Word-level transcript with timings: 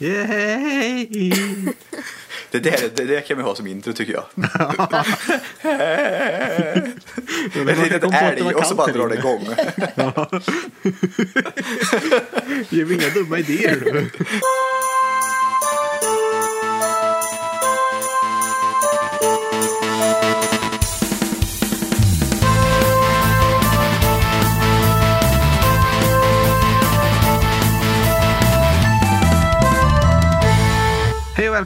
Yay! 0.00 1.32
Det, 2.50 2.58
där, 2.58 2.90
det 2.94 3.04
där 3.04 3.20
kan 3.20 3.36
vi 3.36 3.42
ha 3.42 3.54
som 3.54 3.66
intro 3.66 3.92
tycker 3.92 4.12
jag. 4.12 4.24
En 7.54 7.82
liten 7.82 8.12
älg 8.12 8.54
och 8.54 8.66
så 8.66 8.74
bara 8.74 8.92
drar 8.92 9.08
det 9.08 9.14
igång. 9.14 9.40
Ge 12.68 12.84
mig 12.84 12.94
inga 12.94 13.08
dumma 13.08 13.38
idéer 13.38 13.80
nu. 13.92 14.10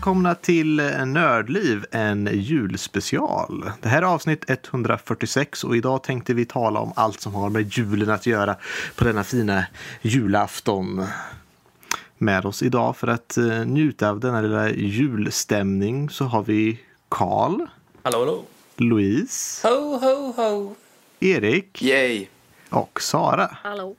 Välkomna 0.04 0.34
till 0.34 0.76
Nördliv, 1.06 1.86
en 1.90 2.28
julspecial. 2.32 3.70
Det 3.80 3.88
här 3.88 4.02
är 4.02 4.06
avsnitt 4.06 4.44
146 4.50 5.64
och 5.64 5.76
idag 5.76 6.02
tänkte 6.02 6.34
vi 6.34 6.44
tala 6.44 6.80
om 6.80 6.92
allt 6.96 7.20
som 7.20 7.34
har 7.34 7.50
med 7.50 7.72
julen 7.72 8.10
att 8.10 8.26
göra 8.26 8.56
på 8.96 9.04
denna 9.04 9.24
fina 9.24 9.66
julafton. 10.02 11.06
Med 12.18 12.46
oss 12.46 12.62
idag 12.62 12.96
för 12.96 13.06
att 13.08 13.36
eh, 13.36 13.44
njuta 13.44 14.10
av 14.10 14.20
denna 14.20 14.40
lilla 14.40 14.70
julstämning 14.70 16.10
så 16.10 16.24
har 16.24 16.42
vi 16.42 16.80
Karl, 17.08 17.66
Hallå, 18.02 18.18
hallå. 18.18 18.44
Louise, 18.76 19.68
Ho, 19.68 19.98
ho, 19.98 20.32
ho. 20.36 20.74
Erik 21.20 21.82
Yay! 21.82 22.26
och 22.70 23.00
Sara. 23.02 23.56
Hallå. 23.62 23.96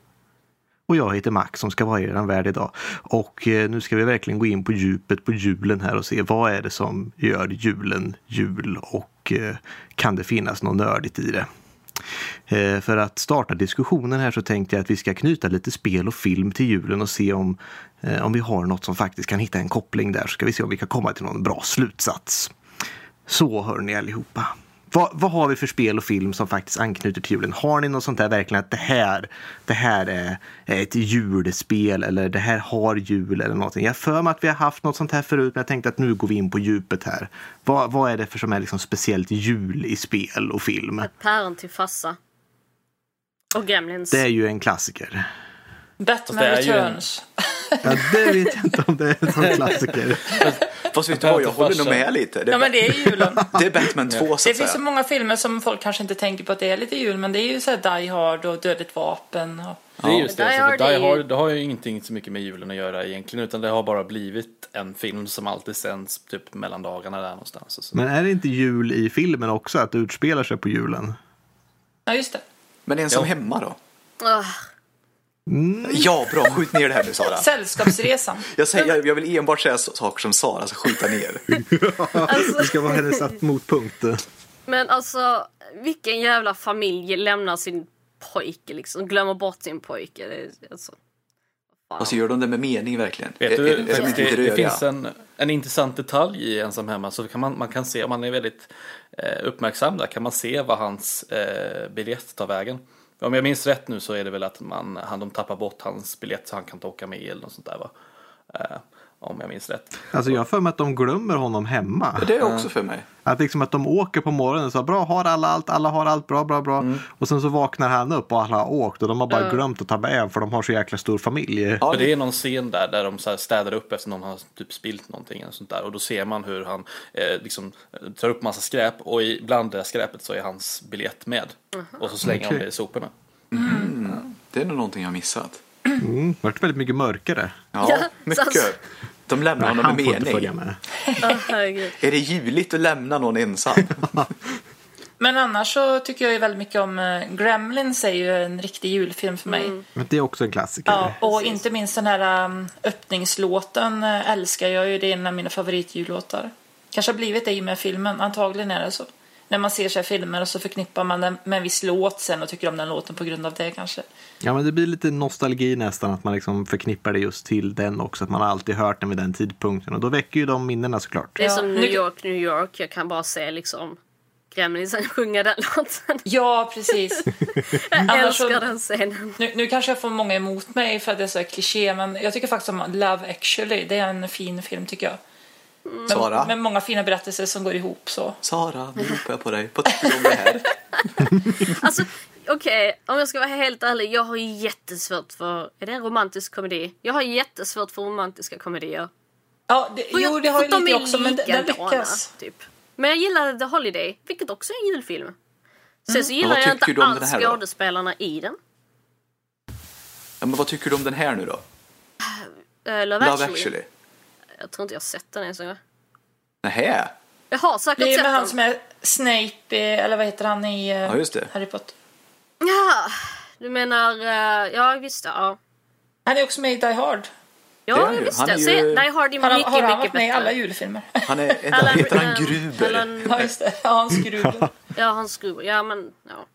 Och 0.88 0.95
jag 0.95 1.16
heter 1.16 1.31
Max 1.31 1.59
som 1.59 1.71
ska 1.71 1.85
vara 1.85 2.02
er 2.02 2.25
värd 2.25 2.48
idag. 2.48 2.71
Och 3.02 3.48
eh, 3.48 3.70
nu 3.70 3.81
ska 3.81 3.95
vi 3.95 4.03
verkligen 4.03 4.39
gå 4.39 4.45
in 4.45 4.63
på 4.63 4.71
djupet 4.71 5.26
på 5.26 5.34
julen 5.34 5.81
här 5.81 5.95
och 5.95 6.05
se 6.05 6.21
vad 6.21 6.52
är 6.52 6.62
det 6.62 6.70
som 6.70 7.12
gör 7.16 7.48
julen 7.48 8.15
jul 8.27 8.77
och 8.82 9.32
eh, 9.32 9.55
kan 9.96 10.15
det 10.15 10.24
finnas 10.24 10.63
något 10.63 10.76
nördigt 10.76 11.20
i 11.20 11.32
det. 11.32 11.46
Eh, 12.46 12.82
för 12.82 12.98
att 12.98 13.20
starta 13.20 13.55
diskussionen 13.55 14.20
här 14.20 14.32
så 14.32 14.41
tänkte 14.41 14.76
jag 14.76 14.84
att 14.84 14.90
vi 14.90 14.98
ska 14.98 15.13
knyta 15.13 15.48
lite 15.48 15.71
spel 15.71 16.07
och 16.07 16.13
film 16.13 16.51
till 16.51 16.65
julen 16.65 17.02
och 17.02 17.09
se 17.09 17.34
om, 17.34 17.57
om 18.21 18.34
vi 18.34 18.40
har 18.40 18.65
något 18.65 18.85
som 18.85 18.96
faktiskt 18.96 19.29
kan 19.29 19.40
hitta 19.40 19.59
en 19.59 19.70
koppling 19.70 20.12
där. 20.12 20.21
Så 20.21 20.27
ska 20.27 20.46
vi 20.46 20.54
se 20.54 20.63
om 20.63 20.70
vi 20.70 20.77
kan 20.77 20.87
komma 20.87 21.13
till 21.13 21.26
någon 21.26 21.43
bra 21.43 21.62
slutsats. 21.63 22.52
Så 23.26 23.63
hör 23.63 23.79
ni 23.79 23.96
allihopa. 23.96 24.48
Vad, 24.96 25.10
vad 25.13 25.32
har 25.32 25.48
vi 25.48 25.55
för 25.55 25.68
spel 25.68 25.98
och 25.98 26.04
film 26.04 26.34
som 26.34 26.48
faktiskt 26.48 26.79
anknyter 26.79 27.21
till 27.21 27.32
julen? 27.32 27.54
Har 27.54 27.82
ni 27.82 27.90
något 27.90 28.04
sånt 28.04 28.18
där 28.18 28.29
verkligen 28.29 28.60
att 28.60 28.71
det 28.71 28.77
här, 28.77 29.29
det 29.65 29.74
här 29.74 30.05
är 30.05 30.37
ett 30.65 30.96
julspel 30.96 32.04
eller 32.04 32.29
det 32.29 32.40
här 32.40 32.57
har 32.57 32.96
jul 32.96 33.41
eller 33.41 33.55
någonting? 33.55 33.85
Jag 33.85 33.98
för 33.98 34.21
mig 34.21 34.32
att 34.32 34.43
vi 34.43 34.48
har 34.48 34.55
haft 34.55 34.84
något 34.84 34.96
sånt 34.96 35.12
här 35.12 35.21
förut 35.21 35.55
men 35.55 35.60
jag 35.60 35.68
tänkte 35.68 35.90
att 35.90 35.98
nu 35.98 36.13
går 36.13 36.27
vi 36.27 36.35
in 36.35 36.52
på 36.52 36.60
djupet 36.60 37.04
här. 37.04 37.29
Vad, 37.63 37.91
vad 37.91 38.12
är 38.12 38.18
det 38.18 38.26
för 38.26 38.40
som 38.40 38.54
är 38.54 38.60
liksom 38.60 38.79
speciellt 38.79 39.32
jul 39.32 39.85
i 39.85 39.96
spel 39.96 40.52
och 40.52 40.62
film? 40.62 40.99
Ett 40.99 41.20
päron 41.21 41.55
till 41.55 41.70
fassa. 41.70 42.15
Och 43.55 43.65
Gremlins. 43.65 44.12
Det 44.12 44.20
är 44.20 44.27
ju 44.27 44.48
en 44.48 44.59
klassiker. 44.59 45.26
Batman 45.98 46.43
det 46.43 46.49
är 46.49 46.62
ju 46.62 46.71
en- 46.71 46.84
Returns. 46.85 47.24
Ja, 47.84 47.93
det 48.13 48.32
vet 48.32 48.55
jag 48.55 48.65
inte 48.65 48.84
om 48.88 48.98
det 48.98 49.05
är 49.10 49.18
en 49.20 49.34
sån 49.34 49.43
klassiker. 49.55 50.18
Fast 50.93 51.10
vet 51.10 51.21
du 51.21 51.27
vad, 51.27 51.41
jag 51.43 51.52
håller 51.52 51.77
nog 51.77 51.87
med 51.87 52.13
lite. 52.13 52.43
Det 52.43 52.52
Ja 52.52 52.55
är, 52.55 52.60
men 52.60 52.71
det 52.71 52.87
är 52.87 52.93
julen. 52.93 53.35
det 53.60 53.65
är 53.65 53.71
Batman 53.71 54.10
2 54.10 54.37
så 54.37 54.49
Det 54.49 54.52
att 54.52 54.57
finns 54.57 54.71
så 54.74 54.79
många 54.79 55.04
filmer 55.04 55.35
som 55.35 55.62
folk 55.62 55.82
kanske 55.82 56.04
inte 56.04 56.15
tänker 56.15 56.43
på 56.43 56.52
att 56.52 56.60
det 56.60 56.70
är 56.70 56.77
lite 56.77 56.96
jul 56.98 57.18
men 57.18 57.32
det 57.32 57.40
är 57.40 57.48
ju 57.54 57.62
så 57.62 57.71
här 57.71 57.99
Die 57.99 58.07
Hard 58.07 58.46
och 58.46 58.62
Dödligt 58.62 58.96
vapen. 58.96 59.60
Och... 59.60 59.76
Det 60.02 60.07
är 60.07 60.20
just 60.21 60.37
det. 60.37 60.43
Die 60.46 60.57
så 60.57 60.62
Hard 60.63 60.79
Die 60.79 60.99
Hard, 61.07 61.26
det 61.27 61.35
har 61.35 61.49
ju 61.49 61.62
ingenting 61.62 62.02
så 62.02 62.13
mycket 62.13 62.34
med 62.34 62.41
julen 62.41 62.71
att 62.71 62.77
göra 62.77 63.05
egentligen. 63.05 63.46
Utan 63.46 63.62
det 63.62 63.70
har 63.70 63.84
bara 63.84 64.03
blivit 64.03 64.69
en 64.74 64.94
film 64.94 65.28
som 65.28 65.47
alltid 65.47 65.75
sänds 65.75 66.18
typ 66.19 66.53
mellan 66.53 66.81
dagarna 66.81 67.22
där 67.22 67.30
någonstans. 67.30 67.78
och 67.78 67.84
Så. 67.84 67.97
Men 67.97 68.07
är 68.07 68.24
det 68.24 68.31
inte 68.31 68.47
jul 68.50 68.91
i 68.91 69.09
filmen 69.09 69.50
också 69.50 69.80
att 69.80 69.91
det 69.91 69.97
utspelar 69.97 70.44
sig 70.44 70.57
på 70.57 70.69
julen? 70.69 71.13
Ja 72.06 72.14
just 72.14 72.34
det. 72.34 72.40
Men 72.86 73.00
ensam 73.00 73.24
Ja. 73.24 73.28
hemma 73.28 73.59
då? 73.59 73.75
Ah, 75.51 75.89
Ja, 75.94 76.25
bra. 76.31 76.44
Skjut 76.44 76.73
ner 76.73 76.88
det 76.88 76.94
här 76.94 77.03
nu 77.03 77.13
Sara. 77.13 77.38
Sällskapsresan. 77.38 78.38
Jag, 78.56 78.67
säger, 78.67 78.85
jag, 78.85 79.06
jag 79.07 79.16
vill 79.16 79.38
enbart 79.38 79.59
säga 79.61 79.78
saker 79.78 80.22
som 80.22 80.33
Sara 80.33 80.67
ska 80.67 80.78
skjuta 80.78 81.07
ner. 81.07 81.41
alltså, 82.11 82.51
Det 82.57 82.63
ska 82.63 82.81
vara 82.81 82.94
hennes 82.94 83.17
satt 83.17 83.41
motpunkt. 83.41 84.03
men 84.66 84.89
alltså, 84.89 85.47
vilken 85.83 86.19
jävla 86.19 86.53
familj 86.53 87.17
lämnar 87.17 87.57
sin 87.57 87.88
pojke 88.33 88.73
liksom? 88.73 89.07
Glömmer 89.07 89.33
bort 89.33 89.63
sin 89.63 89.79
pojke. 89.79 90.28
Det, 90.28 90.35
är- 90.35 90.72
alltså. 90.72 90.91
Och 92.00 92.07
så 92.07 92.16
gör 92.16 92.27
de 92.27 92.39
det 92.39 92.47
med 92.47 92.59
mening 92.59 92.97
verkligen. 92.97 93.33
Vet 93.39 93.51
Är- 93.51 93.57
du, 93.57 93.67
är- 93.69 93.73
är 94.01 94.07
inte 94.07 94.22
det, 94.23 94.35
det 94.35 94.56
finns 94.56 94.83
en, 94.83 95.07
en 95.38 95.50
intressant 95.50 95.97
detalj 95.97 96.44
i 96.44 96.59
Ensam 96.59 96.88
hemma. 96.88 97.12
Så 97.12 97.27
kan 97.27 97.41
man, 97.41 97.57
man 97.57 97.67
kan 97.67 97.85
se, 97.85 98.03
om 98.03 98.09
man 98.09 98.23
är 98.23 98.31
väldigt 98.31 98.67
eh, 99.17 99.47
uppmärksam 99.47 99.97
där, 99.97 100.07
kan 100.07 100.23
man 100.23 100.31
se 100.31 100.62
vad 100.62 100.77
hans 100.77 101.23
eh, 101.23 101.89
biljett 101.89 102.35
tar 102.35 102.47
vägen. 102.47 102.79
Om 103.20 103.34
jag 103.34 103.44
minns 103.44 103.68
rätt 103.68 103.88
nu 103.88 104.00
så 104.00 104.14
är 104.14 104.24
det 104.24 104.30
väl 104.30 104.44
att 104.44 104.59
man, 104.59 105.00
han, 105.03 105.20
de 105.20 105.30
tappar 105.30 105.56
bort 105.56 105.81
hans 105.81 106.20
biljett 106.20 106.48
så 106.48 106.56
han 106.56 106.66
kan 106.66 106.78
inte 106.78 106.88
åka 106.88 107.08
med 107.08 107.22
eller 107.22 107.42
något 107.42 107.52
sånt 107.52 107.66
där 107.66 107.78
va. 107.78 107.92
Eh, 108.53 108.78
om 109.20 109.38
jag 109.40 109.50
minns 109.50 109.70
rätt. 109.70 110.00
Alltså 110.12 110.31
jag 110.31 110.40
har 110.40 110.46
för 110.46 110.59
mig 110.59 110.70
att 110.70 110.78
de 110.78 110.96
glömmer 110.96 111.36
honom 111.36 111.66
hemma. 111.66 112.22
Det 112.28 112.38
är 112.38 112.53
också 112.53 112.70
för 112.70 112.84
mig. 112.84 113.03
Att 113.24 113.40
liksom 113.40 113.62
att 113.62 113.72
de 113.72 113.88
åker 113.88 114.22
på 114.22 114.31
morgonen 114.31 114.66
och 114.66 114.72
så 114.72 114.84
bra, 114.84 115.06
har 115.06 115.26
alla 115.26 115.48
allt, 115.48 115.70
alla 115.70 115.90
har 115.90 116.06
allt, 116.06 116.28
bra, 116.28 116.44
bra, 116.44 116.62
bra. 116.62 116.86
Och 117.18 117.28
sen 117.28 117.42
så 117.42 117.50
vaknar 117.50 117.90
han 117.90 118.12
upp 118.12 118.31
och 118.31 118.42
alla 118.42 118.58
har 118.58 118.72
åkt 118.72 119.02
och 119.02 119.08
de 119.08 119.20
har 119.20 119.28
bara 119.28 119.50
glömt 119.50 119.81
att 119.81 119.88
ta 119.88 119.98
med 119.98 120.31
för 120.31 120.40
de 120.40 120.54
har 120.54 120.62
så 120.62 120.72
jäkla 120.72 120.98
stor 120.98 121.18
familj. 121.18 121.78
Ja, 121.81 121.96
det 121.98 122.12
är 122.12 122.16
någon 122.16 122.31
scen 122.31 122.72
där, 122.72 122.88
där 122.92 123.04
de 123.04 123.18
så 123.18 123.30
här 123.30 123.38
städar 123.38 123.74
upp 123.74 123.92
efter 123.92 124.09
någon 124.09 124.24
har 124.24 124.40
typ 124.56 124.74
spilt 124.74 125.09
någonting 125.09 125.42
eller 125.42 125.52
sånt 125.52 125.70
där. 125.70 125.84
Och 125.84 125.92
då 125.92 126.00
ser 126.00 126.25
man 126.25 126.44
hur 126.44 126.66
han 126.66 126.84
eh, 127.14 127.42
liksom 127.44 127.72
tar 128.16 128.30
upp 128.30 128.42
massa 128.42 128.62
skräp 128.62 128.94
och 129.00 129.22
i, 129.22 129.42
bland 129.44 129.72
det 129.72 129.84
skräpet 129.84 130.22
så 130.24 130.34
är 130.34 130.42
hans 130.42 130.84
biljett 130.90 131.25
med. 131.25 131.48
Och 132.00 132.09
så 132.09 132.18
slänger 132.18 132.46
Okej. 132.48 132.58
de 132.58 132.64
det 132.64 132.70
i 132.70 132.72
soporna. 132.72 133.08
Det 134.52 134.62
är 134.62 134.66
nog 134.66 134.78
någonting 134.78 135.02
jag 135.02 135.08
har 135.08 135.14
missat. 135.14 135.62
Mm, 136.01 136.35
vart 136.41 136.63
väldigt 136.63 136.78
mycket 136.78 136.95
mörkare. 136.95 137.51
Ja, 137.72 137.88
Ja, 137.89 137.97
så 137.97 138.03
mycket. 138.23 138.47
alltså- 138.47 138.73
De 139.28 139.44
lämnar 139.44 139.67
honom 139.67 139.95
med 139.95 140.06
mening. 140.06 140.56
med. 140.56 140.75
Är 142.01 142.11
det 142.11 142.17
juligt 142.17 142.73
att 142.73 142.79
lämna 142.79 143.17
någon 143.17 143.38
ensam? 143.38 143.73
Men 145.17 145.38
annars 145.38 145.73
så 145.73 146.00
tycker 146.00 146.25
jag 146.25 146.31
ju 146.33 146.39
väldigt 146.39 146.57
mycket 146.57 146.81
om 146.81 147.00
uh, 147.00 147.23
Gremlins 147.35 148.03
är 148.03 148.11
ju 148.13 148.44
en 148.44 148.61
riktig 148.61 148.89
julfilm 148.89 149.38
för 149.38 149.50
mig. 149.50 149.83
Men 149.94 150.06
det 150.09 150.17
är 150.17 150.22
också 150.22 150.44
en 150.44 150.51
klassiker. 150.51 150.91
Ja, 150.91 151.13
och 151.22 151.44
inte 151.44 151.69
minst 151.69 151.95
den 151.95 152.07
här 152.07 152.45
um, 152.45 152.67
öppningslåten 152.83 154.03
uh, 154.03 154.29
älskar 154.31 154.67
jag 154.67 154.89
ju. 154.89 154.97
Det 154.97 155.07
är 155.07 155.13
en 155.13 155.27
av 155.27 155.33
mina 155.33 155.50
favoritjullåtar. 155.50 156.50
Kanske 156.89 157.12
har 157.12 157.17
blivit 157.17 157.45
det 157.45 157.51
i 157.51 157.59
och 157.59 157.63
med 157.63 157.79
filmen. 157.79 158.22
Antagligen 158.22 158.72
är 158.72 158.85
det 158.85 158.91
så. 158.91 159.03
När 159.47 159.57
man 159.57 159.72
ser 159.72 159.89
sig 159.89 160.03
filmer 160.03 160.41
och 160.41 160.47
så 160.47 160.59
förknippar 160.59 161.03
man 161.03 161.22
den 161.22 161.38
med 161.44 161.57
en 161.57 161.63
viss 161.63 161.83
låt 161.83 162.19
sen 162.19 162.41
och 162.41 162.50
tycker 162.50 162.67
om 162.69 162.78
den 162.78 162.89
låten 162.89 163.16
på 163.16 163.23
grund 163.23 163.45
av 163.45 163.53
det 163.53 163.72
kanske. 163.72 164.01
Ja, 164.41 164.53
men 164.53 164.66
det 164.66 164.72
blir 164.72 164.88
lite 164.88 165.11
nostalgi 165.11 165.75
nästan 165.75 166.11
att 166.11 166.23
man 166.23 166.33
liksom 166.33 166.66
förknippar 166.66 167.13
det 167.13 167.19
just 167.19 167.45
till 167.45 167.75
den 167.75 168.00
också. 168.01 168.23
Att 168.23 168.29
man 168.29 168.41
har 168.41 168.47
alltid 168.47 168.75
hört 168.75 169.00
den 169.00 169.09
vid 169.09 169.17
den 169.17 169.33
tidpunkten. 169.33 169.94
Och 169.94 170.00
då 170.00 170.09
väcker 170.09 170.39
ju 170.39 170.45
de 170.45 170.66
minnena 170.66 171.00
såklart. 171.00 171.29
Det 171.33 171.45
är 171.45 171.50
som 171.50 171.73
New 171.73 171.83
York, 171.83 172.23
New 172.23 172.35
York. 172.35 172.79
Jag 172.79 172.91
kan 172.91 173.07
bara 173.07 173.23
se 173.23 173.51
liksom 173.51 173.97
Gremlinsen 174.56 175.03
sjunga 175.09 175.44
den 175.44 175.56
låten. 175.75 176.19
Ja, 176.23 176.72
precis. 176.73 177.23
Jag 177.91 178.00
Annars 178.00 178.35
så- 178.38 178.44
älskar 178.47 178.62
den 178.62 178.79
scenen. 178.79 179.33
Nu, 179.38 179.51
nu 179.56 179.67
kanske 179.67 179.91
jag 179.91 180.01
får 180.01 180.09
många 180.09 180.33
emot 180.35 180.75
mig 180.75 181.00
för 181.00 181.12
att 181.12 181.17
det 181.17 181.23
är 181.23 181.27
så 181.27 181.39
här 181.39 181.45
kliché, 181.45 181.95
men 181.95 182.16
jag 182.16 182.33
tycker 182.33 182.47
faktiskt 182.47 182.69
om 182.69 182.83
Love 182.94 183.29
actually. 183.29 183.85
Det 183.89 183.97
är 183.97 184.07
en 184.09 184.29
fin 184.29 184.62
film 184.62 184.85
tycker 184.85 185.07
jag. 185.07 185.17
Med, 185.85 186.09
Sara? 186.09 186.46
med 186.46 186.57
många 186.57 186.81
fina 186.81 187.03
berättelser 187.03 187.46
som 187.46 187.63
går 187.63 187.75
ihop 187.75 188.09
så. 188.09 188.34
Sara, 188.41 188.94
nu 188.96 189.03
ropar 189.03 189.34
jag 189.34 189.44
på 189.44 189.51
dig. 189.51 189.69
Vad 189.73 189.85
tycker 189.85 190.09
du 190.09 190.16
om 190.18 190.23
det 190.23 190.35
här? 190.35 190.62
Alltså, 191.81 192.03
okej, 192.47 193.01
om 193.06 193.18
jag 193.19 193.28
ska 193.28 193.40
vara 193.40 193.50
helt 193.50 193.84
ärlig. 193.84 194.12
Jag 194.13 194.24
har 194.24 194.35
jättesvårt 194.35 195.34
för... 195.34 195.69
Är 195.79 195.85
det 195.85 195.91
en 195.91 196.03
romantisk 196.03 196.56
komedi? 196.56 196.94
Jag 197.01 197.13
har 197.13 197.22
jättesvårt 197.22 197.91
för 197.91 198.01
romantiska 198.01 198.57
komedier. 198.57 199.09
Ja, 199.68 199.89
det, 199.95 200.04
För 200.04 200.19
jo 200.19 200.19
jag- 200.19 200.44
det 200.44 200.50
har 200.50 200.68
de 200.68 200.83
lite 200.83 200.95
också, 200.95 201.18
men 201.19 201.36
den 201.36 201.65
lyckas. 201.65 202.33
Typ. 202.39 202.63
Men 202.95 203.10
jag 203.10 203.18
gillade 203.19 203.60
The 203.60 203.65
Holiday, 203.65 204.19
vilket 204.27 204.50
också 204.50 204.74
är 204.74 204.77
en 204.88 204.95
julfilm. 204.95 205.33
Sen 206.12 206.24
så 206.24 206.31
Men 206.31 206.38
gillar 206.38 206.57
jag 206.57 206.71
inte 206.71 207.04
alls 207.04 207.31
då? 207.31 207.39
skådespelarna 207.39 208.13
i 208.13 208.39
den. 208.39 208.56
Ja, 210.39 210.45
men 210.45 210.56
vad 210.56 210.68
tycker 210.68 210.89
du 210.89 210.95
om 210.95 211.04
den 211.04 211.13
här 211.13 211.36
nu 211.36 211.45
då? 211.45 211.54
Uh, 212.92 213.06
Love, 213.06 213.06
Love 213.06 213.25
actually. 213.31 213.54
actually. 213.54 213.81
Jag 214.65 214.71
tror 214.71 214.83
inte 214.83 214.94
jag 214.94 215.00
har 215.00 215.03
sett 215.03 215.31
den 215.31 215.44
ens 215.44 215.59
en 215.59 215.67
gång. 215.67 215.75
Nähä? 216.63 217.09
Jag 217.50 217.57
har 217.59 217.77
säkert 217.77 218.03
Det 218.06 218.13
är 218.13 218.15
sett 218.17 218.23
med 218.23 218.31
han 218.31 218.41
den. 218.41 218.50
som 218.50 218.59
är 218.59 218.77
Snape, 219.01 219.77
eller 219.77 220.17
vad 220.17 220.25
heter 220.25 220.45
han 220.45 220.65
i 220.65 220.89
eh, 220.89 220.95
Ja, 220.97 221.17
just 221.17 221.33
det. 221.33 221.47
Harry 221.51 221.65
Potter? 221.65 221.95
Ja, 222.59 223.07
du 223.57 223.69
menar... 223.69 224.12
Uh, 224.19 224.73
ja, 224.75 224.97
visst 225.01 225.23
det. 225.23 225.29
Ja, 225.29 225.57
Han 226.25 226.38
är 226.38 226.44
också 226.44 226.62
med 226.62 226.71
i 226.73 226.75
Die 226.75 226.94
Hard. 226.94 227.19
Det 227.85 227.91
är 227.91 227.97
ja 227.97 228.06
han 228.06 228.15
ju. 228.15 228.23
visst 228.23 228.39
Han 228.39 228.47
det. 228.47 228.53
är 228.53 228.57
ju- 228.57 228.65
Se, 228.65 228.81
Die 228.81 229.09
Hard 229.09 229.33
är 229.33 229.39
Har 229.39 229.50
han, 229.50 229.57
mycket, 229.59 229.71
har 229.71 229.81
han 229.81 230.00
mycket 230.00 230.00
varit 230.00 230.13
med 230.13 230.27
i 230.27 230.31
alla 230.31 230.45
bättre. 230.45 230.57
julfilmer? 230.59 231.01
Han 231.13 231.39
är, 231.39 231.57
en, 231.62 231.73
Alan- 231.73 231.97
heter 231.97 232.17
han 232.17 232.33
eh, 232.33 232.39
Gruber? 232.39 232.88
Alan- 232.89 233.25
ja, 233.29 233.41
just 233.41 233.59
det. 233.59 233.73
Ja, 233.83 233.89
Hans 233.89 234.17
Gruber. 234.17 234.69
Ja, 234.97 235.06
Hans 235.12 235.38
Gruber. 235.38 235.63
Ja, 235.63 235.83
men 235.83 236.13
ja. 236.29 236.45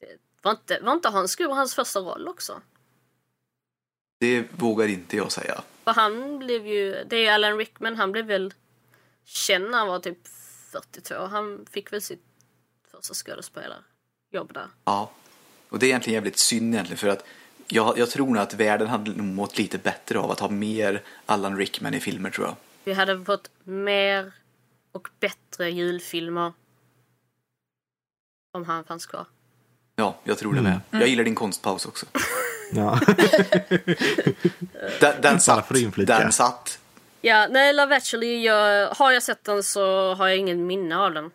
Det 0.00 0.06
var 0.42 0.50
inte, 0.50 0.78
var 0.82 0.92
inte 0.92 1.08
Hans 1.08 1.36
Gruber 1.36 1.54
hans 1.54 1.74
första 1.74 2.00
roll 2.00 2.28
också? 2.28 2.60
Det 4.20 4.44
vågar 4.50 4.88
inte 4.88 5.16
jag 5.16 5.32
säga. 5.32 5.62
För 5.86 5.92
han 5.92 6.38
blev 6.38 6.66
ju, 6.66 7.04
det 7.04 7.26
är 7.26 7.34
Alan 7.34 7.58
Rickman, 7.58 7.96
han 7.96 8.12
blev 8.12 8.26
väl 8.26 8.54
känd 9.24 9.70
när 9.70 9.78
han 9.78 9.88
var 9.88 9.98
typ 9.98 10.18
42. 10.72 11.14
Han 11.14 11.66
fick 11.70 11.92
väl 11.92 12.02
sitt 12.02 12.22
första 12.90 13.14
skådespelarjobb 13.14 14.52
där. 14.54 14.68
Ja, 14.84 15.10
och 15.68 15.78
det 15.78 15.86
är 15.86 15.88
egentligen 15.88 16.14
jävligt 16.14 16.38
synd 16.38 16.74
egentligen 16.74 16.98
för 16.98 17.08
att 17.08 17.24
jag, 17.68 17.98
jag 17.98 18.10
tror 18.10 18.26
nog 18.26 18.38
att 18.38 18.54
världen 18.54 18.88
hade 18.88 19.10
nog 19.10 19.26
mått 19.26 19.58
lite 19.58 19.78
bättre 19.78 20.18
av 20.18 20.30
att 20.30 20.40
ha 20.40 20.48
mer 20.50 21.02
Alan 21.26 21.56
Rickman 21.56 21.94
i 21.94 22.00
filmer 22.00 22.30
tror 22.30 22.46
jag. 22.46 22.56
Vi 22.84 22.92
hade 22.92 23.24
fått 23.24 23.50
mer 23.64 24.32
och 24.92 25.08
bättre 25.20 25.70
julfilmer 25.70 26.52
om 28.52 28.64
han 28.64 28.84
fanns 28.84 29.06
kvar. 29.06 29.26
Ja, 29.96 30.16
jag 30.24 30.38
tror 30.38 30.54
det 30.54 30.62
med. 30.62 30.80
Jag 30.90 31.08
gillar 31.08 31.24
din 31.24 31.34
konstpaus 31.34 31.86
också. 31.86 32.06
Ja. 32.70 33.00
Den, 35.00 35.20
den 35.22 35.40
satt. 35.40 35.68
Den 35.96 36.32
satt. 36.32 36.78
Ja, 37.20 37.46
nej, 37.50 37.72
Love 37.72 37.96
actually, 37.96 38.44
jag, 38.44 38.88
har 38.94 39.12
jag 39.12 39.22
sett 39.22 39.44
den 39.44 39.62
så 39.62 40.14
har 40.14 40.28
jag 40.28 40.36
ingen 40.36 40.66
minne 40.66 40.96
av 40.96 41.14
den. 41.14 41.30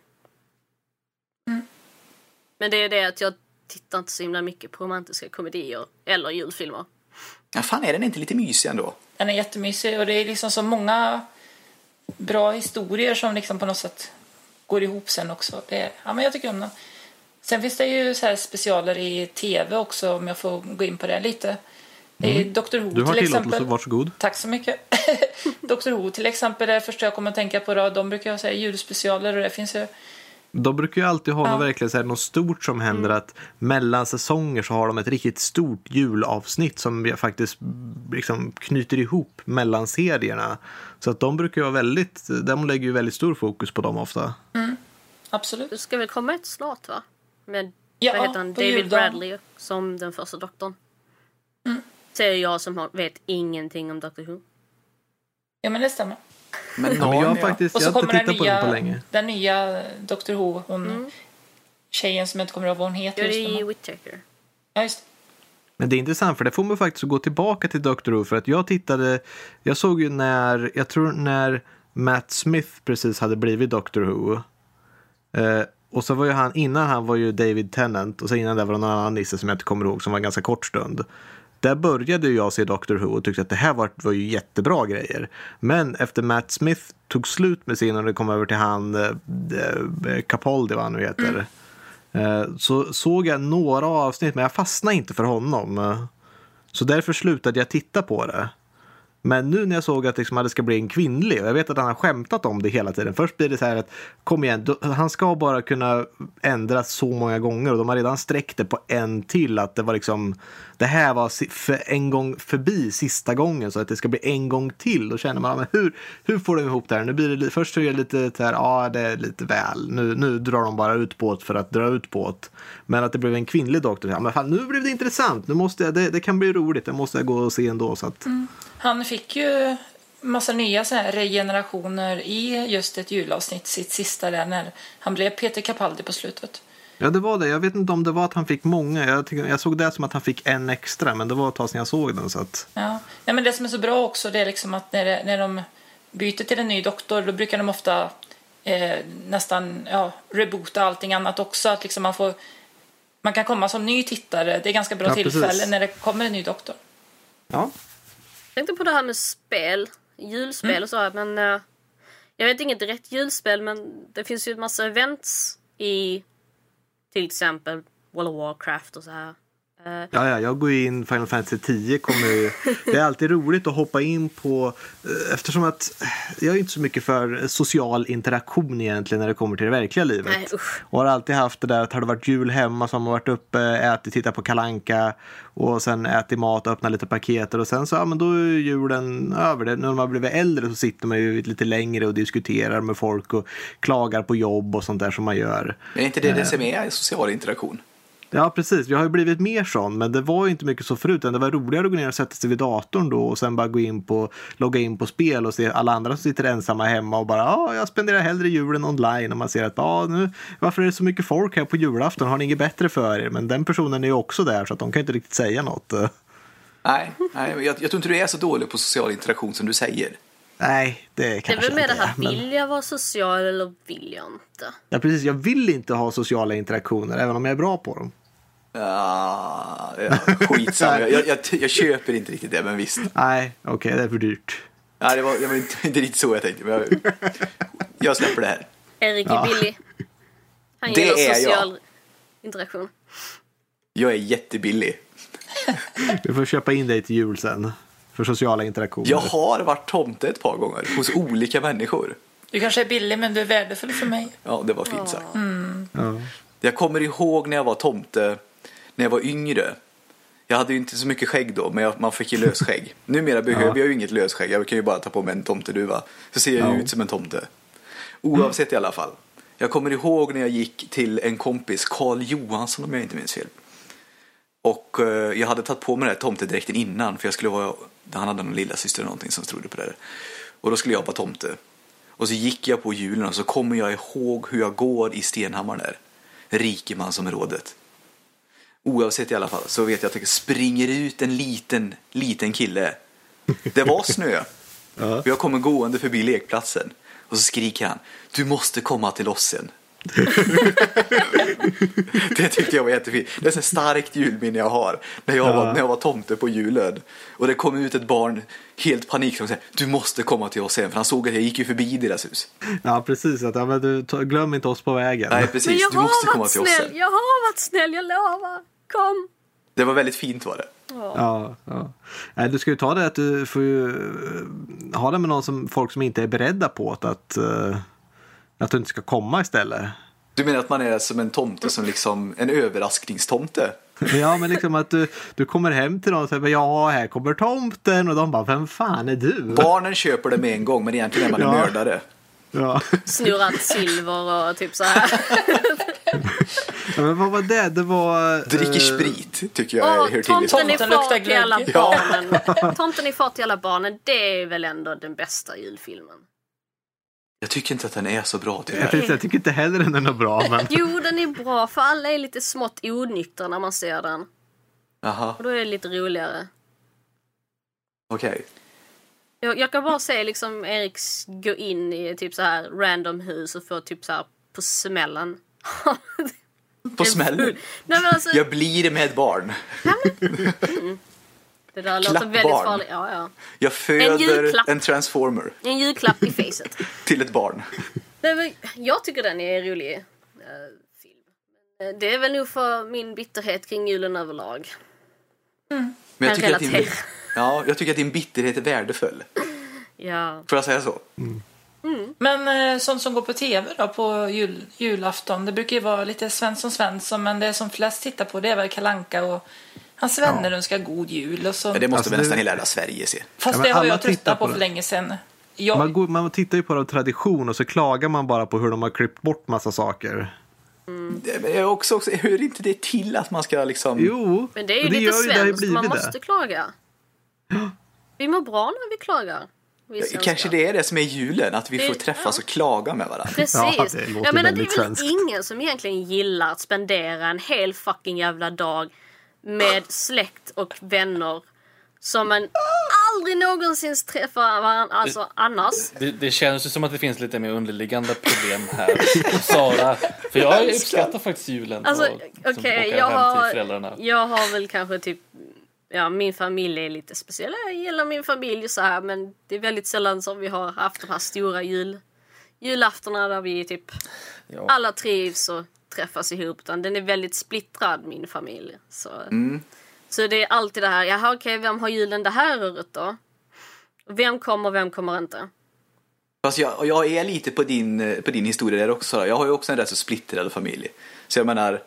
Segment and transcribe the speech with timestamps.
[2.58, 3.34] Men det är det att jag
[3.66, 6.84] tittar inte så himla mycket på romantiska komedier eller julfilmer.
[7.54, 8.94] Ja, fan är den inte lite mysig ändå?
[9.16, 11.20] Den är jättemysig och det är liksom så många
[12.16, 14.12] bra historier som liksom på något sätt
[14.66, 15.62] går ihop sen också.
[15.68, 16.70] Det, ja, men jag tycker om den.
[17.42, 20.96] Sen finns det ju så här specialer i tv också om jag får gå in
[20.96, 21.56] på det lite.
[22.18, 22.94] Är Dr Who Mm.
[22.94, 23.64] Du har till tillåtelse, exempel.
[23.64, 24.10] varsågod.
[24.18, 24.94] Tack så mycket.
[25.60, 27.74] Dr Who till exempel är det första jag kommer att tänka på.
[27.74, 27.90] Då.
[27.90, 29.86] De brukar ha så här julspecialer och det finns ju
[30.52, 31.52] De brukar ju alltid ha Ja.
[31.52, 33.10] något, verkligen så här, något stort som händer.
[33.10, 37.58] Att mellan säsonger så har de ett riktigt stort julavsnitt som faktiskt
[38.12, 40.58] liksom knyter ihop mellan serierna.
[41.00, 43.96] Så att de brukar ju vara väldigt, de lägger ju väldigt stor fokus på dem
[43.96, 44.34] ofta.
[45.30, 45.70] absolut.
[45.70, 47.02] Det ska väl komma ett snart va?
[47.44, 48.54] Med Ja, vad heter han?
[48.54, 48.88] David.
[48.88, 50.74] Bradley som den första doktorn.
[51.66, 51.82] Mm.
[52.12, 54.40] Säger jag som har, vet ingenting om Doctor Who.
[55.60, 56.16] Ja men det stämmer.
[56.78, 58.66] Men, Ja, men jag har faktiskt Och jag så har inte tittat på den på
[58.66, 59.02] nya, länge.
[59.10, 60.62] den nya Dr Who.
[60.66, 61.10] Hon,
[61.90, 63.24] Tjejen som jag inte kommer ihåg vad hon heter.
[63.24, 63.64] Jodie.
[63.64, 64.20] Whittaker.
[64.74, 65.04] Ja, just det.
[65.76, 68.36] Men det är intressant för det får man faktiskt gå tillbaka till Doctor Who för
[68.36, 69.20] att jag tittade,
[69.62, 71.62] jag såg ju när, jag tror när
[71.92, 74.34] Matt Smith precis hade blivit Doctor Who.
[75.40, 75.62] Eh,
[75.92, 78.64] och så var ju han, innan han var ju David Tennant och så innan det
[78.64, 80.66] var det någon annan nisse som jag inte kommer ihåg som var en ganska kort
[80.66, 81.04] stund.
[81.60, 84.86] Där började jag se Doctor Who och tyckte att det här var, var ju jättebra
[84.86, 85.28] grejer.
[85.60, 89.00] Men efter Matt Smith tog slut med sin och det kom över till han eh,
[89.02, 91.46] eh Capaldi vad han nu heter.
[92.14, 92.58] Mm.
[92.58, 95.96] så såg jag några avsnitt men jag fastnade inte för honom.
[96.72, 98.48] Så därför slutade jag titta på det.
[99.24, 101.54] Men nu när jag såg att liksom, att det ska bli en kvinnlig och jag
[101.54, 103.14] vet att han har skämtat om det hela tiden.
[103.14, 103.90] Först blir det så här att
[104.24, 106.04] kom igen, du- han ska bara kunna
[106.42, 109.82] ändras så många gånger och de har redan sträckt det på en till att det
[109.82, 110.34] var liksom
[110.82, 114.48] det här var för en gång förbi sista gången så att det ska bli en
[114.48, 115.08] gång till.
[115.08, 117.04] Då känner man, men hur, hur får de ihop det här?
[117.04, 119.90] Nu blir det, först är det lite så här, ja det är lite väl.
[119.90, 122.48] Nu, nu drar de bara ut på det för att dra ut på det.
[122.86, 125.48] Men att det blev en kvinnlig doktor, ja, men fan, nu blev det intressant.
[125.48, 127.96] Nu måste jag, det, det kan bli roligt, det måste jag gå och se ändå.
[127.96, 128.46] Så att, mm.
[128.78, 129.76] Han fick ju
[130.20, 135.30] massa nya så här regenerationer i just ett julavsnitt, sitt sista där när han blev
[135.30, 136.62] Peter Capaldi på slutet.
[137.02, 137.48] Ja, det var det.
[137.48, 139.06] Jag vet inte om det var att han fick många.
[139.06, 141.54] Jag, tycker, jag såg det som att han fick en extra, men det var ett
[141.54, 142.30] tag sedan jag såg den.
[142.30, 142.98] Så att, Ja.
[143.24, 145.38] ja, men det som är så bra också det är liksom att när, det, när
[145.38, 145.60] de
[146.10, 148.10] byter till en ny doktor då brukar de ofta
[148.64, 151.68] eh, nästan ja, reboota allting annat också.
[151.68, 152.34] Att liksom man, får,
[153.22, 154.60] man kan komma som ny tittare.
[154.62, 155.68] Det är ganska bra Ja, tillfälle precis.
[155.68, 156.74] när det kommer en ny doktor.
[157.48, 157.70] ja.
[158.54, 159.88] Jag tänkte på det här med spel,
[160.18, 160.82] julspel Mm.
[160.82, 161.60] och så, men eh,
[162.36, 166.22] jag vet inget direkt julspel, men det finns ju en massa events i
[167.12, 169.34] till exempel World of Warcraft och så här.
[169.86, 172.50] Eh, Ja, ja, jag går ju in, Final Fantasy 10 kommer ju,
[172.84, 174.72] Det är alltid roligt att hoppa in på,
[175.04, 176.08] eh, eftersom att eh,
[176.46, 180.04] jag är inte så mycket för social interaktion egentligen när det kommer till det verkliga
[180.04, 180.32] livet.
[180.38, 183.00] Nej, och har alltid haft det där att har det varit jul hemma så har
[183.00, 185.14] man varit uppe, ätit, tittat på kalanka
[185.54, 189.32] och sen ätit mat, öppnat lite paketer och sen så, ja men då är julen
[189.32, 189.64] över.
[189.64, 189.76] Det.
[189.76, 193.46] När man blivit äldre så sitter man ju lite längre och diskuterar med folk och
[193.80, 195.76] klagar på jobb och sånt där som man gör.
[195.94, 197.80] Men är inte det det som är social interaktion?
[198.34, 198.88] Ja, precis.
[198.88, 201.22] Vi har ju blivit mer sån, men det var ju inte mycket så förut.
[201.22, 203.68] Det var roligare att gå ner och sätta sig vid datorn då och sen bara
[203.68, 207.18] gå in på, logga in på spel och se alla andra som sitter ensamma hemma
[207.18, 210.82] och bara ja, jag spenderar hellre julen online och man ser att ja, nu, varför
[210.82, 212.28] är det så mycket folk här på julafton?
[212.28, 213.30] Har ni inget bättre för er?
[213.30, 215.92] Men den personen är ju också där så att de kan inte riktigt säga något.
[216.84, 219.72] Nej, nej jag, jag tror inte du är så dålig på social interaktion som du
[219.72, 220.16] säger.
[220.58, 223.40] Nej, det det är kanske väl med det inte här, men- vill jag vara social
[223.40, 224.74] eller vill jag inte?
[224.88, 225.22] Ja, precis.
[225.22, 228.12] Jag vill inte ha sociala interaktioner, även om jag är bra på dem.
[228.74, 232.98] Ah, ja, skitsamma, jag, jag, jag, jag köper inte riktigt det, men visst.
[233.12, 234.60] Nej, okej, det är för dyrt.
[234.98, 236.64] Nej, det var, det var inte, inte riktigt så jag tänkte.
[236.64, 237.12] Men jag,
[237.98, 238.66] jag släpper det här.
[239.00, 239.46] Erik Ja.
[239.46, 239.78] är billig.
[240.80, 241.36] Han Det gillar är jag.
[241.36, 241.78] social
[242.42, 242.88] interaktion.
[243.92, 244.98] Jag är jättebillig.
[246.24, 247.72] Vi får köpa in dig till jul sen.
[248.12, 249.10] För sociala interaktioner.
[249.10, 252.14] Jag har varit tomte ett par gånger hos olika människor.
[252.50, 254.28] Du kanske är billig men du är värdefull för mig.
[254.42, 255.26] Ja, det var fint sagt.
[255.92, 256.20] Ja.
[256.60, 258.36] Jag kommer ihåg när jag var tomte,
[258.94, 259.74] när jag var yngre.
[260.46, 262.94] Jag hade ju inte så mycket skägg då, men jag, man fick ju lösskägg.
[263.06, 266.02] Numera behöver jag ju inget lösskägg, jag kan ju bara ta på mig en tomteduva.
[266.30, 267.46] Så ser jag ju ut som en tomte.
[268.20, 269.10] Oavsett i alla fall.
[269.58, 273.32] Jag kommer ihåg när jag gick till en kompis, Karl Johansson om jag inte minns
[273.32, 273.46] fel.
[274.62, 277.74] Och eh, jag hade tagit på mig den här tomtedräkten innan för jag skulle vara,
[278.12, 279.96] han hade någon lilla syster eller någonting som trodde på det där.
[280.60, 281.56] Och då skulle jag vara tomte.
[282.08, 285.22] Och så gick jag på julen och så kommer jag ihåg hur jag går i
[285.22, 285.98] Stenhammar där.
[286.48, 287.74] Rikemansområdet.
[288.84, 292.94] Oavsett i alla fall så vet jag att det springer ut en liten, liten kille.
[293.74, 294.40] Det var snö.
[295.18, 296.92] Och jag kommer gående förbi lekplatsen.
[297.28, 297.98] Och så skriker han,
[298.34, 299.70] du måste komma till oss sen.
[302.36, 303.28] det tyckte jag var jättefint.
[303.40, 305.00] Det är ett starkt julminne jag har.
[305.24, 307.00] När jag, var, när jag var tomte på julen.
[307.30, 308.42] Och det kom ut ett barn
[308.76, 310.90] helt panik och sa du måste komma till oss sen.
[310.90, 312.48] För han såg att jag gick ju förbi deras hus.
[312.82, 315.28] Ja precis, att, ja, men du, glöm inte oss på vägen.
[315.30, 316.96] Nej precis, du måste har komma varit till oss snäll, sen.
[316.96, 318.71] jag har varit snäll, jag lovar.
[318.92, 319.28] Kom.
[319.74, 320.64] Det var väldigt fint var det.
[320.94, 321.92] Ja, ja.
[322.34, 325.42] Nej, du ska ju ta det att du får ju eh, ha det med någon
[325.42, 327.76] som, folk som inte är beredda på att, att, eh,
[328.58, 329.84] att du inte ska komma istället.
[330.34, 333.72] Du menar att man är som en tomte som liksom, en överraskningstomte?
[334.14, 337.34] Ja, men liksom att du, du kommer hem till någon och säger ja, här kommer
[337.34, 339.42] tomten och de bara, vem fan är du?
[339.42, 341.52] Barnen köper det med en gång men egentligen är man en Ja.
[341.66, 342.00] mördare.
[342.50, 342.80] Ja.
[343.04, 345.10] Snurrat silver och typ så här.
[346.96, 347.68] Ja, men vad var det?
[347.68, 348.44] Det var...
[348.48, 350.24] Dricker eh, sprit tycker jag Åh, hör till.
[350.48, 352.74] tomten i fart till alla barnen.
[352.74, 356.16] Tomten i fart till alla barnen, det är väl ändå den bästa julfilmen.
[357.40, 358.86] Jag tycker inte att den är så bra Jag, tyvärr.
[358.86, 360.66] tänkte, jag tycker inte heller den är något bra, men...
[360.70, 364.26] Jo, den är bra för alla är lite smått onyktra när man ser den.
[365.00, 366.48] Jaha, Och då är det lite roligare.
[368.14, 368.46] okej.
[369.40, 373.54] Jag, jag kan bara se liksom Eriks gå in i typ så här random hus
[373.54, 375.38] och få typ så här på smällen.
[376.96, 377.46] På smällen.
[377.86, 379.52] Nej men alltså, Jag blir med barn.
[381.74, 382.32] det där låter Klappbarn.
[382.32, 382.86] väldigt farligt.
[382.90, 383.30] Ja, ja.
[383.58, 384.68] Jag föder julklapp.
[384.68, 386.76] en transformer En julklapp i facet.
[387.04, 387.62] till ett barn.
[388.20, 388.52] Nej, men
[388.84, 390.00] jag tycker den är en rolig eh,
[391.02, 391.98] film.
[392.00, 394.68] Det är väl nog för min bitterhet kring julen överlag.
[395.68, 395.94] Men
[396.28, 396.86] jag tycker, att din,
[397.36, 399.24] ja, jag tycker att din bitterhet är värdefull.
[399.96, 400.44] Ja.
[400.48, 400.98] Får jag säga så?
[402.18, 405.44] Men eh, sånt som går på tv då på jul, julafton.
[405.46, 408.56] Det brukar ju vara lite Svensson Svensson men det som flest tittar på det är
[408.56, 409.48] väl Kalanka och
[409.96, 411.72] hans vänner önskar god jul och så.
[411.72, 413.22] Men det måste Alltså, väl nästan det- hela Sverige se.
[413.38, 414.52] Fast Ja, det har jag tröttnat på på det.
[414.52, 415.14] för länge sedan.
[415.56, 418.46] Jag, Man, går, man tittar ju på det av tradition och så klagar man bara
[418.46, 420.36] på hur de har klippt bort massa saker.
[421.22, 423.98] Det- Men jag också, också, hör inte det till att man ska liksom...
[424.00, 426.64] Jo, Men det är ju lite det ju svenskt, man måste klaga.
[428.18, 429.42] Vi mår bra när vi klagar.
[430.22, 432.42] Kanske det är det som är julen, att vi Det- får träffas ja.
[432.42, 433.32] och klaga med varandra.
[433.34, 433.54] Precis.
[433.54, 435.02] Ja, det jag menar det är väl svenskt.
[435.02, 438.90] ingen som egentligen gillar att spendera en hel fucking jävla dag
[439.42, 441.42] med släkt och vänner
[442.00, 442.48] som man
[443.14, 445.90] aldrig någonsin träffar varandra, alltså annars.
[445.98, 449.00] Det, det känns ju som att det finns lite mer underliggande problem här.
[449.42, 449.96] Sara,
[450.32, 451.86] för jag uppskattar faktiskt julen.
[451.86, 452.08] Alltså
[452.44, 455.18] okej, åka jag, har, jag har väl kanske typ
[455.94, 457.54] Ja, min familj är lite speciell.
[457.66, 461.00] Jag gillar min familj så här men det är väldigt sällan som vi har haft
[461.00, 461.98] de här stora jul,
[462.60, 463.92] julaftorna där vi typ
[464.46, 464.66] Ja.
[464.68, 465.64] alla trivs och
[465.96, 466.60] träffas ihop.
[466.60, 468.76] Utan den är väldigt splittrad min familj.
[468.88, 469.08] Så,
[470.08, 473.16] så det är alltid det här, jaha okej vem har julen det här året då?
[474.06, 475.48] Vem kommer, vem kommer inte?
[476.44, 479.26] Fast jag, jag är lite på din, eh, på din historia där också.
[479.26, 480.88] Jag har ju också en rätt så splittrad familj.
[481.28, 481.82] Så jag menar,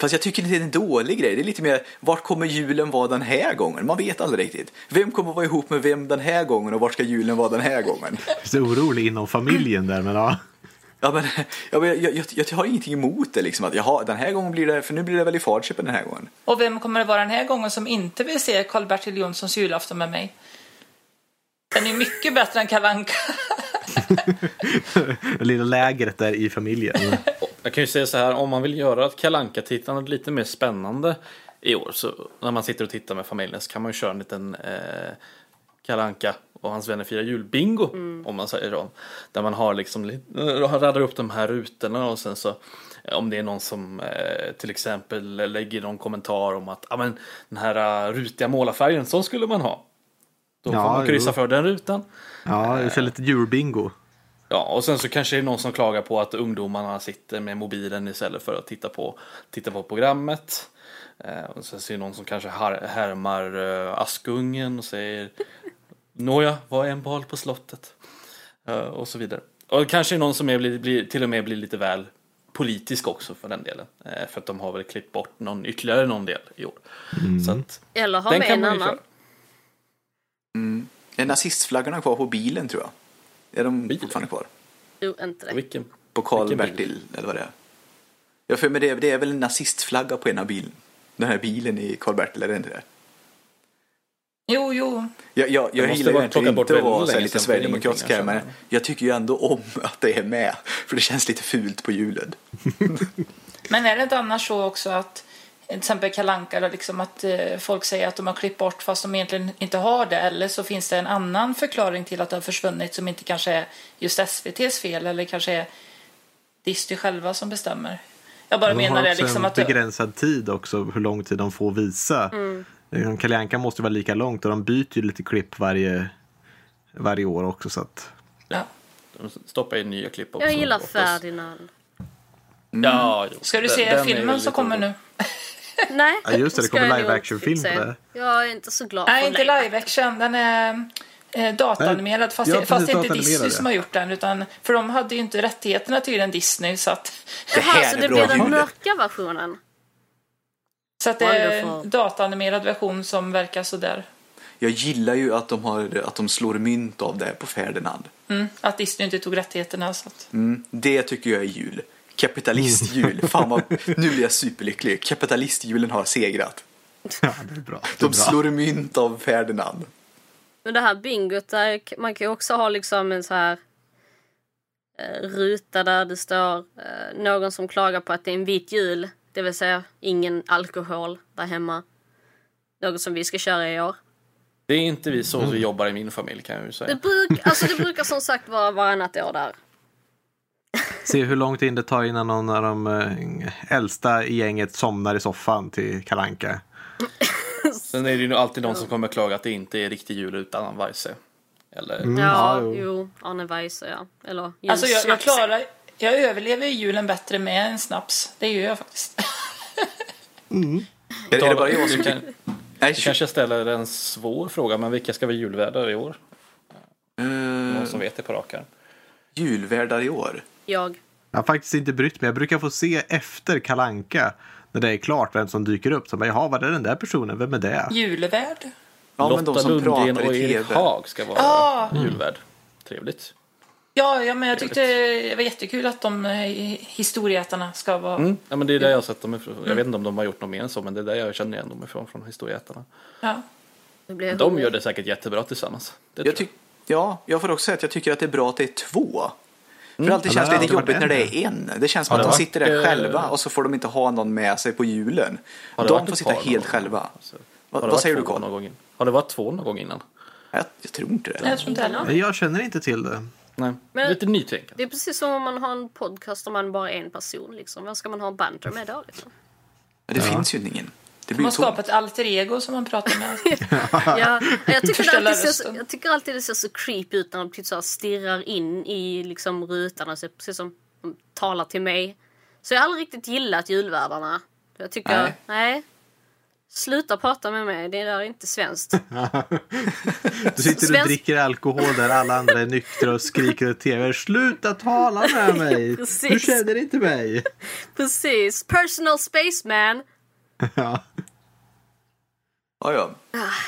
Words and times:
fast 0.00 0.12
jag 0.12 0.22
tycker 0.22 0.42
inte 0.42 0.54
det 0.54 0.60
är 0.60 0.64
en 0.64 0.70
dålig 0.70 1.18
grej. 1.18 1.36
Det 1.36 1.42
är 1.42 1.44
lite 1.44 1.62
mer, 1.62 1.82
vart 2.00 2.22
kommer 2.22 2.46
julen 2.46 2.90
vara 2.90 3.08
den 3.08 3.22
här 3.22 3.54
gången? 3.54 3.86
Man 3.86 3.96
vet 3.96 4.20
aldrig 4.20 4.46
riktigt. 4.46 4.72
Vem 4.88 5.10
kommer 5.10 5.32
vara 5.32 5.44
ihop 5.44 5.70
med 5.70 5.82
vem 5.82 6.08
den 6.08 6.20
här 6.20 6.44
gången 6.44 6.74
och 6.74 6.80
vart 6.80 6.92
ska 6.92 7.02
julen 7.02 7.36
vara 7.36 7.48
den 7.48 7.60
här 7.60 7.82
gången? 7.82 8.16
så 8.44 8.58
orolig 8.58 9.06
inom 9.06 9.26
familjen 9.28 9.86
där, 9.86 10.02
men 10.02 10.14
ja. 10.14 10.36
Ja, 11.02 11.12
men, 11.12 11.24
ja, 11.70 11.80
men 11.80 12.02
jag, 12.02 12.14
jag, 12.14 12.26
jag 12.34 12.56
har 12.56 12.64
ingenting 12.64 12.92
emot 12.92 13.34
det 13.34 13.42
liksom. 13.42 13.66
Att, 13.66 13.74
jaha, 13.74 14.04
den 14.04 14.16
här 14.16 14.32
gången 14.32 14.52
blir 14.52 14.66
det, 14.66 14.82
för 14.82 14.94
nu 14.94 15.02
blir 15.02 15.16
det 15.16 15.24
väl 15.24 15.36
i 15.36 15.40
Falköping 15.40 15.84
den 15.84 15.94
här 15.94 16.04
gången. 16.04 16.28
Och 16.44 16.60
vem 16.60 16.80
kommer 16.80 17.00
det 17.00 17.06
vara 17.06 17.20
den 17.20 17.30
här 17.30 17.44
gången 17.44 17.70
som 17.70 17.86
inte 17.86 18.24
vill 18.24 18.40
se 18.40 18.62
Karl-Bertil 18.62 19.16
Jonssons 19.16 19.56
julafton 19.56 19.98
med 19.98 20.10
mig? 20.10 20.34
Den 21.74 21.86
är 21.86 21.94
mycket 21.94 22.34
bättre 22.34 22.60
än 22.60 22.66
Kalanka. 22.66 23.12
Det 25.38 25.44
lilla 25.44 25.64
lägret 25.64 26.18
där 26.18 26.32
i 26.32 26.50
familjen. 26.50 26.96
Jag 27.62 27.72
kan 27.72 27.82
ju 27.82 27.86
säga 27.86 28.06
så 28.06 28.16
här, 28.16 28.34
om 28.34 28.48
man 28.50 28.62
vill 28.62 28.78
göra 28.78 29.04
att 29.04 29.16
kalanka 29.16 29.62
tittandet 29.62 30.08
lite 30.08 30.30
mer 30.30 30.44
spännande 30.44 31.16
i 31.60 31.74
år, 31.74 31.90
så 31.92 32.12
när 32.40 32.50
man 32.50 32.62
sitter 32.62 32.84
och 32.84 32.90
tittar 32.90 33.14
med 33.14 33.26
familjen 33.26 33.60
så 33.60 33.70
kan 33.70 33.82
man 33.82 33.88
ju 33.88 33.92
köra 33.92 34.10
en 34.10 34.18
liten 34.18 34.54
eh, 34.54 35.10
kalanka 35.86 36.34
och 36.60 36.70
hans 36.70 36.88
vänner 36.88 37.04
firar 37.04 37.22
julbingo, 37.22 37.90
om 38.24 38.36
man 38.36 38.48
säger 38.48 38.70
så. 38.70 38.88
Där 39.32 39.42
man 39.42 39.54
har 39.54 39.74
liksom, 39.74 40.10
eh, 40.10 40.44
radar 40.44 41.00
upp 41.00 41.16
de 41.16 41.30
här 41.30 41.48
rutorna 41.48 42.08
och 42.10 42.18
sen 42.18 42.36
så 42.36 42.48
eh, 43.04 43.14
om 43.14 43.30
det 43.30 43.36
är 43.36 43.42
någon 43.42 43.60
som 43.60 44.00
eh, 44.00 44.52
till 44.58 44.70
exempel 44.70 45.52
lägger 45.52 45.80
någon 45.80 45.98
kommentar 45.98 46.54
om 46.54 46.68
att 46.68 46.86
ah, 46.90 46.96
men, 46.96 47.18
den 47.48 47.58
här 47.58 48.08
uh, 48.08 48.14
rutiga 48.14 48.48
målarfärgen, 48.48 49.06
så 49.06 49.22
skulle 49.22 49.46
man 49.46 49.60
ha. 49.60 49.86
Då 50.64 50.72
Ja, 50.72 50.82
får 50.82 50.90
man 50.90 51.06
kryssa 51.06 51.30
jo. 51.30 51.32
för 51.32 51.48
den 51.48 51.64
rutan. 51.64 52.04
Ja, 52.44 52.76
det 52.76 52.94
kör 52.94 53.02
lite 53.02 53.22
julbingo. 53.22 53.90
Ja, 54.52 54.62
och 54.62 54.84
sen 54.84 54.98
så 54.98 55.08
kanske 55.08 55.36
det 55.36 55.40
är 55.40 55.42
någon 55.42 55.58
som 55.58 55.72
klagar 55.72 56.02
på 56.02 56.20
att 56.20 56.34
ungdomarna 56.34 57.00
sitter 57.00 57.40
med 57.40 57.56
mobilen 57.56 58.08
istället 58.08 58.42
för 58.42 58.54
att 58.54 58.66
titta 58.66 58.88
på, 58.88 59.18
titta 59.50 59.70
på 59.70 59.82
programmet. 59.82 60.70
Eh, 61.18 61.44
och 61.44 61.64
sen 61.64 61.80
så 61.80 61.92
är 61.92 61.98
det 61.98 62.04
någon 62.04 62.14
som 62.14 62.24
kanske 62.24 62.48
har, 62.48 62.72
härmar 62.72 63.56
eh, 63.86 63.98
Askungen 63.98 64.78
och 64.78 64.84
säger 64.84 65.30
Nåja, 66.12 66.58
vad 66.68 66.86
är 66.86 66.90
en 66.90 67.02
bal 67.02 67.24
på 67.24 67.36
slottet? 67.36 67.94
Eh, 68.66 68.78
och 68.78 69.08
så 69.08 69.18
vidare. 69.18 69.40
Och 69.68 69.88
kanske 69.88 70.14
är 70.14 70.18
någon 70.18 70.34
som 70.34 70.48
är, 70.48 70.58
blir, 70.58 70.78
blir, 70.78 71.04
till 71.04 71.22
och 71.22 71.28
med 71.28 71.44
blir 71.44 71.56
lite 71.56 71.76
väl 71.76 72.06
politisk 72.52 73.08
också 73.08 73.34
för 73.34 73.48
den 73.48 73.62
delen. 73.62 73.86
Eh, 74.04 74.28
för 74.28 74.40
att 74.40 74.46
de 74.46 74.60
har 74.60 74.72
väl 74.72 74.84
klippt 74.84 75.12
bort 75.12 75.32
någon, 75.38 75.66
ytterligare 75.66 76.06
någon 76.06 76.26
del 76.26 76.40
i 76.56 76.64
år. 76.64 76.78
Så 77.46 77.52
att, 77.52 77.80
Eller 77.94 78.20
ha 78.20 78.30
den 78.30 78.38
med 78.38 78.50
en 78.50 78.64
annan. 78.64 78.88
köra. 78.88 78.98
Är 81.16 81.26
nazistflaggorna 81.26 82.00
kvar 82.00 82.16
på 82.16 82.26
bilen 82.26 82.68
tror 82.68 82.82
jag? 82.82 82.90
Är 83.52 83.64
de 83.64 83.88
Bilen? 83.88 84.00
fortfarande 84.00 84.28
kvar? 84.28 84.46
Jo, 85.00 85.14
inte 85.22 85.46
det. 85.46 85.54
Vilken? 85.54 85.84
På 86.12 86.22
Karl 86.22 86.48
Vilken 86.48 86.66
bil? 86.66 86.76
Bertil 86.76 86.98
eller 87.14 87.26
vad 87.26 87.36
det 87.36 87.40
är? 87.40 87.50
Ja, 88.46 88.56
för 88.56 88.68
mig 88.68 88.80
det, 88.80 88.94
det 88.94 89.10
är 89.10 89.18
väl 89.18 89.30
en 89.30 89.40
nazistflagga 89.40 90.16
på 90.16 90.28
ena 90.28 90.44
bilen. 90.44 90.72
Den 91.16 91.28
här 91.28 91.38
bilen 91.38 91.78
i 91.78 91.96
Karl 92.00 92.14
Bertil, 92.14 92.42
är 92.42 92.48
det 92.48 92.56
inte 92.56 92.68
det? 92.68 92.82
Jo, 94.46 94.72
jo. 94.72 95.08
Jag, 95.34 95.50
jag, 95.50 95.70
jag 95.72 95.94
gillar 95.94 96.12
vara 96.12 96.22
egentligen 96.22 96.58
inte 96.58 96.76
att 96.76 96.84
vara 96.84 97.06
så 97.06 97.20
lite 97.20 97.38
sverigedemokratisk 97.38 98.08
här, 98.08 98.22
men 98.22 98.34
jag 98.34 98.44
jag 98.68 98.84
tycker 98.84 99.06
ju 99.06 99.12
ändå 99.12 99.36
om 99.36 99.60
att 99.82 100.00
det 100.00 100.18
är 100.18 100.22
med. 100.22 100.56
För 100.64 100.96
det 100.96 101.02
känns 101.02 101.28
lite 101.28 101.42
fult 101.42 101.82
på 101.82 101.92
julen. 101.92 102.34
Men 103.68 103.86
är 103.86 103.96
det 103.96 104.02
inte 104.02 104.18
annars 104.18 104.48
så 104.48 104.64
också 104.64 104.90
att 104.90 105.24
till 105.70 105.78
exempel 105.78 106.12
Kalanka 106.12 106.68
liksom 106.68 107.00
att 107.00 107.24
eh, 107.24 107.58
folk 107.58 107.84
säger 107.84 108.08
att 108.08 108.16
de 108.16 108.26
har 108.26 108.34
klippt 108.34 108.58
bort 108.58 108.82
fast 108.82 109.02
de 109.02 109.14
egentligen 109.14 109.50
inte 109.58 109.78
har 109.78 110.06
det 110.06 110.16
eller 110.16 110.48
så 110.48 110.62
finns 110.62 110.88
det 110.88 110.98
en 110.98 111.06
annan 111.06 111.54
förklaring 111.54 112.04
till 112.04 112.20
att 112.20 112.30
det 112.30 112.36
har 112.36 112.40
försvunnit 112.40 112.94
som 112.94 113.08
inte 113.08 113.24
kanske 113.24 113.52
är 113.52 113.68
just 113.98 114.18
SVTs 114.18 114.78
fel 114.78 115.06
eller 115.06 115.24
kanske 115.24 115.52
är 115.52 115.66
Disney 116.64 116.96
själva 116.96 117.34
som 117.34 117.48
bestämmer. 117.48 117.98
Jag 118.48 118.60
bara 118.60 118.70
De 118.70 118.76
menar 118.76 118.96
har 118.96 119.02
det 119.02 119.14
liksom 119.14 119.36
en 119.36 119.44
att 119.44 119.54
begränsad 119.54 120.14
tid 120.14 120.48
också 120.48 120.84
hur 120.84 121.00
lång 121.00 121.24
tid 121.24 121.38
de 121.38 121.52
får 121.52 121.72
visa. 121.72 122.30
Mm. 122.32 123.16
Kalle 123.18 123.36
Anka 123.36 123.58
måste 123.58 123.82
vara 123.82 123.92
lika 123.92 124.14
långt 124.14 124.44
och 124.44 124.50
de 124.50 124.64
byter 124.64 124.96
ju 124.96 125.02
lite 125.02 125.22
klipp 125.22 125.58
varje, 125.58 126.08
varje 126.92 127.24
år 127.24 127.44
också. 127.44 127.70
Så 127.70 127.80
att, 127.80 128.08
ja. 128.48 128.66
De 129.18 129.30
stoppar 129.46 129.76
in 129.76 129.90
nya 129.90 130.08
klipp 130.08 130.34
också. 130.34 130.48
Jag 130.48 130.56
gillar. 130.56 130.78
Ferdinand. 130.78 131.68
Ja, 132.70 133.28
jo. 133.32 133.38
Ska 133.40 133.60
du 133.60 133.68
se 133.68 133.94
den 133.94 134.04
filmen 134.04 134.40
som 134.40 134.52
kommer 134.52 134.78
nu? 134.78 134.92
Nej, 135.90 136.14
Ja, 136.24 136.32
just 136.32 136.56
det, 136.56 136.62
det 136.62 136.68
kommer 136.68 136.98
live 136.98 137.12
action-film 137.12 137.56
inte 137.56 137.70
på 137.70 137.84
det. 137.84 137.94
Jag 138.12 138.46
är 138.46 138.50
inte 138.52 138.70
så 138.70 138.84
glad 138.86 139.06
Nej, 139.08 139.26
inte 139.26 139.38
live 139.44 139.78
action. 139.78 140.18
Den 140.18 140.34
är 140.34 140.88
eh, 141.32 141.54
datanimerad. 141.54 142.32
Fast, 142.32 142.50
Ja, 142.50 142.62
fast 142.66 142.86
det 142.86 142.92
är 142.92 142.96
inte 142.96 143.14
Disney 143.14 143.32
datanimerad, 143.34 143.52
som 143.52 143.66
har 143.66 143.72
gjort 143.72 143.92
den. 143.92 144.10
Utan, 144.10 144.44
för 144.62 144.72
de 144.72 144.90
hade 144.90 145.14
ju 145.14 145.20
inte 145.20 145.42
rättigheterna 145.42 146.00
till 146.00 146.18
den 146.18 146.30
Disney. 146.30 146.76
Så 146.76 146.90
att, 146.90 147.04
Det 147.54 147.60
Jaha, 147.60 147.72
här 147.72 147.90
så 147.90 147.96
är 147.96 148.00
det 148.00 148.08
blir 148.08 148.26
den 148.26 148.50
mörka 148.50 148.94
versionen. 148.98 149.58
så 151.04 151.10
att 151.10 151.18
det 151.18 151.24
är 151.24 151.50
en 151.60 151.66
Wonderful. 151.68 151.90
dataanimerad 151.90 152.64
version 152.64 153.04
som 153.04 153.32
verkar 153.32 153.62
sådär. 153.62 154.04
Jag 154.58 154.70
gillar 154.70 155.14
ju 155.14 155.34
att 155.34 155.48
de, 155.48 155.64
har, 155.64 156.02
att 156.06 156.14
de 156.14 156.28
slår 156.28 156.54
mynt 156.54 157.02
av 157.02 157.18
det 157.18 157.32
på 157.38 157.46
Ferdinand. 157.46 158.04
Mm, 158.28 158.48
att 158.60 158.78
Disney 158.78 159.04
inte 159.04 159.18
tog 159.18 159.36
rättigheterna. 159.36 159.94
Så 159.94 160.08
att, 160.08 160.28
Mm, 160.32 160.64
det 160.70 161.02
tycker 161.02 161.30
jag 161.30 161.40
är 161.40 161.44
jul. 161.44 161.82
Kapitalistjul. 162.20 163.28
Fan 163.28 163.48
vad, 163.48 163.62
nu 163.86 163.94
blir 164.10 164.22
jag 164.22 164.32
superlycklig. 164.32 165.02
Kapitalistjulen 165.02 165.90
har 165.90 166.04
segrat. 166.04 166.64
ja, 167.22 167.34
det 167.48 167.54
är 167.56 167.60
bra. 167.60 167.80
Det 167.82 167.88
är 167.88 167.98
De 167.98 168.06
bra. 168.06 168.12
slår 168.12 168.44
mynt 168.44 168.96
av 168.98 169.18
Ferdinand. 169.18 169.84
Men 170.64 170.74
det 170.74 170.80
här 170.80 170.94
bingot, 170.94 171.48
där, 171.48 171.80
man 171.98 172.14
kan 172.14 172.24
ju 172.24 172.30
också 172.30 172.54
ha 172.54 172.68
liksom 172.68 173.12
en 173.12 173.22
så 173.22 173.34
här 173.34 173.58
eh, 174.98 175.28
ruta 175.28 175.84
där 175.84 176.04
det 176.04 176.16
står 176.16 176.56
eh, 176.58 177.18
någon 177.22 177.52
som 177.52 177.68
klagar 177.68 178.00
på 178.00 178.12
att 178.12 178.24
det 178.24 178.30
är 178.30 178.34
en 178.34 178.44
vit 178.44 178.72
jul. 178.72 179.08
Det 179.32 179.42
vill 179.42 179.54
säga 179.54 179.84
ingen 180.00 180.42
alkohol 180.46 181.18
där 181.34 181.44
hemma. 181.46 181.82
Något 182.82 183.00
som 183.00 183.14
vi 183.14 183.24
ska 183.24 183.38
köra 183.38 183.70
i 183.72 183.80
år. 183.80 183.96
Det 184.66 184.74
är 184.74 184.78
inte 184.78 185.10
vi 185.10 185.24
så 185.24 185.46
vi 185.46 185.58
jobbar 185.58 185.86
i 185.86 185.92
min 185.92 186.10
familj 186.10 186.42
kan 186.42 186.56
jag 186.56 186.62
ju 186.64 186.68
Det, 186.70 186.74
säga. 186.76 186.94
bruk, 186.94 187.40
alltså 187.46 187.66
det 187.66 187.76
brukar 187.76 188.04
som 188.04 188.20
sagt 188.20 188.48
vara 188.48 188.70
varannat 188.70 189.16
år 189.16 189.32
där. 189.32 189.52
Se 191.04 191.24
hur 191.24 191.36
lång 191.36 191.58
tid 191.58 191.74
det 191.74 191.82
tar 191.82 192.04
innan 192.04 192.26
någon 192.26 192.48
av 192.48 192.62
de 192.62 192.86
eh, 192.86 193.72
äldsta 193.76 194.24
i 194.24 194.36
gänget 194.36 194.74
somnar 194.74 195.14
i 195.14 195.20
soffan 195.20 195.70
till 195.70 196.04
Kalanka. 196.04 196.60
Sen 197.82 198.06
är 198.06 198.10
det 198.10 198.22
ju 198.22 198.34
alltid 198.34 198.62
någon 198.62 198.76
som 198.76 198.86
kommer 198.88 199.08
klaga 199.08 199.34
att 199.34 199.42
det 199.42 199.50
inte 199.50 199.78
är 199.78 199.90
riktig 199.90 200.16
jul 200.16 200.34
utan 200.34 200.64
Anna 200.64 200.84
Weise. 200.84 201.14
Eller 201.76 201.94
ja, 201.94 202.02
Mm, 202.02 202.18
ja, 202.18 202.60
jo. 202.62 202.74
jo. 202.74 203.10
Arne 203.22 203.44
Weise 203.44 203.88
ja. 203.90 204.28
Eller 204.30 204.52
alltså 204.68 204.86
jag, 204.86 205.06
jag 205.06 205.20
klarar... 205.20 205.62
Jag 205.98 206.14
överlever 206.14 206.66
ju 206.66 206.72
julen 206.72 207.06
bättre 207.06 207.38
med 207.38 207.70
en 207.70 207.78
snaps. 207.78 208.34
Det 208.38 208.48
gör 208.48 208.68
jag 208.68 208.78
faktiskt. 208.78 209.20
Är, 211.30 211.44
är 211.44 211.48
det 211.48 211.54
bara 211.54 211.70
jag 211.70 211.90
som... 211.90 212.02
kan, 212.02 212.20
Nej, 212.78 212.92
du 212.92 213.02
kanske 213.02 213.26
ställer 213.26 213.66
en 213.66 213.86
svår 213.86 214.48
fråga, 214.48 214.78
men 214.78 214.90
vilka 214.90 215.12
ska 215.12 215.26
vara 215.26 215.36
julvärdar 215.36 215.90
i 215.90 215.94
år? 215.94 216.16
Någon 217.16 217.86
som 217.86 218.00
uh, 218.00 218.04
vet 218.04 218.16
det 218.16 218.22
på 218.22 218.32
rak 218.32 218.54
arm? 218.54 218.64
julvärdar 219.34 220.02
i 220.02 220.08
år. 220.08 220.44
Jag. 220.70 220.98
Jag 221.30 221.38
har 221.38 221.44
faktiskt 221.44 221.74
inte 221.74 221.92
brytt 221.92 222.20
mig. 222.20 222.28
Jag 222.28 222.34
brukar 222.34 222.58
få 222.58 222.70
se 222.70 223.02
efter 223.08 223.58
Kalanka 223.58 224.34
när 224.72 224.80
det 224.80 224.88
är 224.90 224.96
klart 224.96 225.34
vem 225.34 225.48
som 225.48 225.64
dyker 225.64 225.90
upp. 225.90 226.08
Så 226.08 226.16
bara, 226.16 226.26
jaha, 226.26 226.48
vad 226.48 226.62
är 226.64 226.70
den 226.70 226.82
där 226.82 226.94
personen? 226.96 227.38
Vem 227.38 227.54
är 227.54 227.58
det? 227.58 227.88
Julvärd. 227.90 228.58
Ja, 229.16 229.28
men 229.36 229.44
de 229.44 229.50
Lotta 229.50 229.60
som 229.60 229.70
Lundgren 229.70 230.16
pratar 230.16 230.28
och 230.30 230.34
i 230.36 230.52
Erik. 230.52 230.70
Haag 230.70 231.08
ska 231.08 231.24
vara 231.24 231.38
Ah. 231.40 231.88
julvärd. 231.94 232.34
Trevligt. 232.88 233.34
Ja, 233.94 234.24
ja, 234.24 234.34
men 234.34 234.48
jag 234.48 234.58
tyckte 234.58 234.80
det 234.86 235.34
var 235.36 235.42
jättekul 235.42 235.86
att 235.86 236.00
de 236.00 236.26
eh, 236.26 236.32
historieätarna 236.78 237.72
ska 237.72 237.98
vara... 237.98 238.14
Mm. 238.16 238.36
Ja, 238.48 238.56
men 238.56 238.66
det 238.66 238.74
är 238.74 238.78
där 238.78 238.88
jag 238.88 238.96
har 238.96 239.02
sett 239.02 239.22
dem 239.22 239.34
ifrån. 239.34 239.54
Jag 239.66 239.74
vet 239.74 239.86
inte 239.86 239.96
om 239.96 240.02
de 240.02 240.18
har 240.18 240.24
gjort 240.24 240.40
något 240.40 240.50
mer 240.50 240.62
än 240.62 240.68
så, 240.68 240.82
men 240.82 240.94
det 240.94 241.00
är 241.00 241.04
där 241.04 241.14
jag 241.14 241.34
känner 241.34 241.56
igen 241.56 241.68
dem 241.68 241.84
ifrån, 241.84 242.06
från 242.06 242.26
historieätarna. 242.26 242.84
Ja. 243.20 243.42
Jag 244.06 244.16
De 244.18 244.44
hungrig. 244.44 244.62
gör 244.64 244.70
det 244.70 244.80
säkert 244.80 245.06
jättebra 245.06 245.42
tillsammans. 245.42 245.94
Det 246.14 246.22
Jag 246.26 246.36
tyck, 246.36 246.50
ja, 246.86 247.22
jag 247.26 247.40
får 247.40 247.50
också 247.50 247.64
säga 247.64 247.74
att 247.74 247.82
jag 247.82 247.90
tycker 247.90 248.12
att 248.12 248.18
det 248.18 248.26
är 248.26 248.30
bra 248.30 248.48
att 248.48 248.56
det 248.56 248.64
är 248.64 248.74
två. 248.74 249.30
För 250.04 250.08
det 250.08 250.14
alltid 250.14 250.32
Ja, 250.32 250.34
känns 250.34 250.50
det 250.50 250.58
lite 250.60 250.72
jobbigt 250.74 251.00
när 251.00 251.08
det 251.08 251.36
är 251.36 251.46
en. 251.46 251.70
Det 251.78 251.88
känns 251.88 252.08
som 252.08 252.16
att 252.16 252.22
de 252.22 252.32
sitter 252.32 252.60
där 252.60 252.76
eh, 252.78 252.84
själva 252.84 253.28
och 253.28 253.40
så 253.40 253.50
får 253.50 253.62
de 253.62 253.74
inte 253.74 253.86
ha 253.86 254.10
någon 254.10 254.34
med 254.34 254.60
sig 254.60 254.72
på 254.72 254.84
julen. 254.84 255.38
De 255.76 256.06
får 256.06 256.16
sitta 256.16 256.32
helt 256.32 256.66
själva. 256.66 257.08
Alltså, 257.14 257.36
Vad- 257.70 258.00
säger 258.00 258.16
du, 258.16 258.64
in- 258.64 258.72
Har 258.96 259.04
det 259.04 259.10
varit 259.10 259.28
två 259.28 259.50
någon 259.50 259.64
gång 259.64 259.78
innan? 259.78 260.02
Jag, 260.50 260.64
jag 260.82 260.92
tror 260.92 261.08
inte 261.10 261.30
det. 261.30 261.48
Jag 261.48 261.58
tror 261.58 261.70
inte 261.70 261.82
heller. 261.82 262.10
Jag 262.10 262.34
känner 262.34 262.60
inte 262.60 262.80
till 262.80 263.02
det. 263.02 263.22
Nej, 263.56 263.72
Men- 263.92 264.08
lite 264.08 264.26
nytänkande. 264.26 264.74
Det 264.76 264.82
är 264.82 264.86
precis 264.86 265.18
som 265.18 265.30
om 265.30 265.42
man 265.42 265.62
har 265.62 265.72
en 265.72 265.88
podcast 265.88 266.46
om 266.46 266.52
man 266.52 266.72
bara 266.72 266.90
är 266.90 267.00
en 267.04 267.10
person. 267.10 267.54
Liksom. 267.56 267.84
Vem 267.84 267.94
ska 267.94 268.08
man 268.08 268.20
ha 268.20 268.30
banter 268.30 268.70
med 268.70 268.86
då? 268.86 269.02
Liksom? 269.06 269.30
Men 270.06 270.16
det 270.16 270.22
finns 270.22 270.54
ju 270.54 270.58
ingen. 270.58 270.90
De 271.30 271.34
blir 271.34 271.44
har 271.44 271.50
skapat 271.52 271.78
ett 271.88 271.94
alter 271.94 272.24
ego 272.24 272.60
som 272.60 272.74
man 272.74 272.84
pratar 272.84 273.18
med. 273.18 273.38
Ja, 274.18 274.40
jag, 274.66 274.82
tycker 274.82 275.16
alltid 275.16 275.36
ser, 275.36 275.52
så- 275.52 275.72
jag 275.76 275.88
tycker 275.88 276.10
alltid 276.10 276.34
det 276.34 276.40
ser 276.42 276.54
så 276.54 276.68
creepy 276.68 277.16
ut 277.16 277.32
när 277.32 277.40
de 277.40 277.50
typ 277.50 277.66
så 277.66 277.82
stirrar 277.82 278.48
in 278.48 278.86
i 278.86 279.22
liksom 279.24 279.64
rutan 279.66 280.08
och 280.10 280.18
så, 280.18 280.28
precis 280.28 280.56
som 280.56 280.74
de 281.02 281.16
talar 281.34 281.64
till 281.64 281.82
mig. 281.82 282.16
Så 282.62 282.74
jag 282.74 282.80
har 282.80 282.84
aldrig 282.84 283.02
riktigt 283.02 283.28
gillat 283.28 283.70
julvärdarna. 283.70 284.40
Jag 284.78 284.90
tycker, 284.90 285.22
Nej. 285.22 285.34
nej. 285.46 285.82
Sluta 286.72 287.16
prata 287.16 287.50
med 287.50 287.66
mig, 287.66 287.88
det 287.88 288.04
där 288.04 288.20
är 288.20 288.22
inte 288.22 288.46
svenskt. 288.46 288.94
Du 290.56 290.62
sitter 290.62 290.86
och 290.86 290.94
Svensk- 290.94 291.04
dricker 291.04 291.36
alkohol 291.36 291.94
där 291.96 292.08
alla 292.08 292.34
andra 292.36 292.60
är 292.60 292.66
nyktra 292.66 293.12
och 293.14 293.22
skriker 293.22 293.70
åt 293.70 293.80
tv. 293.80 294.12
Sluta 294.12 294.74
tala 294.74 295.28
med 295.34 295.56
mig! 295.58 295.96
Precis. 295.96 296.30
Du 296.30 296.38
känner 296.40 296.74
inte 296.74 296.96
mig. 296.96 297.44
Precis, 297.96 298.64
personal 298.64 299.18
spaceman. 299.18 300.02
Ja. 300.74 301.02
Ja, 302.84 302.92
ja. 302.92 303.10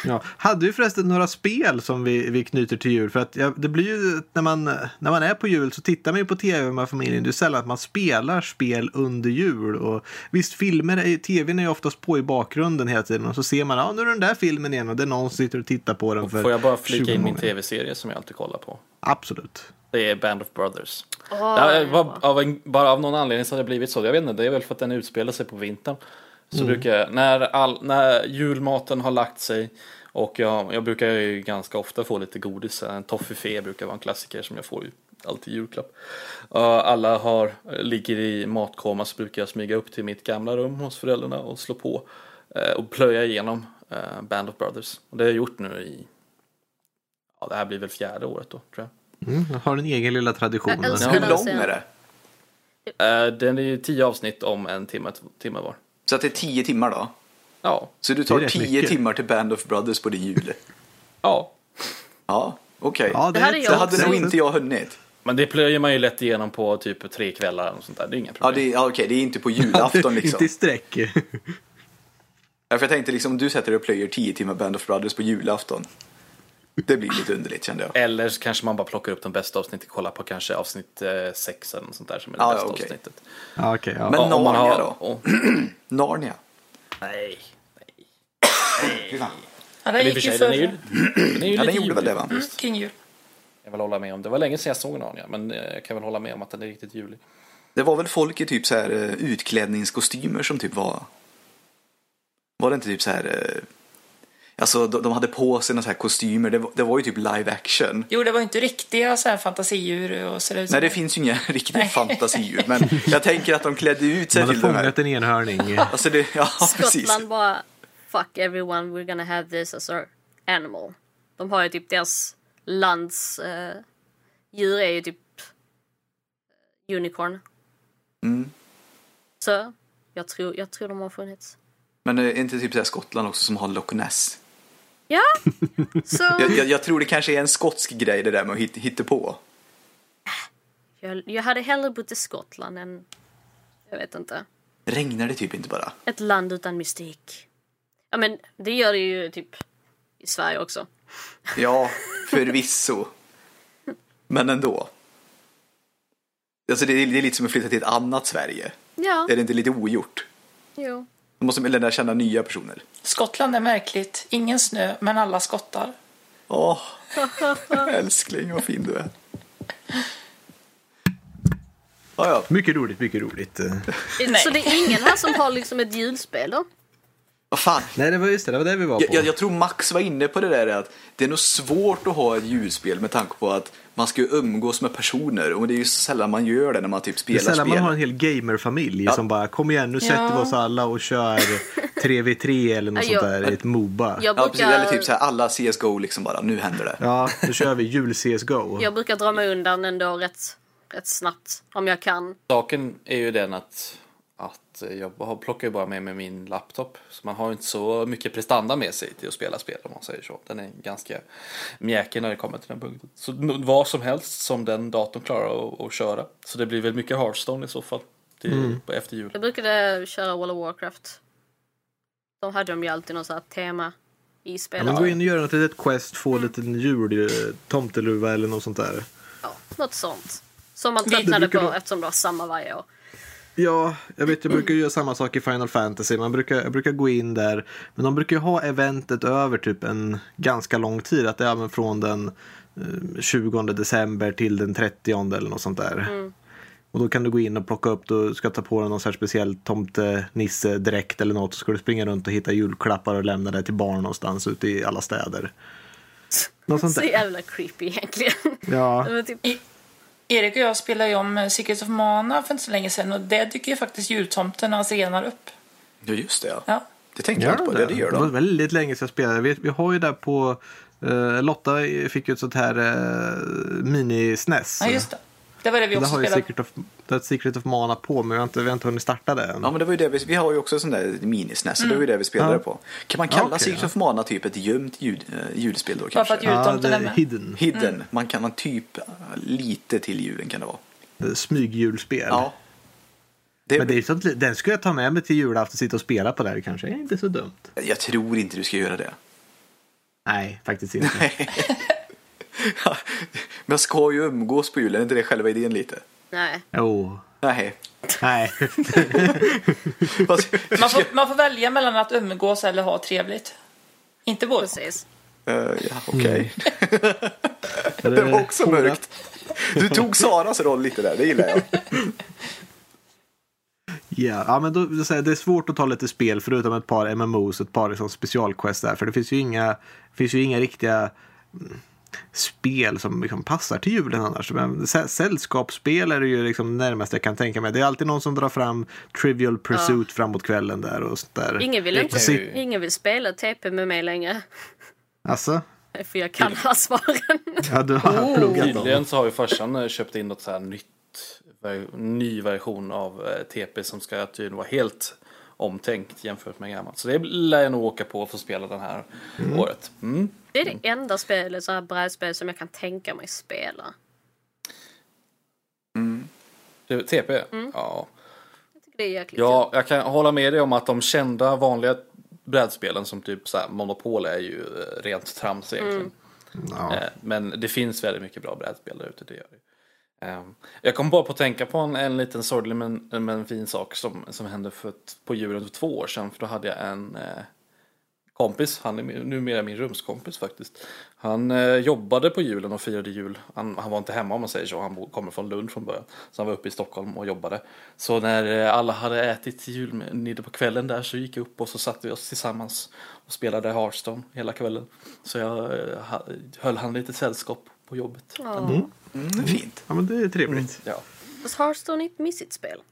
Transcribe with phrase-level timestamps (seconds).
[0.05, 0.23] Ja.
[0.25, 3.11] Hade vi förresten några spel som vi, vi knyter till jul?
[3.11, 4.65] För att ja, det blir ju när man,
[4.99, 7.23] när man är på jul så tittar man ju på tv med familjen.
[7.23, 9.77] Det är sällan att man spelar spel under jul.
[9.77, 13.27] Och visst, filmer, är- tvn är ju oftast på i bakgrunden hela tiden.
[13.27, 15.31] Och så ser man, ja nu är den där filmen igen och det är någon
[15.31, 16.31] som sitter och tittar på den.
[16.31, 18.79] För Får jag bara 20 flika in min tv-serie som jag alltid kollar på?
[19.01, 19.63] Absolut.
[19.91, 21.05] Det är Band of Brothers.
[21.31, 24.05] Ja, var, av en, bara av någon anledning så har det blivit så.
[24.05, 25.97] Jag vet inte, det är väl för att den utspelar sig på vintern.
[26.59, 29.71] Så brukar jag, när, all, när julmaten har lagt sig
[30.12, 32.83] och jag, jag brukar ju ganska ofta få lite godis.
[32.83, 34.91] En toffifé brukar vara en klassiker som jag får ju
[35.25, 35.93] alltid julklapp.
[36.55, 40.75] Uh, alla har, ligger i matkoma så brukar jag smyga upp till mitt gamla rum
[40.75, 42.03] hos föräldrarna och slå på
[42.55, 45.01] eh, och plöja igenom eh, Band of Brothers.
[45.11, 46.07] Och det har jag gjort nu i,
[47.41, 48.88] ja det här blir väl fjärde året då tror
[49.21, 49.29] jag.
[49.29, 50.85] Mm, jag har en egen lilla tradition.
[50.85, 51.83] Hur lång är det?
[53.05, 55.77] Eh, den är ju tio avsnitt om en timme, timme var.
[56.05, 57.09] Så att det är tio timmar då?
[57.62, 58.91] Ja, Så du Det tar tio mycket.
[58.91, 60.53] timmar till Band of Brothers på din jul?
[61.23, 61.53] ja.
[62.27, 63.11] Ja, okej.
[63.15, 64.99] Ja, Det hade är ett jag Det hade nog inte jag hunnit.
[65.23, 68.09] Men det plöjer man ju lätt igenom på typ tre kvällar och sånt där.
[68.09, 68.55] Det är inga Ja, problem.
[68.65, 70.35] det, ja, okej, det är inte på julafton liksom.
[70.35, 70.97] Inte i sträck.
[72.69, 75.15] Ja, för jag tänkte liksom, du sätter dig och plöjer 10 timmar Band of Brothers
[75.15, 75.85] på julafton.
[76.75, 78.03] Det blir lite underligt kände jag.
[78.03, 81.03] Eller så kanske man bara plockar upp de bästa avsnitten och kollar på kanske avsnitt
[81.35, 82.85] 6 eller något sånt där som är det Ja, bästa okej.
[82.85, 83.23] avsnittet.
[83.57, 83.95] Ja, okej.
[83.99, 84.11] ja.
[84.11, 84.97] Men Ja, Narnia har- då?
[85.01, 85.19] oh,
[85.89, 86.35] Narnia.
[87.01, 87.39] nej.
[89.11, 89.31] Fy fan.
[89.85, 91.27] Ja, den och gick ju sig, den är ju, förra.
[91.33, 92.21] den är ju Ja, lite den gjorde väl det va?
[92.21, 92.57] faktiskt.
[92.61, 92.91] Kring jul.
[93.65, 94.23] Jag vill hålla med om.
[94.23, 96.43] Det var länge sedan jag såg Narnia, men eh, jag kan väl hålla med om
[96.43, 97.19] att den är riktigt julig.
[97.75, 101.03] Det var väl folk i typ så här eh, utklädningskostymer som typ var...
[102.63, 103.61] Var det inte typ så här...
[104.57, 106.51] eh, Alltså de, de hade på sig några så här kostymer.
[106.51, 108.05] Det var, det var ju typ live action.
[108.09, 110.69] Jo, det var inte riktiga så här fantasidjur och så där.
[110.71, 112.65] Nej, det finns ju inga riktiga fantasidjur.
[112.67, 114.83] Men jag tänker att de klädde ut sig Man har till de här.
[114.83, 115.79] fångat en enhörning.
[115.79, 117.03] Alltså det, ja, precis.
[117.09, 117.62] Skottland bara
[118.09, 120.09] fuck everyone, we're gonna have this as our
[120.45, 120.95] animal.
[121.37, 123.75] De har ju typ deras lands eh,
[124.53, 125.19] djur är ju typ
[126.88, 127.41] eh, unicorn.
[128.25, 128.51] Mm.
[129.45, 129.73] Så
[130.15, 131.57] jag tror, jag tror de har funnits.
[132.05, 134.38] Men är inte typ så Skottland också som har Loch Ness?
[135.12, 135.20] Ja,
[136.05, 138.59] så Jag, jag, jag tror det kanske är en skotsk grej det där med att
[138.61, 139.37] hit, hitta på.
[141.01, 143.05] jag, jag hade hellre bott i Skottland än,
[143.90, 144.44] jag vet inte,
[144.85, 145.92] Regnar det typ inte bara?
[146.05, 147.48] ett land utan mystik.
[148.11, 149.57] Ja men det gör det ju typ
[150.18, 150.87] i Sverige också.
[151.57, 151.90] Ja,
[152.31, 153.07] förvisso.
[154.29, 154.88] Men ändå.
[156.70, 158.72] Alltså det är, det är lite som att flytta till ett annat Sverige.
[158.94, 160.27] Ja, Är det inte lite ogjort?
[160.75, 161.07] jo.
[161.43, 162.83] Då måste man lära känna nya personer.
[163.03, 164.27] Skottland är märkligt.
[164.31, 165.93] Ingen snö, men alla skottar.
[166.49, 166.79] Åh,
[167.89, 169.09] älskling vad fin du är.
[172.17, 172.43] Ja, ja.
[172.49, 173.61] Mycket roligt, mycket roligt.
[174.29, 174.43] Nej.
[174.43, 176.65] Så det är ingen här som har liksom ett julspel då?
[177.49, 177.83] Vad fan.
[177.95, 178.53] Nej, det var just det.
[178.53, 179.05] Det var det vi var på.
[179.05, 182.07] Jag, jag, jag tror Max var inne på det där att det är nog svårt
[182.07, 185.69] att ha ett julspel med tanke på att man ska ju umgås med personer och
[185.69, 187.79] det är ju sällan man gör det när man typ det är spelar sällan spel.
[187.79, 189.13] man har en hel gamerfamilj Ja.
[189.13, 191.39] som bara kom igen nu sätter vi oss alla och kör
[192.03, 194.19] 3v3 eller något Ja, sånt där i ett Moba.
[194.23, 194.61] Jag Ja, precis.
[194.67, 196.97] brukar, Eller typ så här alla CSGO liksom bara, nu händer det.
[197.01, 198.79] Ja, nu kör vi jul-CSGO.
[198.83, 200.57] jag brukar dra mig undan ändå rätt,
[200.95, 202.35] rätt snabbt om jag kan.
[202.51, 203.99] Saken är ju den att,
[204.75, 206.99] att jag har- plockar ju bara med mig min laptop.
[207.11, 209.91] Så man har ju inte så mycket prestanda med sig till att spela spel om
[209.95, 210.41] man säger så.
[210.47, 211.21] Den är ganska
[211.79, 213.09] mjäkig när det kommer till den punkten.
[213.15, 213.33] Så
[213.65, 216.27] vad som helst som den datorn klarar att, att köra.
[216.47, 218.01] Så det blir väl mycket Hearthstone i så fall.
[218.41, 219.31] Till, på efter jul.
[219.33, 221.21] Jag brukade köra World of Warcraft.
[222.41, 223.93] De hade de ju alltid något sånt här tema
[224.45, 224.87] i Ja, spelet.
[224.87, 228.49] men gå in och gör något litet quest, få en liten jul, eh, tomteluva eller
[228.49, 229.05] något sånt där.
[229.43, 230.43] Ja, något sånt.
[230.75, 232.85] Som man tröttnade brukar på då- eftersom det var samma varje år.
[233.55, 236.17] Ja, jag vet, jag brukar göra samma sak i Final Fantasy.
[236.17, 239.85] Man brukar, jag brukar gå in där, men de brukar ju ha eventet över typ
[239.85, 241.27] en ganska lång tid.
[241.27, 242.31] Att det är från den
[242.77, 246.31] eh, 20 december till den 30 eller något sånt där.
[246.91, 249.01] Och då kan du gå in och plocka upp, du ska ta på dig någon
[249.01, 251.55] så här speciell tomte-nisse-dräkt eller något.
[251.55, 254.69] Så ska du springa runt och hitta julklappar och lämna det till barn någonstans ute
[254.69, 255.53] i alla städer.
[256.67, 257.09] Något sånt Så där.
[257.09, 258.33] jävla creepy egentligen.
[258.67, 259.38] Ja, typ,
[260.33, 263.12] Erik och jag spelade ju om eh, Secrets of Mana för inte så länge sedan
[263.12, 265.51] och det dyker ju faktiskt jultomten när han senar upp.
[266.05, 266.62] Ja, just det ja.
[266.66, 266.87] Ja.
[267.16, 267.73] Det tänkte jag inte på.
[267.73, 269.40] Det, det gör Det var väldigt länge sedan jag spelade.
[269.40, 270.57] Vi, vi har ju där på
[271.07, 271.77] eh, Lotta
[272.11, 274.83] fick ju ett sånt här uh, mini-SNES.
[274.85, 275.18] ja, just det.
[275.62, 276.35] Det var det vi Det också spelade.
[276.35, 276.73] Secret of,
[277.12, 279.35] det har Secret of Mana på men vi har inte, vi har inte hunnit starta
[279.35, 279.61] det än.
[279.62, 281.87] Ja men det var ju det vi, vi har ju också sån där minisnäs så
[281.87, 282.59] det var ju det vi spelade Ja.
[282.59, 282.79] på.
[283.07, 283.87] Kan man kalla Ja, okej, Secret ja.
[283.87, 286.35] of Mana typ ett gömt ljud, äh, ljudspel då Bara för kanske?
[286.35, 287.12] att ja, jultomten det är med.
[287.14, 287.57] hidden.
[287.59, 289.05] Hidden, man kan man typ äh,
[289.37, 290.77] lite till julen kan det vara.
[291.18, 292.27] Det är Smygjulspel.
[292.29, 292.53] Ja.
[293.68, 295.96] Det, Men det är sånt, den ska jag ta med mig till julafton och sitta
[295.96, 296.55] och spela på där.
[296.55, 297.53] Det kanske är inte så dumt.
[297.87, 299.11] Jag tror inte du ska göra det.
[300.27, 301.09] Nej, faktiskt inte.
[303.66, 305.98] Men jag ska ju umgås på julen, är inte det själva idén lite?
[306.33, 306.62] Nej.
[306.77, 307.18] Jo.
[307.40, 307.75] Nej.
[308.23, 308.49] Nej.
[310.27, 313.55] Fast, Man får, man får välja mellan att umgås eller ha trevligt.
[314.25, 314.61] Inte båda.
[314.61, 315.07] Precis.
[315.47, 316.53] Eh, ja, okej.
[316.90, 317.14] Mm.
[318.14, 319.11] det var också mörkt.
[319.75, 321.62] Du tog Saras roll lite där, det gillar jag.
[324.09, 327.61] Ja, ja men då, det är svårt att ta lite spel förutom ett par MMOs
[327.61, 328.95] och ett par liksom specialquest där.
[328.95, 331.11] För det finns ju inga, det finns ju inga riktiga
[332.33, 334.53] spel som liksom passar till julen annars.
[334.53, 337.72] Men sä- sällskapsspel är det ju liksom närmast jag kan tänka mig.
[337.72, 338.87] Det är alltid någon som drar fram
[339.22, 341.62] Trivial Pursuit framåt kvällen där och sånt där.
[341.62, 344.42] Ingen vill, inte, ju- ingen vill spela TP med mig längre.
[345.29, 345.61] Alltså?
[346.05, 347.18] För jag kan alla svaren.
[347.72, 348.75] Ja, du har pluggat dem.
[348.75, 350.87] Tydligen så har ju farsan eh, köpt in något så här nytt,
[351.96, 355.14] ny version av eh, TP som ska tydligen vara helt
[355.62, 356.98] omtänkt jämfört med gammalt.
[356.98, 359.05] Så det lär jag nog åka på för att spela den här
[359.59, 359.90] året.
[360.03, 360.29] Mm.
[360.53, 363.94] Det är det enda spelet, så här brädspel, som jag kan tänka mig spela.
[367.01, 367.42] TP?
[367.53, 367.70] Mm.
[367.75, 368.07] Ja.
[368.72, 371.57] Jag tycker det är jäkligt Ja, jag kan hålla med dig om att de kända
[371.57, 371.96] vanliga
[372.44, 376.11] brädspelen som typ så här, Monopol är ju eh, rent trams egentligen.
[376.55, 376.66] Mm.
[376.70, 376.94] Ja.
[376.94, 379.57] Eh, men det finns väldigt mycket bra brädspel där ute, det gör det.
[380.23, 383.67] Ehm, jag kom bara på att tänka på en, en liten sorglig men, men fin
[383.67, 384.93] sak som, som hände för,
[385.25, 386.31] på julen för två år sedan.
[386.31, 387.43] För då hade jag en eh,
[388.33, 390.87] kompis, han är numera min rumskompis faktiskt.
[391.17, 393.39] Han eh, jobbade på julen och firade jul.
[393.55, 396.05] Han, han, var inte hemma om man säger så, han kommer från Lund från början.
[396.31, 397.63] Så han var uppe i Stockholm och jobbade.
[397.97, 401.69] Så när eh, alla hade ätit julmiddag på kvällen där så gick jag upp och
[401.69, 402.93] så satte vi oss tillsammans
[403.27, 404.87] och spelade Hearthstone hela kvällen.
[405.23, 405.99] Så jag eh,
[406.59, 408.39] höll han lite sällskap på jobbet.
[408.39, 408.91] Mm.
[409.15, 409.85] Mm, fint.
[409.87, 410.81] Ja men det är trevligt.
[410.85, 411.01] Ja.
[411.43, 412.83] Fast Hearthstone är ett mysigt spel.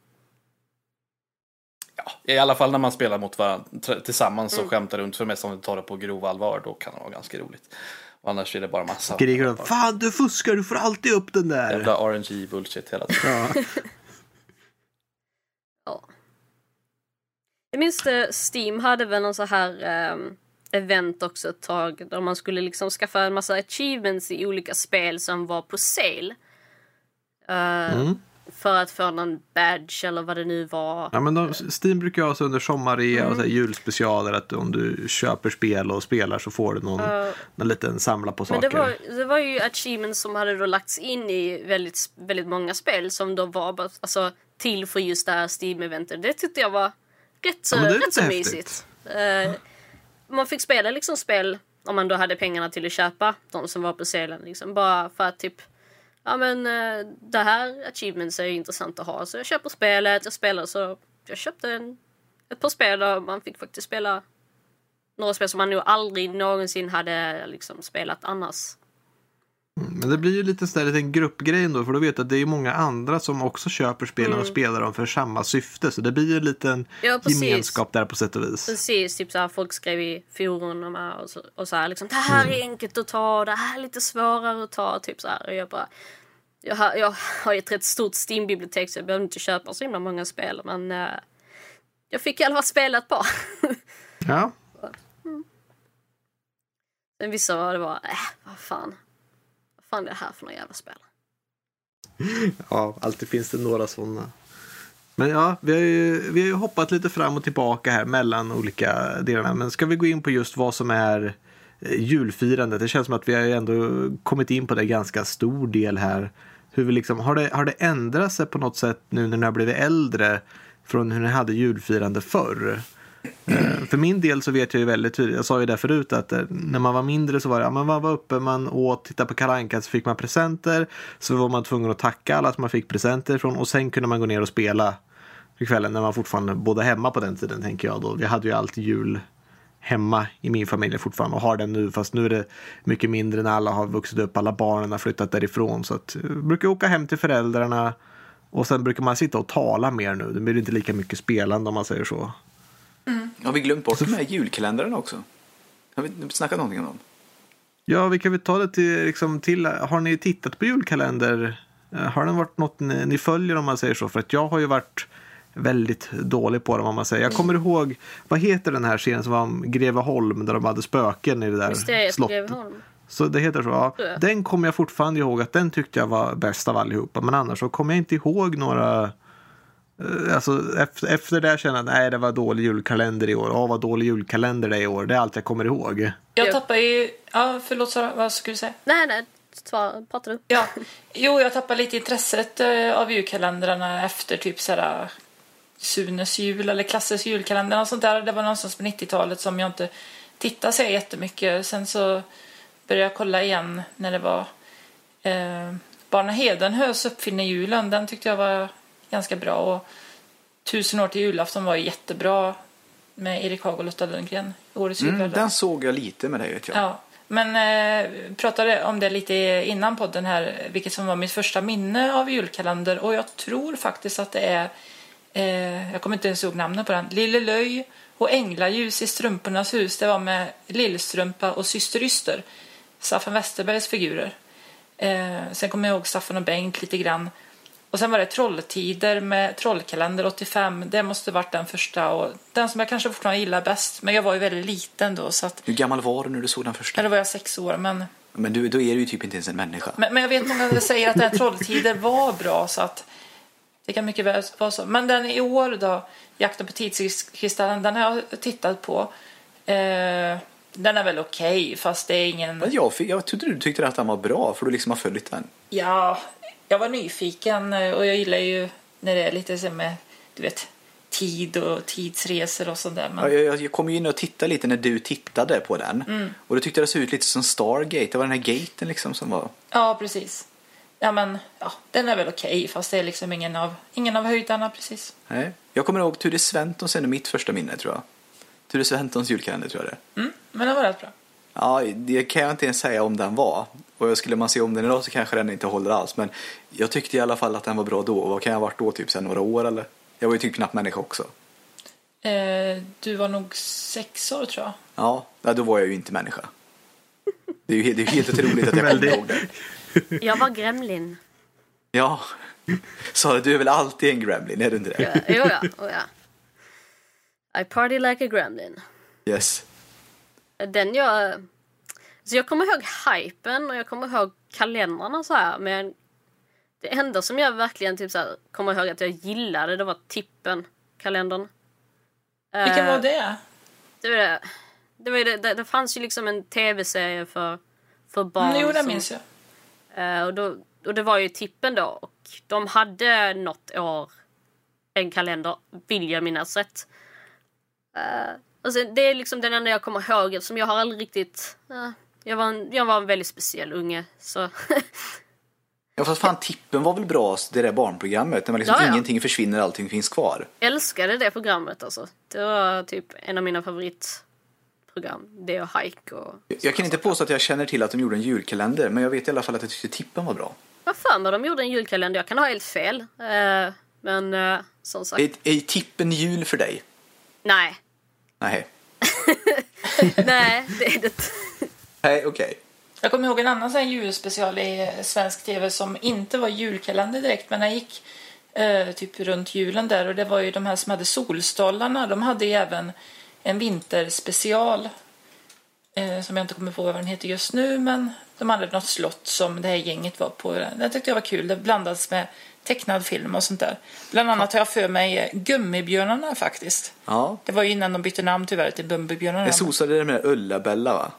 [1.96, 4.70] Ja, i alla fall när man spelar mot varandra tillsammans och mm.
[4.70, 5.16] skämtar runt.
[5.16, 7.38] För det mesta om du tar det på grov allvar då kan det vara ganska
[7.38, 7.74] roligt.
[8.20, 9.14] Och annars är det bara massa.
[9.14, 11.70] Skriker de Fan du fuskar, du får alltid upp den där.
[11.70, 13.48] Jävla RNG bullshit hela tiden.
[13.54, 13.62] Ja.
[15.84, 16.02] ja.
[17.70, 20.36] Jag minns det, Steam hade väl någon så här um,
[20.72, 22.02] event också ett tag.
[22.10, 26.34] Där man skulle liksom skaffa en massa achievements i olika spel som var på sale.
[27.50, 28.18] Uh, mm
[28.52, 31.10] för att få någon badge eller vad det nu var.
[31.12, 31.52] Ja, men de,
[31.82, 33.32] Steam brukar ha så under sommarrea mm.
[33.32, 37.32] och så julspecialer att om du köper spel och spelar så får du någon, uh,
[37.54, 38.60] någon liten samla på saker.
[38.60, 42.46] Men det var, det var ju achievements som hade då lagts in i väldigt, väldigt
[42.46, 46.22] många spel som då var alltså, till för just det här Steam-eventet.
[46.22, 46.92] Det tyckte jag var
[47.42, 48.86] rätt så, ja, rätt så mysigt.
[49.06, 49.54] Uh,
[50.30, 53.82] man fick spela liksom spel om man då hade pengarna till att köpa de som
[53.82, 55.62] var på selen Liksom, bara för att typ
[56.24, 59.26] ja men eh, det här achievements är intressant att ha.
[59.26, 61.98] Så jag köper spelet, jag spelar så jag köpte en,
[62.48, 64.22] ett par spel och man fick faktiskt spela
[65.18, 68.76] några spel som man nog aldrig någonsin hade liksom spelat annars.
[69.80, 72.28] Mm, men det blir ju lite sådär en gruppgrej ändå för då vet du att
[72.28, 74.40] det är många andra som också köper spelen mm.
[74.40, 75.90] och spelar dem för samma syfte.
[75.90, 78.66] Så det blir ju en liten ja, gemenskap där på sätt och vis.
[78.66, 82.44] Precis, typ såhär folk skrev i forumen och så, och så här, liksom det här
[82.46, 82.70] är mm.
[82.70, 84.98] enkelt att ta, det här är lite svårare att ta.
[84.98, 85.46] Typ så här.
[85.46, 85.88] Och jag bara,
[86.60, 87.14] jag har, jag
[87.44, 90.60] har ett rätt stort Steam-bibliotek så jag behöver inte köpa så himla många spel.
[90.64, 91.08] Men uh,
[92.08, 93.26] jag fick i alla fall spela ett par.
[94.26, 94.52] ja.
[95.24, 95.44] Mm.
[97.20, 98.94] Sen vissa var det bara, äh, vad fan.
[99.90, 100.94] Vad fan är det här för några jävla spel?
[102.68, 104.30] ja, alltid finns det några sådana.
[105.16, 108.52] Men ja, vi har, ju, vi har ju hoppat lite fram och tillbaka här mellan
[108.52, 109.54] olika delarna.
[109.54, 111.34] Men ska vi gå in på just vad som är
[111.80, 112.80] eh, julfirandet?
[112.80, 113.90] Det känns som att vi har ändå
[114.22, 116.30] kommit in på det ganska stor del här
[116.72, 119.44] hur vi liksom, har, det, har det ändrat sig på något sätt nu när ni
[119.44, 120.40] har blivit äldre
[120.84, 122.80] från hur ni hade julfirande förr?
[123.22, 126.12] Eh, för min del så vet jag ju väldigt tydligt, jag sa ju det förut
[126.12, 129.04] att eh, när man var mindre så var det, ja, man var uppe, man åt,
[129.04, 130.86] tittade på Kalanka så fick man presenter.
[131.18, 134.08] Så var man tvungen att tacka alla som man fick presenter ifrån och sen kunde
[134.08, 134.94] man gå ner och spela
[135.58, 138.14] på kvällen när man fortfarande bodde hemma på den tiden tänker jag då.
[138.14, 139.20] Vi hade ju alltid jul
[139.80, 141.90] hemma i min familj fortfarande och har den nu.
[141.90, 142.44] Fast nu är det
[142.84, 145.84] mycket mindre när alla har vuxit upp, alla barnen har flyttat därifrån.
[145.84, 147.92] Så att eh, jag brukar åka hem till föräldrarna
[148.50, 150.32] och sen brukar man sitta och tala mer nu.
[150.32, 152.32] Det blir inte lika mycket spelande om man säger så.
[153.10, 153.30] Mm.
[153.44, 154.04] Har vi glömt bort så...
[154.04, 155.22] de här julkalendrarna också?
[155.94, 156.98] Har vi snackat någonting om dem?
[157.84, 161.64] Ja, vi kan väl ta det till, liksom, till, har ni tittat på julkalender?
[161.92, 164.08] Eh, har den varit något ni, ni följer om man säger så?
[164.08, 165.06] För att jag har ju varit
[165.54, 167.22] väldigt dålig på dem om man säger.
[167.22, 167.94] Jag kommer ihåg,
[168.28, 171.56] vad heter den här serien som var om Greveholm där de hade spöken i det
[171.56, 171.74] där
[172.10, 172.36] slottet?
[172.36, 172.74] Greveholm.
[173.08, 173.96] Så det heter så, ja.
[174.20, 177.20] Den kommer jag fortfarande ihåg att den tyckte jag var bäst av allihopa.
[177.20, 179.10] Men annars så kommer jag inte ihåg några
[180.34, 180.62] Alltså
[181.08, 183.50] efter, det känner jag nej det var dålig julkalender i år.
[183.50, 185.06] Åh vad dålig julkalender det är i år.
[185.06, 186.10] Det är allt jag kommer ihåg.
[186.34, 188.72] Jag tappar ju, ja förlåt Sara, vad skulle du säga?
[188.84, 189.24] Nej nej,
[190.10, 190.38] pratar du?
[190.48, 190.66] Ja,
[191.14, 195.08] jo jag tappar lite intresset eh, av julkalendrarna efter typ såhär
[195.76, 198.22] Sunes jul eller Klasses julkalender och sånt där.
[198.22, 199.88] Det var någonstans på 90-talet som jag inte
[200.38, 201.66] tittade så jättemycket.
[201.66, 202.22] Sen så
[202.86, 204.40] började jag kolla igen när det var
[205.22, 205.74] eh,
[206.10, 207.90] Barna Hedenhös uppfinner julen.
[207.90, 208.68] Den tyckte jag var
[209.10, 209.56] ganska bra.
[209.56, 209.86] Och
[210.64, 212.54] Tusen år till julafton var jättebra
[213.14, 214.54] med Erik Haag och Lotta Lundgren.
[214.74, 216.76] Årets mm, den såg jag lite med dig vet jag.
[216.76, 217.00] Ja.
[217.28, 219.34] Men eh, pratade om det lite
[219.66, 222.98] innan podden här, vilket som var mitt första minne av julkalender.
[222.98, 224.68] Och jag tror faktiskt att det är
[225.32, 229.74] eh, jag kommer inte ens ihåg namnet på den, Lille Löj och Änglaljus i Strumpornas
[229.74, 229.98] hus.
[229.98, 232.42] Det var med Lillstrumpa och Syster Yster,
[233.00, 234.34] Staffan Westerbergs figurer.
[234.96, 237.30] Eh, sen kommer jag ihåg Staffan och Bengt lite grann.
[237.90, 240.84] Och sen var det Trolltider med Trollkalender 85.
[240.86, 244.02] Det måste varit den första och den som jag kanske fortfarande gillar bäst.
[244.02, 245.62] Men jag var ju väldigt liten då så att...
[245.64, 247.00] Hur gammal var du när du såg den första?
[247.00, 248.04] Eller var jag sex år men...
[248.32, 249.92] Men du, då är du ju typ inte ens en människa.
[249.96, 253.04] Men, men jag vet många som säger att den här Trolltider var bra så att
[253.86, 254.86] Det kan mycket väl vara så.
[254.86, 259.00] Men den i år då, Jakten på tidskristallen, den har jag tittat på.
[259.66, 260.38] Eh,
[260.72, 262.58] den är väl okej, okay, fast det är ingen...
[262.58, 265.30] Men jag, jag trodde du tyckte att den var bra, för du liksom har följt
[265.30, 265.44] den.
[265.70, 266.18] Ja,
[266.70, 268.68] jag var nyfiken eh, och jag gillar ju
[269.00, 269.94] när det är lite så med,
[270.34, 270.68] du vet,
[271.08, 273.10] tid och tidsresor och sånt där.
[273.14, 273.24] Men...
[273.24, 276.04] Ja, jag, jag kom ju in och tittade lite när du tittade på den.
[276.08, 276.34] Mm.
[276.46, 278.08] Och då tyckte jag det såg ut lite som Stargate.
[278.12, 279.48] Det var den här gaten liksom som var...
[279.70, 280.46] Ja, precis.
[280.98, 284.16] Ja, men ja, den är väl okej, okay, fast det är liksom ingen av, ingen
[284.16, 285.14] av höjdarna precis.
[285.28, 285.50] Nej.
[285.72, 288.02] Jag kommer ihåg Ture Sventons är mitt första minne tror jag.
[288.72, 291.08] Ture Sventons julkalender tror jag det Mm, men den var rätt bra.
[291.52, 293.66] Ja, det kan jag inte ens säga om den var.
[294.00, 296.16] Och skulle man se om den idag så kanske den inte håller alls.
[296.16, 296.30] Men
[296.70, 298.28] jag tyckte i alla fall att den var bra då.
[298.28, 298.92] Vad kan jag ha varit då?
[298.92, 299.84] Typ sen några år eller?
[300.18, 301.22] Jag var ju typ knappt människa också.
[302.22, 304.72] Eh, du var nog sex år tror jag.
[304.94, 306.48] Ja, då var jag ju inte människa.
[307.66, 309.48] Det är ju det är helt otroligt att jag kommer ihåg det.
[310.22, 311.16] Jag var gremlin.
[311.92, 312.20] Ja.
[313.12, 315.24] Sara, du är väl alltid en gremlin, är du inte det?
[315.28, 315.60] Jo, ja.
[315.78, 317.60] Oh, ja.
[317.60, 318.80] I party like a gremlin.
[319.24, 319.64] Yes.
[320.68, 321.46] Den jag...
[322.24, 325.94] Så jag kommer ihåg hypen och jag kommer ihåg kalendrarna så här, men
[326.80, 329.96] det enda som jag verkligen typ så här, kommer ihåg att jag gillade det var
[330.08, 331.48] Tippen-kalendern.
[332.52, 333.36] Vilken var det?
[334.00, 334.40] Det var det.
[334.96, 337.58] Det, var det, det, det fanns ju liksom en tv-serie för,
[338.08, 338.56] för barn.
[338.60, 339.20] Jo, det minns jag.
[339.98, 340.56] Uh, och, då,
[340.86, 341.84] och det var ju Tippen då.
[341.84, 342.14] Och
[342.46, 344.12] de hade något år
[344.94, 345.56] en kalender,
[345.86, 346.88] vill jag minnas rätt.
[347.96, 351.58] Uh, alltså, det är liksom den enda jag kommer ihåg eftersom jag har aldrig riktigt...
[351.70, 351.90] Uh,
[352.24, 354.04] jag, var en, jag var en väldigt speciell unge.
[354.18, 354.48] Så
[356.00, 358.92] Ja fast fan Tippen var väl bra det där barnprogrammet när man liksom ja, ja.
[358.92, 360.48] ingenting försvinner allting finns kvar.
[360.60, 362.08] Älskade det programmet alltså.
[362.28, 365.28] Det var typ en av mina favoritprogram.
[365.46, 366.34] Det och Hike och...
[366.60, 369.10] Jag kan inte påstå att jag känner till att de gjorde en julkalender men jag
[369.10, 370.54] vet i alla fall att jag tyckte Tippen var bra.
[370.84, 372.18] Vad fan vad de gjorde en julkalender.
[372.18, 373.00] Jag kan ha helt fel.
[373.00, 375.20] Uh, men uh, som sagt.
[375.22, 376.82] Är, är Tippen jul för dig?
[377.42, 377.76] Nej.
[378.38, 378.66] Nej.
[380.16, 381.22] Nej, det är det inte.
[382.02, 382.44] Nej, okej.
[382.44, 382.54] Okay.
[383.00, 387.20] Jag kommer ihåg en annan sån julspecial i eh, svensk tv som inte var julkalender
[387.20, 388.02] direkt men den gick
[388.52, 392.06] eh, typ runt julen där och det var ju de här som hade Solstollarna.
[392.06, 392.92] De hade ju även
[393.42, 394.88] en vinterspecial
[395.94, 398.86] eh, som jag inte kommer på vad den heter just nu men de hade något
[398.86, 400.52] slott som det här gänget var på.
[400.52, 401.48] Det tyckte jag var kul.
[401.48, 402.26] Det blandades med
[402.64, 403.78] tecknad film och sånt där.
[404.10, 406.92] Bland annat har jag för mig Gummibjörnarna faktiskt.
[407.04, 407.36] Ja.
[407.44, 409.46] Det var ju innan de bytte namn tyvärr till Bumbibjörnarna.
[409.46, 411.12] Det sosade det med Ulla-Bella va?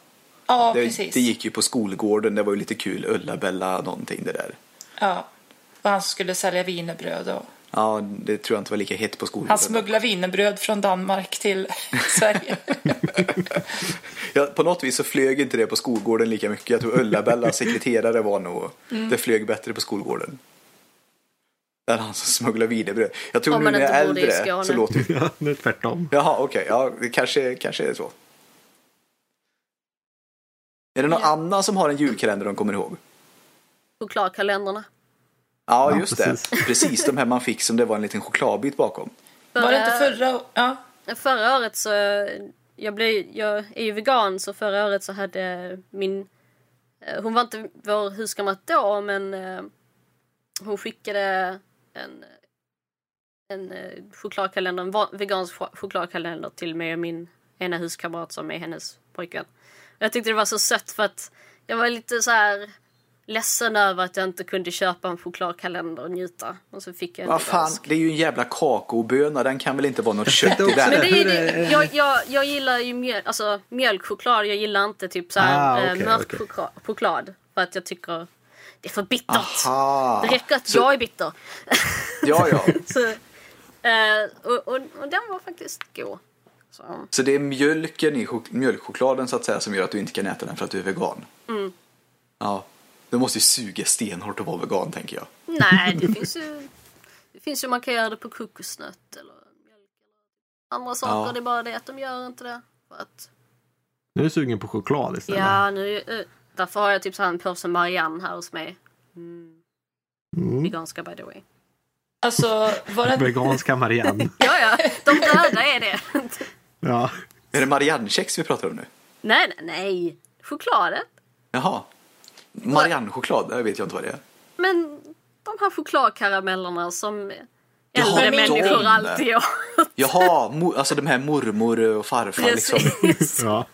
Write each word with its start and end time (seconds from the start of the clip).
Ja, 0.47 0.71
det, 0.75 0.85
precis. 0.85 1.13
Det 1.13 1.19
gick 1.19 1.45
ju 1.45 1.51
på 1.51 1.61
skolgården, 1.61 2.35
det 2.35 2.43
var 2.43 2.53
ju 2.53 2.59
lite 2.59 2.75
kul. 2.75 3.05
Ulla-Bella 3.07 3.81
någonting 3.81 4.23
det 4.23 4.31
där. 4.31 4.55
Ja, 4.99 5.27
och 5.81 5.89
han 5.89 6.01
skulle 6.01 6.35
sälja 6.35 6.63
wienerbröd 6.63 7.29
och... 7.29 7.45
Ja, 7.71 8.01
det 8.25 8.37
tror 8.37 8.55
jag 8.55 8.61
inte 8.61 8.71
var 8.71 8.77
lika 8.77 8.95
hett 8.95 9.17
på 9.17 9.25
skolgården. 9.25 9.49
Han 9.49 9.57
smugglade 9.57 9.99
wienerbröd 9.99 10.59
från 10.59 10.81
Danmark 10.81 11.39
till 11.39 11.67
Sverige. 12.19 12.57
ja, 14.33 14.45
på 14.45 14.63
något 14.63 14.83
vis 14.83 14.95
så 14.95 15.03
flög 15.03 15.41
inte 15.41 15.57
det 15.57 15.67
på 15.67 15.75
skolgården 15.75 16.29
lika 16.29 16.49
mycket. 16.49 16.69
Jag 16.69 16.81
tror 16.81 16.99
Ulla-Bella 16.99 17.51
sekreterare 17.51 18.21
var 18.21 18.39
nog... 18.39 18.69
Mm. 18.91 19.09
Det 19.09 19.17
flög 19.17 19.47
bättre 19.47 19.73
på 19.73 19.81
skolgården. 19.81 20.39
Än 21.91 21.99
han 21.99 22.13
som 22.13 22.27
smugglar 22.27 22.67
wienerbröd. 22.67 23.11
Jag 23.31 23.43
tror 23.43 23.55
Om 23.55 23.63
nu 23.63 23.71
när 23.71 23.79
jag 23.79 23.89
är 23.89 24.05
äldre 24.05 24.63
så 24.63 24.73
låter 24.73 24.99
det... 24.99 25.13
Ja, 25.13 25.29
det 25.37 25.51
är 25.51 25.55
tvärtom. 25.55 26.09
Jaha, 26.11 26.35
okej. 26.39 26.61
Okay. 26.61 26.65
Ja, 26.69 26.91
det 27.01 27.09
kanske, 27.09 27.55
kanske 27.55 27.83
är 27.83 27.93
så. 27.93 28.11
Är 30.93 31.01
det 31.03 31.07
någon 31.07 31.21
ja. 31.21 31.27
annan 31.27 31.63
som 31.63 31.77
har 31.77 31.89
en 31.89 31.97
julkalender 31.97 32.45
de 32.45 32.55
kommer 32.55 32.73
ihåg? 32.73 32.97
Chokladkalendrarna. 33.99 34.83
Ja, 35.65 35.99
just 35.99 36.19
ja, 36.19 36.25
precis. 36.25 36.49
det. 36.49 36.55
Precis, 36.67 37.05
de 37.05 37.17
här 37.17 37.25
man 37.25 37.41
fick 37.41 37.61
som 37.61 37.77
det 37.77 37.85
var 37.85 37.95
en 37.95 38.01
liten 38.01 38.21
chokladbit 38.21 38.77
bakom. 38.77 39.09
Förra, 39.53 39.63
var 39.63 39.71
det 39.71 39.77
inte 39.77 39.91
förra 39.91 40.41
ja. 40.53 40.75
Förra 41.15 41.57
året 41.57 41.75
så, 41.75 41.89
jag, 42.75 42.93
blev, 42.93 43.25
jag 43.33 43.65
är 43.75 43.83
ju 43.83 43.91
vegan 43.91 44.39
så 44.39 44.53
förra 44.53 44.85
året 44.85 45.03
så 45.03 45.13
hade 45.13 45.77
min, 45.89 46.27
eh, 46.99 47.23
hon 47.23 47.33
var 47.33 47.41
inte 47.41 47.69
vår 47.73 48.09
huskamrat 48.09 48.59
då 48.65 49.01
men 49.01 49.33
eh, 49.33 49.61
hon 50.61 50.77
skickade 50.77 51.59
en, 51.93 52.25
en 53.47 53.71
eh, 53.71 54.03
chokladkalender, 54.13 54.83
en 54.83 55.17
vegansk 55.17 55.55
chokladkalender 55.73 56.49
till 56.49 56.75
mig 56.75 56.93
och 56.93 56.99
min 56.99 57.27
ena 57.59 57.77
huskamrat 57.77 58.31
som 58.31 58.51
är 58.51 58.57
hennes 58.57 58.99
pojkvän. 59.13 59.45
Jag 60.01 60.11
tyckte 60.11 60.29
det 60.29 60.33
var 60.33 60.45
så 60.45 60.59
sött 60.59 60.91
för 60.91 61.03
att 61.03 61.31
jag 61.67 61.77
var 61.77 61.89
lite 61.89 62.21
så 62.21 62.31
här 62.31 62.69
ledsen 63.25 63.75
över 63.75 64.03
att 64.03 64.17
jag 64.17 64.23
inte 64.23 64.43
kunde 64.43 64.71
köpa 64.71 65.07
en 65.07 65.17
chokladkalender 65.17 66.03
och 66.03 66.11
njuta. 66.11 66.57
Och 66.71 66.83
så 66.83 66.93
fick 66.93 67.19
jag 67.19 67.27
Vad 67.27 67.41
fan, 67.41 67.71
det 67.83 67.95
är 67.95 67.99
ju 67.99 68.09
en 68.09 68.15
jävla 68.15 68.43
kakaoböna, 68.43 69.43
den 69.43 69.59
kan 69.59 69.75
väl 69.75 69.85
inte 69.85 70.01
vara 70.01 70.15
något 70.15 70.31
kött 70.31 70.59
i 70.59 70.63
den? 70.63 70.89
Men 70.89 70.99
det 70.99 71.21
är 71.21 71.25
det, 71.25 71.71
jag, 71.71 71.93
jag, 71.93 72.19
jag 72.27 72.45
gillar 72.45 72.79
ju 72.79 72.93
mjöl, 72.93 73.21
alltså, 73.25 73.59
mjölkchoklad, 73.69 74.45
jag 74.45 74.55
gillar 74.55 74.85
inte 74.85 75.07
typ 75.07 75.31
så 75.31 75.39
här 75.39 75.89
ah, 75.89 75.93
okay, 75.93 76.05
mörk 76.05 76.41
okay. 76.41 76.67
choklad. 76.85 77.33
För 77.53 77.61
att 77.61 77.75
jag 77.75 77.85
tycker 77.85 78.27
det 78.81 78.89
är 78.89 78.93
för 78.93 79.03
bittert. 79.03 79.65
Aha. 79.65 80.21
Det 80.21 80.35
räcker 80.35 80.55
att 80.55 80.67
så... 80.67 80.77
jag 80.77 80.93
är 80.93 80.97
bitter. 80.97 81.31
Ja, 82.23 82.47
ja. 82.51 82.65
så, 82.85 82.99
eh, 83.87 84.29
och, 84.43 84.67
och, 84.67 84.75
och 84.75 85.09
den 85.09 85.21
var 85.29 85.39
faktiskt 85.45 85.83
god. 85.95 86.19
Så. 86.71 86.83
så 87.09 87.23
det 87.23 87.35
är 87.35 87.39
mjölken 87.39 88.15
i 88.15 88.27
mjölkchokladen 88.49 89.27
så 89.27 89.35
att 89.35 89.45
säga 89.45 89.59
som 89.59 89.75
gör 89.75 89.83
att 89.83 89.91
du 89.91 89.99
inte 89.99 90.11
kan 90.11 90.27
äta 90.27 90.45
den 90.45 90.55
för 90.55 90.65
att 90.65 90.71
du 90.71 90.79
är 90.79 90.83
vegan? 90.83 91.25
Mm. 91.47 91.73
Ja. 92.39 92.65
Det 93.09 93.17
måste 93.17 93.37
ju 93.37 93.41
suga 93.41 93.85
stenhårt 93.85 94.39
att 94.39 94.45
vara 94.45 94.57
vegan 94.57 94.91
tänker 94.91 95.15
jag. 95.15 95.27
Nej, 95.45 95.95
det 95.95 96.07
finns 96.13 96.35
ju... 96.35 96.67
Det 97.33 97.39
finns 97.39 97.63
ju 97.63 97.67
man 97.67 97.81
kan 97.81 97.93
göra 97.93 98.09
det 98.09 98.15
på 98.17 98.29
kokosnöt 98.29 99.15
eller 99.15 99.33
mjölk 99.65 99.89
eller 100.05 100.81
andra 100.81 100.95
saker. 100.95 101.27
Ja. 101.27 101.31
Det 101.33 101.39
är 101.39 101.41
bara 101.41 101.63
det 101.63 101.75
att 101.75 101.85
de 101.85 101.99
gör 101.99 102.27
inte 102.27 102.43
det. 102.43 102.61
För 102.87 102.95
att... 102.95 103.29
Nu 104.15 104.21
är 104.21 104.23
du 104.23 104.29
sugen 104.29 104.59
på 104.59 104.67
choklad 104.67 105.17
istället. 105.17 105.39
Ja, 105.39 105.71
nu, 105.71 105.97
eh, 105.97 106.25
därför 106.55 106.79
har 106.79 106.89
jag 106.89 107.01
typ 107.01 107.15
så 107.15 107.23
här 107.23 107.29
en 107.29 107.39
påse 107.39 107.67
Marianne 107.67 108.23
här 108.23 108.35
hos 108.35 108.53
mig. 108.53 108.77
Mm. 109.15 109.61
Mm. 110.37 110.63
Veganska 110.63 111.03
by 111.03 111.15
the 111.15 111.23
way. 111.23 111.41
Alltså, 112.25 112.71
var 112.87 113.07
det... 113.07 113.17
Veganska 113.17 113.75
Marianne. 113.75 114.29
ja, 114.37 114.59
ja. 114.59 114.77
De 115.05 115.11
döda 115.11 115.63
är 115.63 115.79
det. 115.79 115.99
Ja. 116.81 117.09
Är 117.51 117.59
det 117.59 117.65
Marianne-kex 117.65 118.39
vi 118.39 118.43
pratar 118.43 118.67
om 118.67 118.75
nu? 118.75 118.85
Nej, 119.21 119.53
nej, 119.57 119.65
nej. 119.65 120.17
Chokladet. 120.43 121.03
Jaha. 121.51 121.81
Marianne-choklad, 122.51 123.49
det 123.49 123.63
vet 123.63 123.77
jag 123.77 123.85
inte 123.85 123.95
vad 123.95 124.03
det 124.03 124.09
är. 124.09 124.19
Men 124.57 124.99
de 125.43 125.57
här 125.59 125.69
chokladkaramellerna 125.69 126.91
som 126.91 127.31
äldre 127.93 128.31
människor 128.31 128.85
alltid 128.85 129.35
åt. 129.35 129.43
Jaha, 129.95 130.51
alltså 130.75 130.95
de 130.95 131.07
här 131.07 131.17
mormor 131.19 131.79
och 131.79 132.05
farfar 132.05 132.43
liksom. 132.43 132.79
ja. 133.47 133.65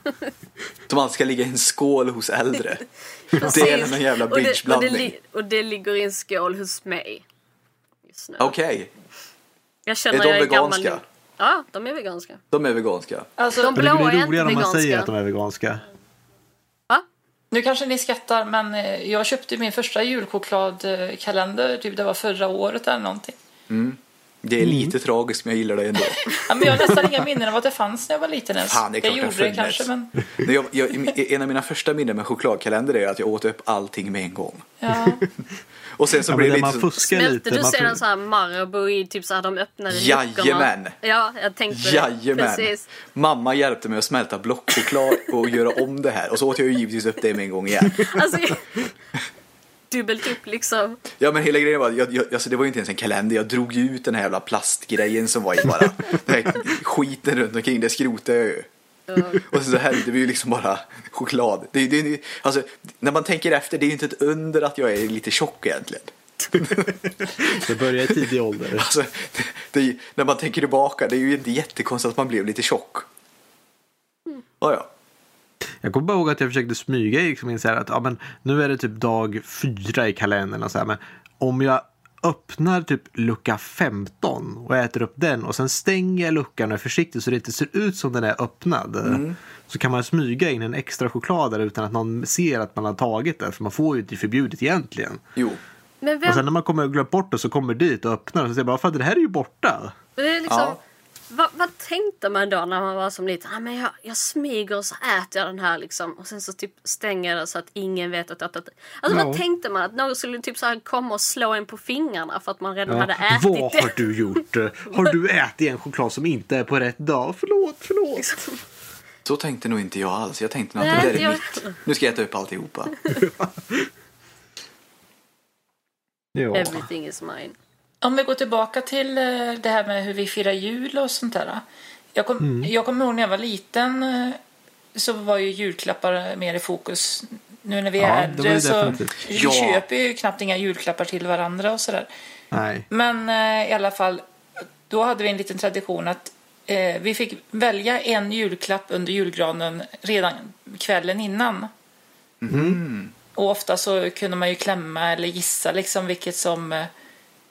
Som 0.88 1.00
alltid 1.00 1.14
ska 1.14 1.26
ligga 1.26 1.46
i 1.46 1.50
en 1.50 1.58
skål 1.58 2.10
hos 2.10 2.30
äldre. 2.30 2.78
det 3.30 3.72
är 3.72 3.94
en 3.94 4.02
jävla 4.02 4.28
bridgeblandning. 4.28 5.08
Och, 5.08 5.30
och, 5.30 5.36
och, 5.36 5.46
det 5.46 5.64
ligger 5.64 5.96
i 5.96 6.04
en 6.04 6.12
skål 6.12 6.56
hos 6.56 6.86
mig. 6.86 7.26
Okej, 8.40 8.92
Jag 9.86 9.98
känner 9.98 10.20
Är 10.20 10.24
de 10.24 10.30
jag 10.30 10.38
är 10.38 10.42
veganska? 10.42 10.84
gammal. 10.84 11.00
Ja, 11.38 11.64
de 11.72 11.88
är 11.88 11.94
veganska. 11.94 12.34
de 12.50 12.66
är 12.66 12.74
veganska. 12.74 13.24
Alltså, 13.36 13.62
De 13.62 13.74
blåa 13.74 13.94
det 13.94 14.00
är 14.04 14.10
blir 14.10 14.14
inte 14.14 14.28
roligare 14.28 14.48
om 14.48 14.54
man 14.54 14.62
veganska. 14.62 14.80
säger 14.82 15.00
att 15.00 15.06
de 15.06 15.16
är 15.16 15.24
veganska. 15.24 15.80
Va? 16.90 17.02
Nu 17.50 17.62
kanske 17.62 17.86
ni 17.86 17.98
skrattar, 17.98 18.46
men 18.46 18.74
eh, 18.74 19.12
jag 19.12 19.26
köpte 19.26 19.58
min 19.58 19.72
första 19.72 20.04
julchokladkalender, 20.04 21.78
typ 21.78 21.98
det 21.98 22.04
var 22.04 22.14
förra 22.14 22.48
året 22.48 22.88
eller 22.88 23.00
någonting. 23.00 23.36
Det 24.42 24.62
är 24.62 24.66
lite 24.66 25.00
tragiskt 25.00 25.46
men 25.46 25.52
jag 25.54 25.58
gillar 25.58 25.76
det 25.76 25.88
ändå. 25.88 26.00
Ja, 26.50 26.56
men 26.56 26.64
jag 26.68 26.72
har 26.78 26.88
nästan 26.88 27.06
inga 27.14 27.24
minnen 27.24 27.50
av 27.50 27.56
att 27.56 27.64
det 27.64 27.72
fanns 27.72 28.10
när 28.10 28.14
jag 28.16 28.20
var 28.22 28.28
liten 28.28 28.56
ens. 28.58 28.72
Fan, 28.74 28.92
det 28.92 28.98
är 28.98 29.06
jag 29.06 29.14
det 29.16 29.22
gjorde 29.22 29.44
det 29.50 29.56
kanske, 29.56 29.84
men 30.38 30.54
jag, 30.54 30.66
jag, 30.72 31.20
en 31.32 31.42
av 31.42 31.48
mina 31.48 31.62
första 31.62 31.94
minnen 31.94 32.16
med 32.16 32.26
chokladkalender 32.26 32.94
är 32.94 33.08
att 33.08 33.20
jag 33.20 33.28
åt 33.28 33.46
upp 33.46 33.62
allting 33.66 34.12
med 34.12 34.22
en 34.24 34.34
gång. 34.34 34.62
ja. 34.80 35.06
Och 35.98 36.10
sen 36.10 36.24
så 36.24 36.32
Ja, 36.32 36.36
blir 36.36 36.48
det 36.48 36.54
lite 36.54 36.62
man 36.62 36.74
så, 36.74 36.80
fuskar 36.80 37.18
Smälte 37.18 37.34
lite. 37.34 37.50
du 37.50 37.62
man 37.62 37.72
sedan 37.72 37.90
får- 37.90 37.96
så 37.96 38.06
här 38.06 38.16
Marabou 38.16 38.90
i 38.90 39.08
typ 39.08 39.26
så 39.26 39.34
här 39.34 39.42
de 39.42 39.58
öppnade 39.58 39.96
Jajamän. 39.98 40.34
luckorna? 40.38 40.92
Ja, 41.02 41.34
jag 41.44 41.56
tänkte 41.56 41.90
det. 41.90 41.96
Jajamän. 41.96 42.56
Precis. 42.56 42.88
Mamma 43.14 43.54
hjälpte 43.56 43.90
mig 43.90 43.98
att 43.98 44.04
smälta 44.04 44.40
blockchoklad 44.40 45.14
och 45.34 45.50
göra 45.50 45.70
om 45.84 46.02
det 46.02 46.12
här. 46.12 46.32
Och 46.32 46.40
så 46.40 46.48
åt 46.48 46.60
jag 46.60 46.68
ju 46.68 46.74
givetvis 46.74 47.06
upp 47.06 47.22
det 47.22 47.34
med 47.34 47.44
en 47.44 47.52
gång 47.52 47.68
igen. 47.68 47.92
Alltså, 48.22 48.38
dubbelt 49.92 50.28
upp 50.28 50.46
liksom. 50.46 50.98
Ja 51.18 51.32
men 51.32 51.44
hela 51.44 51.60
grejen 51.60 51.80
var, 51.80 51.92
jag, 51.92 52.14
jag, 52.14 52.34
alltså 52.34 52.50
det 52.50 52.56
var 52.56 52.64
ju 52.64 52.68
inte 52.68 52.80
ens 52.80 52.90
en 52.90 52.96
kalender. 52.96 53.36
Jag 53.36 53.48
drog 53.48 53.74
ju 53.74 53.82
ut 53.96 54.06
den 54.06 54.16
här 54.16 54.22
jävla 54.22 54.40
plastgrejen 54.40 55.28
som 55.28 55.44
var 55.44 55.60
i 55.64 55.68
bara. 55.68 55.80
Den 56.26 56.36
här 56.44 56.54
skiten 56.84 57.36
runt 57.40 57.56
omkring, 57.56 57.80
det 57.80 57.90
skrotade 57.90 58.38
jag 58.38 58.48
ju. 58.48 58.64
Och 59.52 59.64
så 59.64 59.78
hällde 59.78 60.12
vi 60.12 60.20
ju 60.20 60.28
liksom 60.28 60.50
bara 60.50 60.80
choklad. 61.12 61.68
Det, 61.72 61.88
det, 61.88 62.22
alltså, 62.42 62.62
när 63.00 63.12
man 63.12 63.24
tänker 63.24 63.52
efter, 63.52 63.78
det 63.78 63.86
är 63.86 63.88
ju 63.88 63.94
inte 63.94 64.06
ett 64.06 64.22
under 64.22 64.62
att 64.62 64.78
jag 64.78 64.94
är 64.94 65.08
lite 65.08 65.32
tjock 65.32 65.66
egentligen. 65.66 66.04
Det 67.68 67.80
börjar 67.80 68.04
i 68.04 68.08
tidig 68.08 68.42
ålder. 68.42 68.74
Alltså, 68.74 69.04
det, 69.36 69.44
det, 69.72 69.98
när 70.16 70.26
man 70.26 70.38
tänker 70.38 70.62
tillbaka, 70.62 71.08
det 71.08 71.16
är 71.16 71.20
ju 71.20 71.34
inte 71.34 71.52
jättekonstigt 71.52 72.12
att 72.12 72.18
man 72.18 72.28
blev 72.28 72.46
lite 72.46 72.62
tjock. 72.62 72.98
Ja, 74.60 74.74
ja. 74.74 74.90
Jag 75.82 75.94
kommer 75.94 76.08
bara 76.08 76.18
ihåg 76.18 76.30
att 76.30 76.40
jag 76.40 76.50
försökte 76.50 76.76
smyga 76.76 77.20
liksom 77.20 77.50
in 77.50 77.60
så 77.60 77.68
här 77.68 77.76
att 77.76 77.90
ja, 77.90 78.00
men 78.00 78.18
nu 78.42 78.64
är 78.64 78.70
det 78.70 78.78
typ 78.78 78.92
dag 78.92 79.42
fyra 79.46 80.08
i 80.08 80.14
kalendern. 80.14 80.64
Och 80.64 80.72
så 80.72 80.78
här, 80.78 80.86
men 80.86 80.98
om 81.38 81.62
jag 81.62 81.82
öppnar 82.24 82.82
typ 82.82 83.02
lucka 83.14 83.58
15 83.58 84.58
och 84.58 84.78
äter 84.78 85.02
upp 85.02 85.14
den 85.16 85.44
och 85.44 85.56
sen 85.56 85.70
stänger 85.70 86.26
jag 86.26 86.34
luckan 86.34 86.72
och 86.72 86.74
är 86.76 86.80
försiktig 86.82 87.24
så 87.24 87.30
det 87.30 87.36
inte 87.36 87.52
ser 87.52 87.68
ut 87.74 87.96
som 87.96 88.14
den 88.14 88.24
är 88.24 88.42
öppnad. 88.42 88.98
Så 89.68 89.80
kan 89.80 89.92
man 89.92 90.04
smyga 90.04 90.50
in 90.50 90.62
en 90.62 90.74
extra 90.74 91.10
choklad 91.10 91.52
där 91.52 91.60
utan 91.60 91.84
att 91.86 91.92
någon 91.92 92.26
ser 92.26 92.60
att 92.60 92.76
man 92.76 92.86
har 92.86 92.94
tagit 92.94 93.40
det. 93.40 93.52
För 93.52 93.64
man 93.64 93.72
får 93.72 93.96
ju 93.96 94.02
inte 94.02 94.16
förbjudet 94.16 94.64
egentligen. 94.64 95.20
Jo. 95.36 95.50
Men 96.00 96.20
vem, 96.20 96.30
Och 96.30 96.36
sen 96.36 96.46
när 96.46 96.52
man 96.52 96.64
kommer 96.64 96.84
och 96.84 96.94
glömt 96.94 97.10
bort 97.12 97.32
det 97.32 97.38
så 97.38 97.50
kommer 97.50 97.74
dit 97.74 98.06
och 98.06 98.12
öppnar 98.12 98.42
och 98.44 98.48
så 98.50 98.54
säger 98.54 98.60
jag 98.60 98.66
bara 98.68 98.78
för 98.78 98.92
det 98.92 99.04
här 99.04 99.16
är 99.16 99.20
ju 99.20 99.28
borta. 99.28 99.94
det 100.16 100.22
är 100.22 100.42
liksom, 100.42 100.60
Ja. 100.60 100.82
Vad, 101.30 101.50
vad 101.54 101.78
tänkte 101.78 102.30
man 102.30 102.50
då 102.50 102.66
när 102.66 102.82
man 102.82 102.96
var 102.96 103.10
som 103.10 103.28
liten? 103.28 103.52
Ah, 103.54 103.60
men 103.60 103.76
jag, 103.76 103.90
jag 104.02 104.18
smyger 104.18 104.78
och 104.78 104.86
så 104.86 104.96
äter 104.96 105.42
jag 105.42 105.50
den 105.50 105.60
här 105.60 105.78
liksom. 105.78 106.14
Och 106.14 106.28
sen 106.28 106.42
så 106.42 106.54
typ 106.54 106.74
stänger 106.84 107.30
jag 107.32 107.40
det 107.40 107.48
så 107.48 107.60
att 107.60 107.66
ingen 107.74 108.12
vet 108.12 108.32
att... 108.32 108.42
att, 108.42 108.56
att 108.56 108.70
alltså 109.02 109.20
Ja. 109.20 109.26
vad 109.26 109.38
tänkte 109.38 109.70
man? 109.70 109.82
Att 109.82 109.94
någon 109.94 110.16
skulle 110.16 110.42
typ 110.42 110.58
så 110.58 110.66
här 110.66 110.80
komma 110.80 111.14
och 111.14 111.22
slå 111.22 111.54
en 111.54 111.66
på 111.66 111.78
fingrarna 111.78 112.40
för 112.40 112.52
att 112.52 112.60
man 112.62 112.76
redan 112.76 112.96
Ja. 112.96 113.02
hade 113.02 113.14
ätit 113.14 113.44
Vad 113.62 113.72
det. 113.72 113.82
har 113.82 113.92
du 113.96 114.18
gjort? 114.18 114.56
Har 114.96 115.12
du 115.14 115.30
ätit 115.30 115.70
en 115.72 115.80
choklad 115.80 116.12
som 116.14 116.26
inte 116.26 116.58
är 116.58 116.64
på 116.64 116.80
rätt 116.80 116.98
dag? 116.98 117.36
Förlåt, 117.40 117.76
förlåt. 117.80 118.18
Liksom. 118.18 118.58
Så 119.24 119.36
tänkte 119.36 119.70
nog 119.70 119.80
inte 119.80 120.00
jag 120.00 120.12
alls. 120.12 120.42
Jag 120.42 120.52
tänkte 120.52 120.78
nog 120.78 120.88
att 120.88 121.02
det 121.02 121.08
där 121.10 121.16
är 121.18 121.24
jag- 121.24 121.32
mitt. 121.32 121.76
Nu 121.86 121.94
ska 121.94 122.06
jag 122.06 122.14
äta 122.14 122.22
upp 122.24 122.36
alltihopa. 122.36 122.88
Ja. 126.32 126.56
Everything 126.56 127.08
is 127.08 127.22
mine. 127.22 127.54
Om 128.00 128.16
vi 128.16 128.24
går 128.24 128.34
tillbaka 128.36 128.82
till 128.82 129.18
eh, 129.18 129.24
det 129.62 129.70
här 129.70 129.88
med 129.88 130.04
hur 130.04 130.14
vi 130.14 130.28
firar 130.28 130.52
jul 130.52 130.98
och 130.98 131.12
sånt 131.12 131.34
där. 131.34 131.60
Jag, 132.14 132.26
kom, 132.26 132.64
jag 132.68 132.86
kommer 132.86 133.06
ihåg 133.06 133.16
när 133.16 133.24
jag 133.24 133.28
var 133.28 133.38
liten 133.38 134.04
eh, 134.04 134.30
så 134.96 135.14
var 135.14 135.38
ju 135.38 135.50
julklappar 135.50 136.36
mer 136.36 136.54
i 136.54 136.60
fokus. 136.60 137.24
Nu 137.62 137.82
när 137.82 137.92
vi 137.92 138.00
Ja, 138.00 138.08
är 138.08 138.24
äldre 138.24 138.62
så 138.62 138.94
vi 139.28 139.38
Ja. 139.38 139.52
köper 139.52 139.96
ju 139.96 140.14
knappt 140.14 140.42
inga 140.42 140.58
julklappar 140.58 141.06
till 141.06 141.28
varandra 141.28 141.72
och 141.74 141.82
sådär. 141.82 142.08
Nej. 142.50 142.86
Men 142.90 143.30
eh, 143.30 143.70
i 143.70 143.74
alla 143.74 143.92
fall, 143.92 144.22
då 144.88 145.04
hade 145.04 145.24
vi 145.24 145.30
en 145.30 145.38
liten 145.38 145.58
tradition 145.58 146.08
att 146.08 146.32
eh, 146.66 147.02
vi 147.02 147.14
fick 147.14 147.34
välja 147.52 148.02
en 148.02 148.32
julklapp 148.32 148.86
under 148.88 149.14
julgranen 149.14 149.84
redan 150.02 150.34
kvällen 150.78 151.20
innan. 151.20 151.68
Och 153.34 153.50
ofta 153.52 153.78
så 153.78 154.10
kunde 154.10 154.38
man 154.38 154.50
ju 154.50 154.56
klämma 154.56 155.12
eller 155.12 155.28
gissa 155.28 155.72
liksom 155.72 156.06
vilket 156.08 156.36
som, 156.36 156.74
eh, 156.74 156.86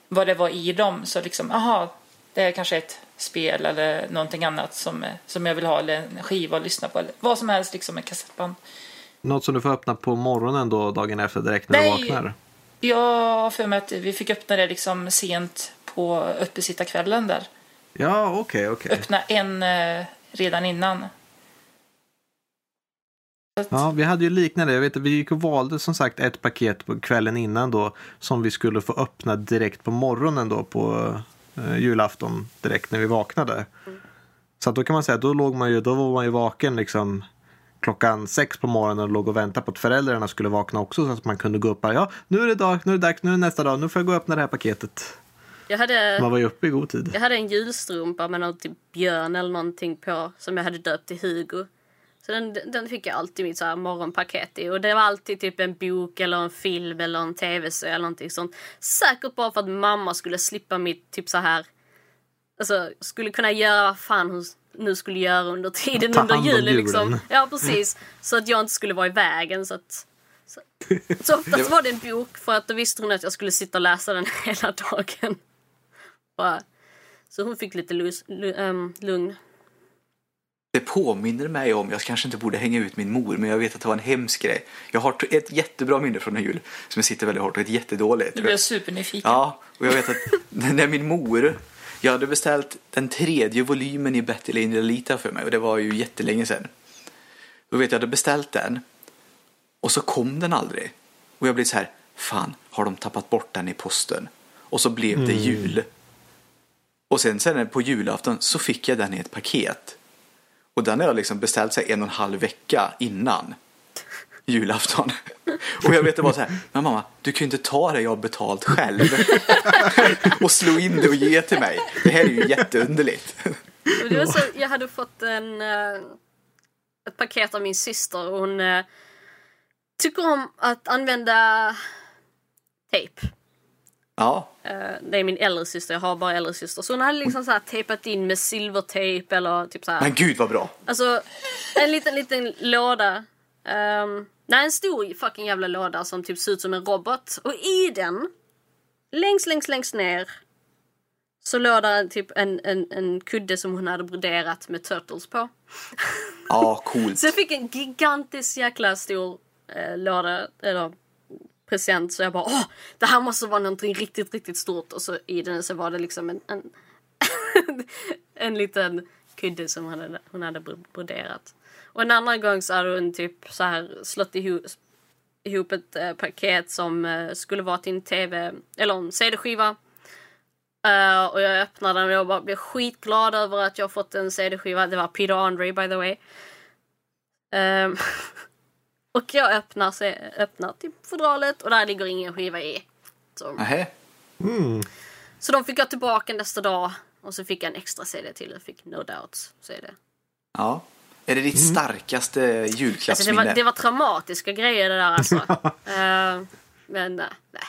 vad 0.07 0.27
det 0.27 0.33
var 0.33 0.49
i 0.49 0.73
dem. 0.73 1.05
Så 1.05 1.21
liksom, 1.21 1.51
aha, 1.51 1.93
det 2.33 2.41
är 2.41 2.51
kanske 2.51 2.77
ett 2.77 2.99
spel 3.17 3.65
eller 3.65 4.07
någonting 4.09 4.43
annat 4.43 4.73
som, 4.73 5.05
som 5.25 5.45
jag 5.45 5.55
vill 5.55 5.65
ha 5.65 5.79
eller 5.79 5.95
en 5.95 6.23
skiva 6.23 6.57
att 6.57 6.63
lyssna 6.63 6.87
på 6.87 6.99
eller 6.99 7.11
vad 7.19 7.37
som 7.37 7.49
helst 7.49 7.73
liksom, 7.73 7.97
en 7.97 8.03
kassettband. 8.03 8.55
Något 9.21 9.45
som 9.45 9.53
du 9.53 9.61
får 9.61 9.71
öppna 9.71 9.95
på 9.95 10.15
morgonen 10.15 10.69
då 10.69 10.91
dagen 10.91 11.19
efter 11.19 11.41
direkt 11.41 11.69
när 11.69 11.79
Nej. 11.79 12.01
du 12.01 12.03
vaknar. 12.03 12.33
Jag 12.79 12.97
har 13.41 13.49
för 13.49 13.67
mig 13.67 13.77
att 13.77 13.91
vi 13.91 14.13
fick 14.13 14.29
öppna 14.29 14.55
det 14.55 14.67
liksom 14.67 15.11
sent 15.11 15.71
på 15.85 16.33
uppesittarkvällen 16.39 17.27
där. 17.27 17.43
Ja, 17.93 18.39
okej, 18.39 18.69
okej. 18.69 18.91
öppna 18.91 19.21
en 19.21 19.63
eh, 19.63 20.05
redan 20.31 20.65
innan. 20.65 21.05
Så 23.63 23.67
Ja, 23.69 23.91
vi 23.91 24.03
hade 24.03 24.23
ju 24.23 24.29
liknande. 24.29 24.73
Jag 24.73 24.81
vet 24.81 24.95
vi 24.95 25.09
gick 25.09 25.31
och 25.31 25.41
valde 25.41 25.79
som 25.79 25.93
sagt 25.93 26.19
ett 26.19 26.41
paket 26.41 26.85
på 26.85 26.99
kvällen 26.99 27.37
innan 27.37 27.71
då 27.71 27.95
som 28.19 28.41
vi 28.41 28.51
skulle 28.51 28.81
få 28.81 28.93
öppna 28.93 29.35
direkt 29.35 29.83
på 29.83 29.91
morgonen 29.91 30.49
då 30.49 30.63
på 30.63 31.13
eh, 31.55 31.77
julafton 31.77 32.47
direkt 32.61 32.91
när 32.91 32.99
vi 32.99 33.05
vaknade. 33.05 33.65
Så 34.59 34.69
att 34.69 34.75
då 34.75 34.83
kan 34.83 34.93
man 34.93 35.03
säga 35.03 35.15
att 35.15 35.21
då 35.21 35.33
låg 35.33 35.55
man 35.55 35.71
ju, 35.71 35.81
då 35.81 35.95
var 35.95 36.13
man 36.13 36.25
ju 36.25 36.31
vaken 36.31 36.75
liksom 36.75 37.23
klockan 37.79 38.27
sex 38.27 38.57
på 38.57 38.67
morgonen 38.67 38.99
och 39.03 39.09
låg 39.09 39.27
och 39.27 39.37
väntade 39.37 39.65
på 39.65 39.71
att 39.71 39.79
föräldrarna 39.79 40.27
skulle 40.27 40.49
vakna 40.49 40.79
också 40.79 41.05
så 41.05 41.11
att 41.11 41.25
man 41.25 41.37
kunde 41.37 41.59
gå 41.59 41.67
upp 41.67 41.85
och 41.85 41.93
ja, 41.93 42.11
nu 42.27 42.39
är 42.39 42.47
det 42.47 42.55
dag, 42.55 42.79
nu 42.83 42.91
är 42.93 42.97
det 42.97 43.07
dags, 43.07 43.23
nu 43.23 43.29
är 43.29 43.31
det 43.33 43.37
nästa 43.37 43.63
dag, 43.63 43.79
nu 43.79 43.89
får 43.89 43.99
jag 43.99 44.05
gå 44.05 44.11
och 44.11 44.17
öppna 44.17 44.35
det 44.35 44.41
här 44.41 44.47
paketet. 44.47 45.17
Jag 45.67 45.77
hade, 45.77 46.17
Man 46.21 46.31
var 46.31 46.37
ju 46.37 46.45
uppe 46.45 46.67
i 46.67 46.69
god 46.69 46.89
tid. 46.89 47.09
jag 47.13 47.19
hade 47.19 47.35
en 47.35 47.47
julstrumpa 47.47 48.27
med 48.27 48.39
någon 48.39 48.57
typ 48.57 48.71
björn 48.93 49.35
eller 49.35 49.49
någonting 49.49 49.95
på 49.97 50.31
som 50.37 50.57
jag 50.57 50.63
hade 50.63 50.77
döpt 50.77 51.05
till 51.05 51.19
Hugo. 51.21 51.65
Så 52.27 52.33
den, 52.33 52.53
den 52.53 52.89
fick 52.89 53.05
jag 53.05 53.15
alltid 53.15 53.45
mitt 53.45 53.57
så 53.57 53.65
här 53.65 53.75
morgonpaket 53.75 54.59
i. 54.59 54.69
Och 54.69 54.81
det 54.81 54.93
var 54.93 55.01
alltid 55.01 55.39
typ 55.39 55.59
en 55.59 55.73
bok 55.73 56.19
eller 56.19 56.37
en 56.37 56.49
film 56.49 56.99
eller 56.99 57.19
en 57.19 57.33
tv-serie 57.33 57.93
eller 57.93 58.03
någonting 58.03 58.31
sånt. 58.31 58.55
Säkert 58.79 59.35
bara 59.35 59.51
för 59.51 59.59
att 59.59 59.69
mamma 59.69 60.13
skulle 60.13 60.37
slippa 60.37 60.77
mitt 60.77 61.11
typ 61.11 61.29
så 61.29 61.37
här. 61.37 61.65
Alltså 62.59 62.91
skulle 62.99 63.29
kunna 63.29 63.51
göra 63.51 63.83
vad 63.83 63.99
fan 63.99 64.31
hon 64.31 64.43
nu 64.73 64.95
skulle 64.95 65.19
göra 65.19 65.43
under 65.43 65.69
tiden 65.69 66.13
Ta 66.13 66.21
under 66.21 66.35
julen 66.35 66.75
liksom. 66.75 67.19
Ja 67.29 67.47
precis. 67.49 67.97
Så 68.21 68.37
att 68.37 68.47
jag 68.47 68.59
inte 68.59 68.73
skulle 68.73 68.93
vara 68.93 69.07
i 69.07 69.09
vägen 69.09 69.65
så 69.65 69.73
att 69.73 70.07
så, 70.45 70.61
så 71.23 71.35
oftast 71.39 71.71
var 71.71 71.81
det 71.81 71.89
en 71.89 71.99
bok 72.11 72.37
för 72.37 72.53
att 72.53 72.67
då 72.67 72.73
visste 72.73 73.01
hon 73.01 73.11
att 73.11 73.23
jag 73.23 73.31
skulle 73.31 73.51
sitta 73.51 73.77
och 73.77 73.81
läsa 73.81 74.13
den 74.13 74.25
hela 74.45 74.71
dagen. 74.71 75.35
Bara. 76.37 76.61
Så 77.29 77.43
hon 77.43 77.57
fick 77.57 77.75
lite 77.75 77.93
lus, 77.93 78.23
lu, 78.27 78.53
ehm, 78.53 78.93
lugn. 78.99 79.35
Det 80.71 80.79
påminner 80.79 81.47
mig 81.47 81.73
om, 81.73 81.91
jag 81.91 82.01
kanske 82.01 82.27
inte 82.27 82.37
borde 82.37 82.57
hänga 82.57 82.79
ut 82.79 82.97
min 82.97 83.11
mor, 83.11 83.37
men 83.37 83.49
jag 83.49 83.57
vet 83.57 83.75
att 83.75 83.81
det 83.81 83.87
var 83.87 83.95
en 83.95 83.99
hemsk 83.99 84.41
grej. 84.41 84.65
Jag 84.91 84.99
har 84.99 85.15
ett 85.29 85.51
jättebra 85.51 85.99
minne 85.99 86.19
från 86.19 86.37
en 86.37 86.43
jul 86.43 86.59
som 86.87 86.99
jag 86.99 87.05
sitter 87.05 87.25
väldigt 87.25 87.43
hårt 87.43 87.57
och 87.57 87.61
ett 87.61 87.69
jättedåligt. 87.69 88.35
Nu 88.35 88.41
blir 88.41 88.51
jag 88.51 88.59
supernyfiken. 88.59 89.31
Ja, 89.31 89.61
och 89.77 89.85
jag 89.85 89.93
vet 89.93 90.09
att 90.09 90.15
när 90.49 90.87
min 90.87 91.07
mor, 91.07 91.59
jag 92.01 92.11
hade 92.11 92.27
beställt 92.27 92.77
den 92.89 93.09
tredje 93.09 93.63
volymen 93.63 94.15
i 94.15 94.21
Betty 94.21 94.53
Lane 94.53 94.81
Lita 94.81 95.17
för 95.17 95.31
mig 95.31 95.43
och 95.43 95.51
det 95.51 95.59
var 95.59 95.77
ju 95.77 95.95
jättelänge 95.95 96.45
sedan. 96.45 96.67
Då 97.69 97.77
vet 97.77 97.91
jag, 97.91 97.97
jag 97.97 98.01
hade 98.01 98.11
beställt 98.11 98.51
den 98.51 98.79
och 99.79 99.91
så 99.91 100.01
kom 100.01 100.39
den 100.39 100.53
aldrig. 100.53 100.91
Och 101.37 101.47
jag 101.47 101.55
blev 101.55 101.65
så 101.65 101.77
här, 101.77 101.91
fan, 102.15 102.55
har 102.69 102.85
de 102.85 102.95
tappat 102.95 103.29
bort 103.29 103.53
den 103.53 103.67
i 103.67 103.73
posten? 103.73 104.29
Och 104.55 104.81
så 104.81 104.89
blev 104.89 105.25
det 105.25 105.33
jul. 105.33 105.83
Och 107.07 107.21
sen, 107.21 107.39
sen 107.39 107.67
på 107.67 107.81
julafton 107.81 108.37
så 108.39 108.59
fick 108.59 108.87
jag 108.87 108.97
den 108.97 109.13
i 109.13 109.17
ett 109.17 109.31
paket. 109.31 109.96
Och 110.77 110.83
den 110.83 110.99
har 110.99 111.07
jag 111.07 111.15
liksom 111.15 111.39
beställt 111.39 111.73
sig 111.73 111.91
en 111.91 112.01
och 112.01 112.07
en 112.07 112.13
halv 112.13 112.39
vecka 112.39 112.93
innan 112.99 113.55
julafton. 114.45 115.11
Och 115.85 115.95
jag 115.95 116.03
vet 116.03 116.15
det 116.15 116.21
var 116.21 116.33
så 116.33 116.39
här, 116.39 116.51
men 116.71 116.83
mamma, 116.83 117.03
du 117.21 117.31
kan 117.31 117.39
ju 117.39 117.45
inte 117.45 117.69
ta 117.69 117.91
det 117.91 118.01
jag 118.01 118.09
har 118.09 118.17
betalt 118.17 118.63
själv. 118.63 119.01
och 120.41 120.51
slå 120.51 120.79
in 120.79 120.97
det 120.97 121.07
och 121.07 121.15
ge 121.15 121.41
till 121.41 121.59
mig. 121.59 121.79
Det 122.03 122.09
här 122.09 122.19
är 122.19 122.29
ju 122.29 122.47
jätteunderligt. 122.47 123.35
Det 124.09 124.17
var 124.17 124.25
så, 124.25 124.39
jag 124.53 124.69
hade 124.69 124.87
fått 124.87 125.21
en, 125.21 125.61
eh, 125.61 126.01
ett 127.07 127.17
paket 127.17 127.55
av 127.55 127.61
min 127.61 127.75
syster 127.75 128.29
och 128.29 128.39
hon 128.39 128.59
eh, 128.59 128.85
tycker 130.01 130.31
om 130.33 130.51
att 130.57 130.87
använda 130.87 131.75
tejp. 132.91 133.21
Ja, 134.17 134.49
Eh, 134.67 134.95
det 135.01 135.17
är 135.17 135.23
min 135.23 135.37
äldre 135.37 135.65
syster, 135.65 135.93
jag 135.93 136.01
har 136.01 136.15
bara 136.15 136.33
äldre 136.33 136.53
syster. 136.53 136.81
Så 136.81 136.93
hon 136.93 137.01
hade 137.01 137.19
liksom 137.19 137.45
så 137.45 137.51
här 137.51 137.59
tejpat 137.59 138.05
in 138.05 138.27
med 138.27 138.39
silvertejp 138.39 139.35
eller 139.35 139.67
typ 139.67 139.85
så 139.85 139.91
här. 139.91 140.01
men 140.01 140.13
gud 140.13 140.37
vad 140.37 140.49
bra. 140.49 140.69
Alltså 140.85 141.21
en 141.75 141.91
liten, 141.91 142.15
liten 142.15 142.53
låda. 142.59 143.23
Um, 144.03 144.25
nej, 144.45 144.65
en 144.65 144.71
stor 144.71 145.13
fucking 145.13 145.45
jävla 145.45 145.67
låda 145.67 146.03
som 146.05 146.23
typ 146.23 146.37
ser 146.37 146.51
ut 146.51 146.61
som 146.61 146.73
en 146.73 146.85
robot. 146.85 147.39
Och 147.43 147.53
i 147.53 147.91
den, 147.95 148.29
längst, 149.11 149.47
längst, 149.47 149.67
längst 149.67 149.93
ner 149.93 150.29
så 151.43 151.57
låg 151.57 151.83
där 151.83 152.07
typ 152.07 152.31
en, 152.35 152.59
en, 152.63 152.87
en 152.91 153.21
kudde 153.21 153.57
som 153.57 153.73
hon 153.73 153.87
hade 153.87 154.03
broderat 154.03 154.69
med 154.69 154.83
turtles 154.83 155.27
på. 155.27 155.49
Ja, 156.49 156.81
coolt. 156.85 157.19
Så 157.19 157.27
jag 157.27 157.33
fick 157.33 157.51
en 157.51 157.67
gigantisk 157.67 158.57
jäkla 158.57 158.95
stor 158.95 159.37
eh, 159.67 159.97
låda, 159.97 160.47
eller 160.61 160.93
present. 161.69 162.13
Så 162.13 162.23
jag 162.23 162.33
bara 162.33 162.43
åh, 162.43 162.63
det 162.97 163.05
här 163.05 163.21
måste 163.21 163.47
vara 163.47 163.59
någonting 163.59 163.93
riktigt, 163.93 164.33
riktigt 164.33 164.57
stort. 164.57 164.93
Och 164.93 165.01
så 165.01 165.17
i 165.25 165.41
den 165.41 165.63
så 165.63 165.73
var 165.73 165.91
det 165.91 165.99
liksom 165.99 166.29
en, 166.29 166.41
en, 166.47 166.69
en 168.35 168.55
liten 168.55 169.07
kudde 169.35 169.67
som 169.67 169.85
hon 169.85 169.99
hade, 169.99 170.19
hon 170.31 170.41
hade 170.41 170.59
broderat. 170.93 171.55
Och 171.85 172.01
en 172.01 172.11
annan 172.11 172.41
gång 172.41 172.61
så 172.61 172.73
hade 172.73 172.95
hon 172.95 173.13
typ 173.13 173.45
så 173.49 173.63
här 173.63 173.99
slått 174.03 174.35
ihop, 174.35 174.63
ihop 175.43 175.71
ett 175.71 175.95
äh, 175.95 176.13
paket 176.13 176.71
som 176.71 177.05
äh, 177.05 177.33
skulle 177.33 177.61
vara 177.61 177.77
till 177.77 177.95
en 177.95 178.01
tv, 178.01 178.53
eller 178.77 178.93
en 178.93 179.11
CD-skiva. 179.11 179.75
Uh, 180.87 181.25
och 181.25 181.41
jag 181.41 181.61
öppnade 181.61 181.99
den 181.99 182.09
och 182.09 182.15
jag 182.15 182.27
bara 182.27 182.41
blev 182.41 182.55
skitglad 182.55 183.35
över 183.35 183.57
att 183.57 183.77
jag 183.77 183.91
fått 183.91 184.15
en 184.15 184.31
CD-skiva. 184.31 184.87
Det 184.87 184.97
var 184.97 185.07
Peter 185.07 185.33
Andre 185.33 185.73
by 185.73 185.87
the 185.87 185.95
way. 185.95 186.15
Um, 187.55 187.97
och 189.17 189.33
jag 189.33 189.51
öppnar, 189.51 189.91
så 189.91 190.03
öppnar 190.37 190.73
typ 190.73 190.93
fodralet 191.07 191.61
och 191.61 191.69
där 191.69 191.85
ligger 191.85 192.05
ingen 192.05 192.33
skiva 192.33 192.61
i. 192.61 192.83
Så, 193.35 193.57
mm. 194.39 194.81
så 195.39 195.51
de 195.51 195.63
fick 195.63 195.79
jag 195.79 195.89
tillbaka 195.89 196.33
nästa 196.33 196.61
dag 196.61 196.91
och 197.21 197.33
så 197.33 197.45
fick 197.45 197.63
jag 197.63 197.69
en 197.69 197.75
extra 197.75 198.05
CD 198.05 198.33
till 198.33 198.53
och 198.53 198.61
fick 198.61 198.85
No 198.85 199.03
Doubts 199.03 199.53
CD. 199.61 199.87
Ja. 200.57 200.81
Är 201.25 201.35
det 201.35 201.41
ditt 201.41 201.55
mm. 201.55 201.75
starkaste 201.75 202.41
julklappsminne? 202.69 203.11
Alltså 203.11 203.31
det, 203.31 203.47
var, 203.47 203.55
det 203.55 203.63
var 203.63 203.71
traumatiska 203.71 204.51
grejer 204.51 204.89
det 204.89 204.95
där 204.95 205.11
alltså. 205.11 205.35
uh, 205.35 206.47
men 206.85 207.15
nej, 207.15 207.29
nej. 207.51 207.63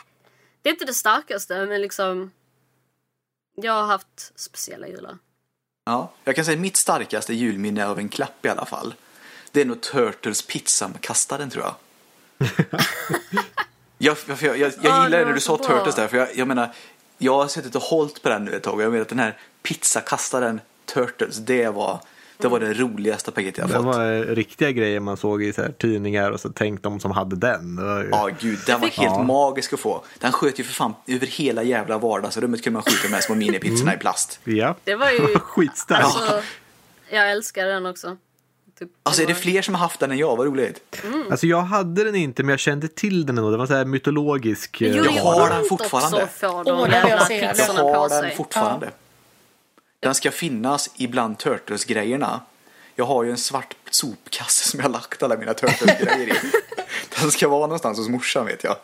Det 0.63 0.69
är 0.69 0.73
inte 0.73 0.85
det 0.85 0.95
starkaste 0.95 1.67
men 1.67 1.83
liksom 1.83 2.31
jag 3.55 3.73
har 3.73 3.87
haft 3.87 4.33
speciella 4.35 4.89
jular. 4.89 5.19
Ja, 5.85 6.13
jag 6.25 6.37
kan 6.37 6.45
säga 6.45 6.59
mitt 6.59 6.77
starkaste 6.77 7.35
julminne 7.35 7.87
av 7.87 7.99
en 7.99 8.09
klapp 8.09 8.47
i 8.47 8.49
alla 8.49 8.67
fall. 8.67 8.95
Det 9.59 9.63
är 9.63 9.67
nog 9.67 9.81
Turtles 9.81 10.43
pizzakastaren 10.43 11.51
tror 11.51 11.65
jag. 12.39 12.49
jag, 13.99 14.17
jag, 14.27 14.43
jag, 14.43 14.59
jag, 14.59 14.73
jag 14.83 15.05
gillar 15.05 15.19
det 15.19 15.25
när 15.25 15.33
du 15.33 15.41
sa 15.41 15.57
bra. 15.57 15.67
Turtles 15.67 15.95
där, 15.95 16.09
för 16.09 16.17
jag, 16.17 16.29
jag 16.35 16.49
menar, 16.49 16.75
jag 17.19 17.35
har 17.35 17.49
suttit 17.49 17.75
och 17.75 17.83
hållit 17.83 18.23
på 18.23 18.29
den 18.29 18.45
nu 18.45 18.55
ett 18.57 18.63
tag 18.63 18.75
och 18.75 18.83
jag 18.83 18.91
menar 18.91 19.03
att 19.03 19.09
den 19.09 19.19
här 19.19 19.39
pizzakastaren 19.63 20.61
Turtles, 20.95 21.37
det 21.37 21.69
var 21.69 22.01
det 22.37 22.49
var 22.49 22.61
det 22.61 22.75
roligaste 22.75 23.31
paketet 23.31 23.59
jag 23.59 23.69
det 23.69 23.75
fått. 23.75 23.83
Det 23.83 23.99
var 23.99 24.35
riktiga 24.35 24.71
grejer 24.71 25.01
man 25.01 25.17
såg 25.17 25.43
i 25.43 25.53
så 25.53 25.63
här 25.63 25.73
tidningar 25.73 26.31
och 26.31 26.41
så 26.41 26.49
tänkte 26.49 26.89
de 26.89 27.01
som 27.01 27.11
hade 27.11 27.37
den. 27.37 27.79
Ja, 28.11 28.31
gud, 28.41 28.59
den 28.67 28.81
var 28.81 28.89
helt 28.89 28.99
ja. 28.99 29.23
magisk 29.23 29.73
att 29.73 29.81
få. 29.81 30.05
Den 30.19 30.33
sköt 30.33 30.61
ju 30.61 30.65
för 30.65 30.75
fan 30.75 30.95
över 31.07 31.27
hela 31.27 31.63
jävla 31.63 31.99
vardagsrummet 31.99 32.65
kunde 32.65 32.75
man 32.75 32.83
skjuta 32.83 33.09
med 33.09 33.23
små 33.23 33.35
minipizzorna 33.35 33.91
mm. 33.91 33.99
i 33.99 34.01
plast. 34.01 34.41
Ja. 34.45 34.77
Det 34.85 34.95
var 34.95 35.11
ju 35.11 35.39
skitstarkt. 35.39 36.05
Alltså, 36.05 36.43
jag 37.11 37.31
älskar 37.31 37.67
den 37.67 37.87
också. 37.87 38.17
Typ, 38.79 38.89
alltså 39.03 39.23
är 39.23 39.27
det 39.27 39.35
fler 39.35 39.63
som 39.63 39.75
har 39.75 39.81
haft 39.81 40.01
den 40.01 40.11
än 40.11 40.19
jag? 40.19 40.37
Vad 40.37 40.47
roligt. 40.47 40.97
Mm. 41.05 41.25
Alltså 41.31 41.47
jag 41.47 41.61
hade 41.61 42.05
den 42.05 42.15
inte 42.15 42.43
men 42.43 42.51
jag 42.51 42.61
kände 42.61 42.89
till 42.89 43.27
den 43.27 43.39
ändå. 43.39 43.51
Det 43.51 43.57
var 43.57 43.67
så 43.67 43.75
här 43.75 43.85
mytologisk. 43.85 44.77
Jo, 44.81 45.05
jag 45.05 45.13
har 45.23 45.51
den 45.51 45.65
fortfarande. 45.65 46.29
Åh, 46.43 46.49
oh, 46.49 46.63
jag, 46.67 46.75
har 46.75 48.23
den 48.23 48.37
fortfarande. 48.37 48.87
Ja. 48.87 48.93
Den 50.01 50.15
ska 50.15 50.31
finnas 50.31 50.91
ibland 50.97 51.39
Turtles-grejerna. 51.39 52.41
Jag 52.95 53.05
har 53.05 53.25
ju 53.25 53.31
en 53.31 53.39
svart 53.39 53.77
sopkasse 53.91 54.69
som 54.69 54.81
jag 54.81 54.85
har 54.85 54.93
lagt 54.93 55.23
alla 55.23 55.37
mina 55.37 55.55
Turtles-grejer 55.55 56.29
i. 56.29 56.33
Den 57.21 57.31
ska 57.31 57.49
vara 57.49 57.61
någonstans 57.61 57.99
hos 57.99 58.09
morsan 58.09 58.47
vet 58.47 58.65
jag. 58.65 58.77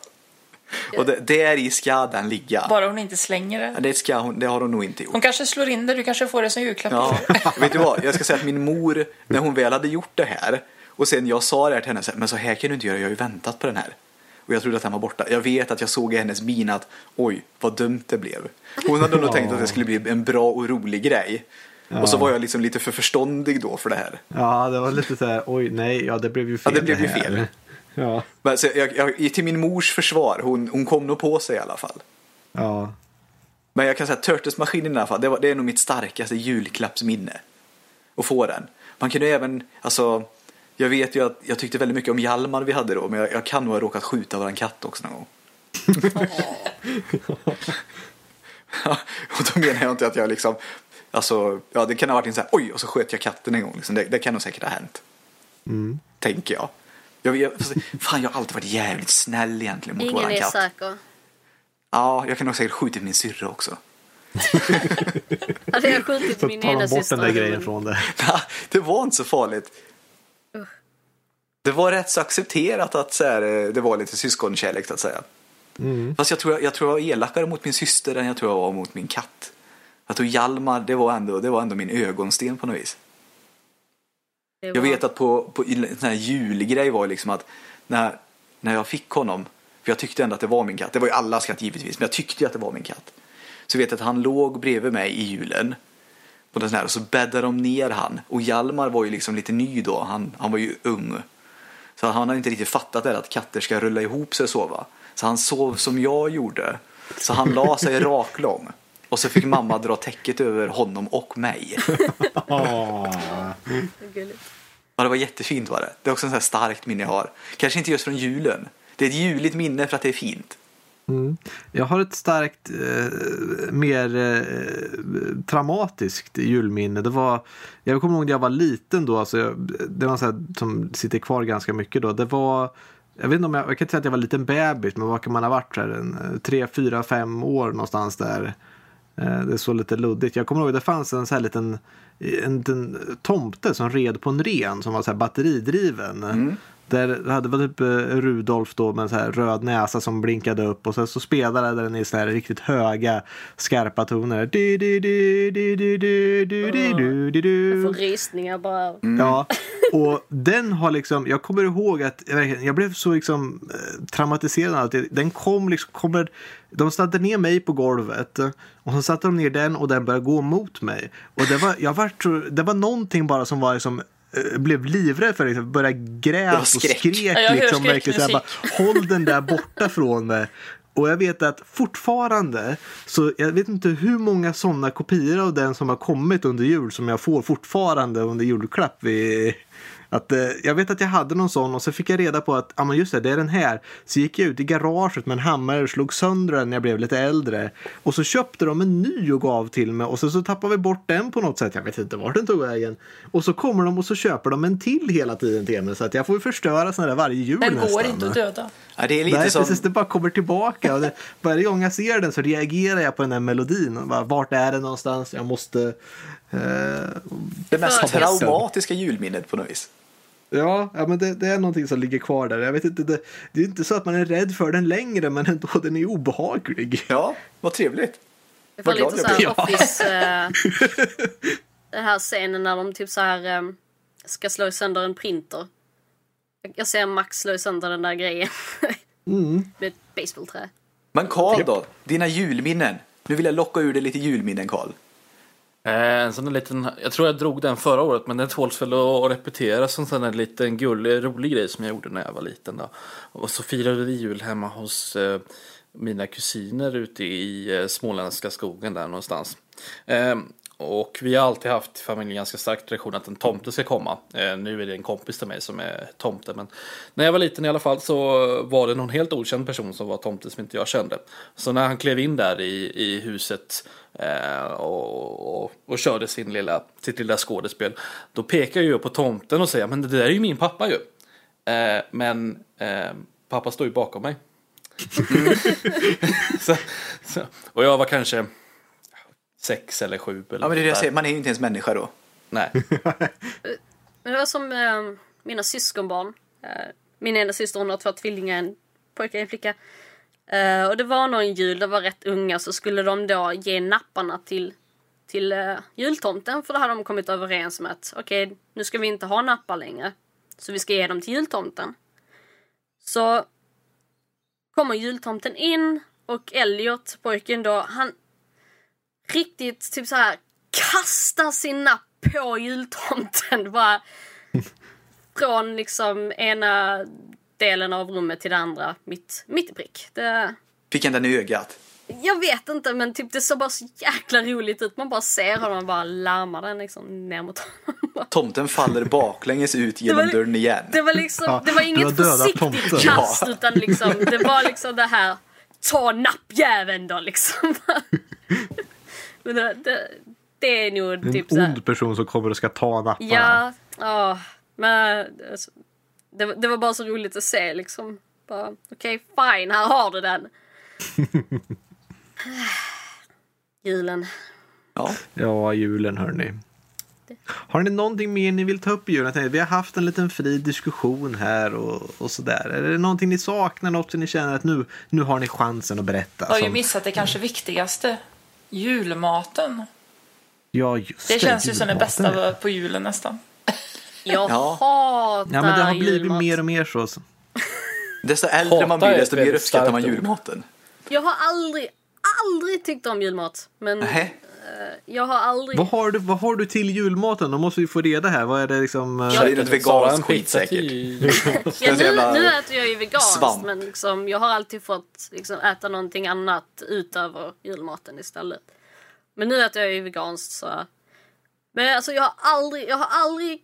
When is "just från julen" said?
117.91-118.67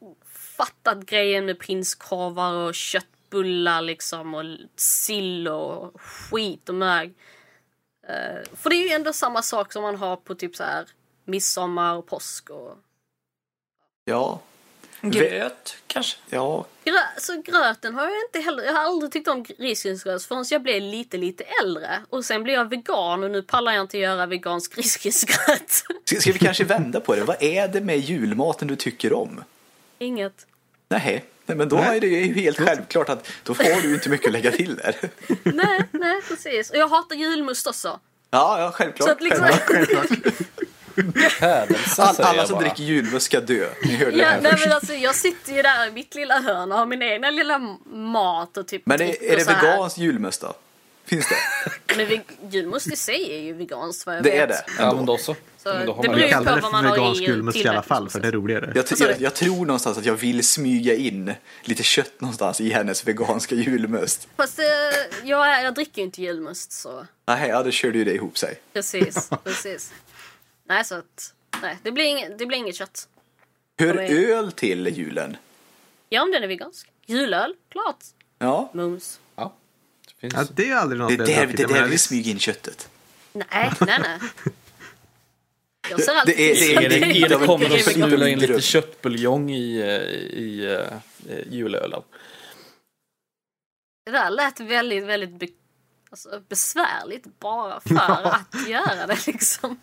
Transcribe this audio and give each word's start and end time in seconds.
fattat 0.58 1.06
grejen 1.06 1.45
med 1.45 1.60
prinskorvar 1.60 2.54
och 2.54 2.76
köttbullar 2.76 3.82
liksom 3.82 4.34
och 4.34 4.43
sill 4.76 5.47
och 5.47 6.02
skit 6.02 6.70
och 6.70 6.76
mög. 6.76 7.14
Eh, 8.12 8.41
för 8.55 8.70
det 8.70 8.76
är 8.76 8.88
ju 8.88 8.89
ändå 8.93 9.14
samma 9.14 9.41
sak 9.41 9.74
som 9.74 9.82
man 9.82 9.95
har 9.95 10.16
på 10.16 10.36
typ 10.36 10.55
så 10.55 10.64
här 10.64 10.86
midsommar 11.26 11.95
och 11.95 12.07
påsk 12.07 12.49
och 12.49 12.78
Ja, 14.05 14.39
Gröt 15.01 15.76
kanske. 15.88 16.18
ja. 16.30 16.66
Grö 16.84 16.99
så 17.18 17.41
gröten 17.41 17.95
har 17.95 18.03
jag 18.03 18.22
inte 18.28 18.39
heller, 18.39 18.64
jag 18.64 18.74
har 18.74 18.80
aldrig 18.84 19.12
tyckt 19.12 19.28
om 19.28 19.45
risgrynsgröt 19.57 20.24
förrän 20.26 20.45
jag 20.49 20.62
blev 20.62 20.82
lite, 20.82 21.18
lite 21.18 21.43
äldre. 21.64 22.01
Och 22.09 22.26
sen 22.26 22.43
blev 22.43 22.55
jag 22.55 22.70
vegan 22.70 23.24
och 23.24 23.32
nu 23.32 23.41
pallar 23.41 23.72
jag 23.72 23.82
inte 23.82 23.97
göra 23.97 24.26
vegansk 24.26 24.78
risgrynsgröt. 24.78 25.72
Ska, 26.05 26.20
ska 26.22 26.32
vi 26.32 26.39
kanske 26.39 26.64
vända 26.64 26.99
på 26.99 27.16
det? 27.16 27.24
Vad 27.24 27.43
är 27.43 27.68
det 27.68 27.82
med 27.82 27.97
julmaten 27.99 28.68
du 28.68 28.76
tycker 28.76 29.14
om? 29.14 29.43
Inget. 29.99 30.47
Nej, 30.89 31.26
nej 31.46 31.58
men 31.58 31.70
då 31.70 31.78
är 31.78 32.00
det 32.00 32.08
ju 32.08 32.34
helt 32.34 32.58
självklart 32.58 33.10
att 33.10 33.28
då 33.44 33.54
får 33.54 33.82
du 33.82 33.94
inte 33.94 34.10
mycket 34.10 34.28
att 34.28 34.34
lägga 34.34 34.52
till 34.52 34.76
där. 34.76 34.96
Nej, 35.44 35.88
nej 35.92 36.22
precis. 36.28 36.70
Och 36.70 36.78
jag 36.78 36.88
hatar 36.88 37.16
julmust 37.16 37.68
också. 37.68 38.00
Ja, 38.30 38.60
ja, 38.60 38.72
självklart. 38.72 39.08
Så 39.08 39.14
att 39.14 39.22
liksom, 39.22 39.48
självklart. 39.48 40.10
Hädelse 41.39 42.04
All, 42.04 42.22
alla 42.22 42.46
som 42.46 42.54
bara. 42.54 42.62
dricker 42.66 42.84
julmust 42.84 43.26
ska 43.26 43.39
dö. 43.39 43.70
Ni 43.84 43.96
hörde 43.96 44.12
det 44.12 44.18
ja, 44.18 44.26
här 44.26 44.42
nej, 44.42 44.52
först. 44.52 44.66
men 44.66 44.76
alltså, 44.76 44.94
jag 44.94 45.16
sitter 45.16 45.54
ju 45.54 45.62
där 45.62 45.88
i 45.88 45.92
mitt 45.92 46.16
lilla 46.16 46.39
hörn 46.39 46.72
och 46.72 46.78
har 46.78 46.86
min 46.86 47.02
egna 47.02 47.30
lilla 47.30 47.60
mat 47.94 48.58
och 48.58 48.68
typ 48.68 48.82
Men 48.86 49.02
är, 49.02 49.24
är 49.24 49.38
det 49.38 49.48
vegansk 49.48 49.98
julmust 49.98 50.42
då? 50.42 50.54
Finns 51.12 51.30
det? 51.30 51.95
Men 51.97 52.22
julmust 52.51 52.88
i 52.88 52.95
sig 52.95 53.34
är 53.36 53.39
ju 53.41 53.53
veganskt 53.53 54.05
vad 54.05 54.16
jag 54.16 54.24
Det 54.24 54.30
vet. 54.32 54.41
är 54.41 54.47
det. 54.47 54.64
Ja, 54.80 54.93
men 54.95 55.05
då 55.05 55.18
så. 55.18 55.36
Så 55.57 55.74
Men 55.74 55.86
då 55.86 55.93
har 55.93 56.03
det 56.03 56.09
beror 56.09 56.22
ju- 56.22 56.34
på 56.34 56.59
vad 56.62 56.72
man 56.72 56.86
har 56.86 57.16
i 57.16 57.24
julmust 57.26 57.57
i 57.57 57.68
alla 57.68 57.82
fall 57.84 58.09
för 58.09 58.20
det 58.20 58.28
är 58.28 58.32
roligare. 58.32 58.72
Jag, 58.76 58.86
jag, 58.99 59.22
jag 59.22 59.34
tror 59.34 59.66
någonstans 59.66 59.97
att 59.97 60.05
jag 60.05 60.14
vill 60.16 60.47
smyga 60.47 60.95
in 60.95 61.34
lite 61.64 61.84
kött 61.84 62.22
någonstans 62.22 62.62
i 62.62 62.70
hennes 62.70 63.07
veganska 63.07 63.55
julmust. 63.55 64.28
Fast 64.38 64.59
eh, 64.59 64.66
jag, 65.24 65.64
jag 65.64 65.74
dricker 65.76 65.97
ju 66.01 66.05
inte 66.05 66.22
julmust 66.22 66.72
så 66.72 67.05
Nej, 67.28 67.49
ja, 67.49 67.64
då 67.64 67.72
körde 67.72 67.97
ju 67.97 68.03
det 68.03 68.14
ihop 68.14 68.38
sig. 68.38 68.62
precis, 68.74 69.30
precis. 69.43 69.93
Nej 70.66 70.86
så 70.86 70.95
att, 70.95 71.34
nej 71.62 71.78
det 71.84 71.91
blir, 71.91 72.05
inget, 72.05 72.39
det 72.39 72.45
blir 72.45 72.57
inget 72.57 72.76
kött. 72.76 73.07
Hör 73.80 73.97
öl 73.97 74.51
till 74.51 74.88
julen? 74.97 75.38
Ja 76.09 76.24
om 76.24 76.32
den 76.32 76.43
är 76.43 76.47
vegansk. 76.47 76.88
Julöl, 77.05 77.55
klart. 77.70 78.03
Ja, 78.39 78.72
Mums. 78.74 79.20
Ja. 80.22 80.28
Det 80.28 80.34
finns... 80.36 80.49
Ja, 80.49 80.55
det 80.55 80.69
är 80.69 80.76
aldrig 80.76 80.99
något 80.99 81.07
det 81.09 81.13
är 81.13 81.17
där, 81.17 81.26
det 81.26 81.63
är 81.63 81.67
Jag 81.69 81.69
där 81.69 81.88
vi 81.88 81.97
smyger 81.97 82.32
in 82.32 82.39
köttet. 82.39 82.89
Nej, 83.34 83.45
nej, 83.80 83.99
nej. 84.01 84.19
Jag 85.89 86.03
ser 86.03 86.15
alltid 86.15 86.38
Det 86.38 86.51
är- 86.51 86.80
det 86.80 86.86
är- 86.86 86.89
det 86.89 86.95
är 87.36 87.45
kommer 87.47 87.65
är 87.65 87.74
att 87.76 87.93
smula 87.93 88.30
in 88.30 88.39
lite 88.39 88.61
köttbuljong 88.61 89.51
i, 89.51 89.80
eh, 89.80 89.88
i 90.39 90.78
uh, 91.30 91.53
julölen. 91.53 92.01
Det 94.05 94.11
där 94.11 94.30
lät 94.30 94.59
väldigt, 94.59 95.03
väldigt 95.03 95.39
be, 95.39 95.47
alltså, 96.09 96.41
besvärligt 96.49 97.39
bara 97.39 97.80
för 97.80 97.95
att 98.26 98.67
göra 98.69 99.07
det 99.07 99.28
liksom. 99.28 99.80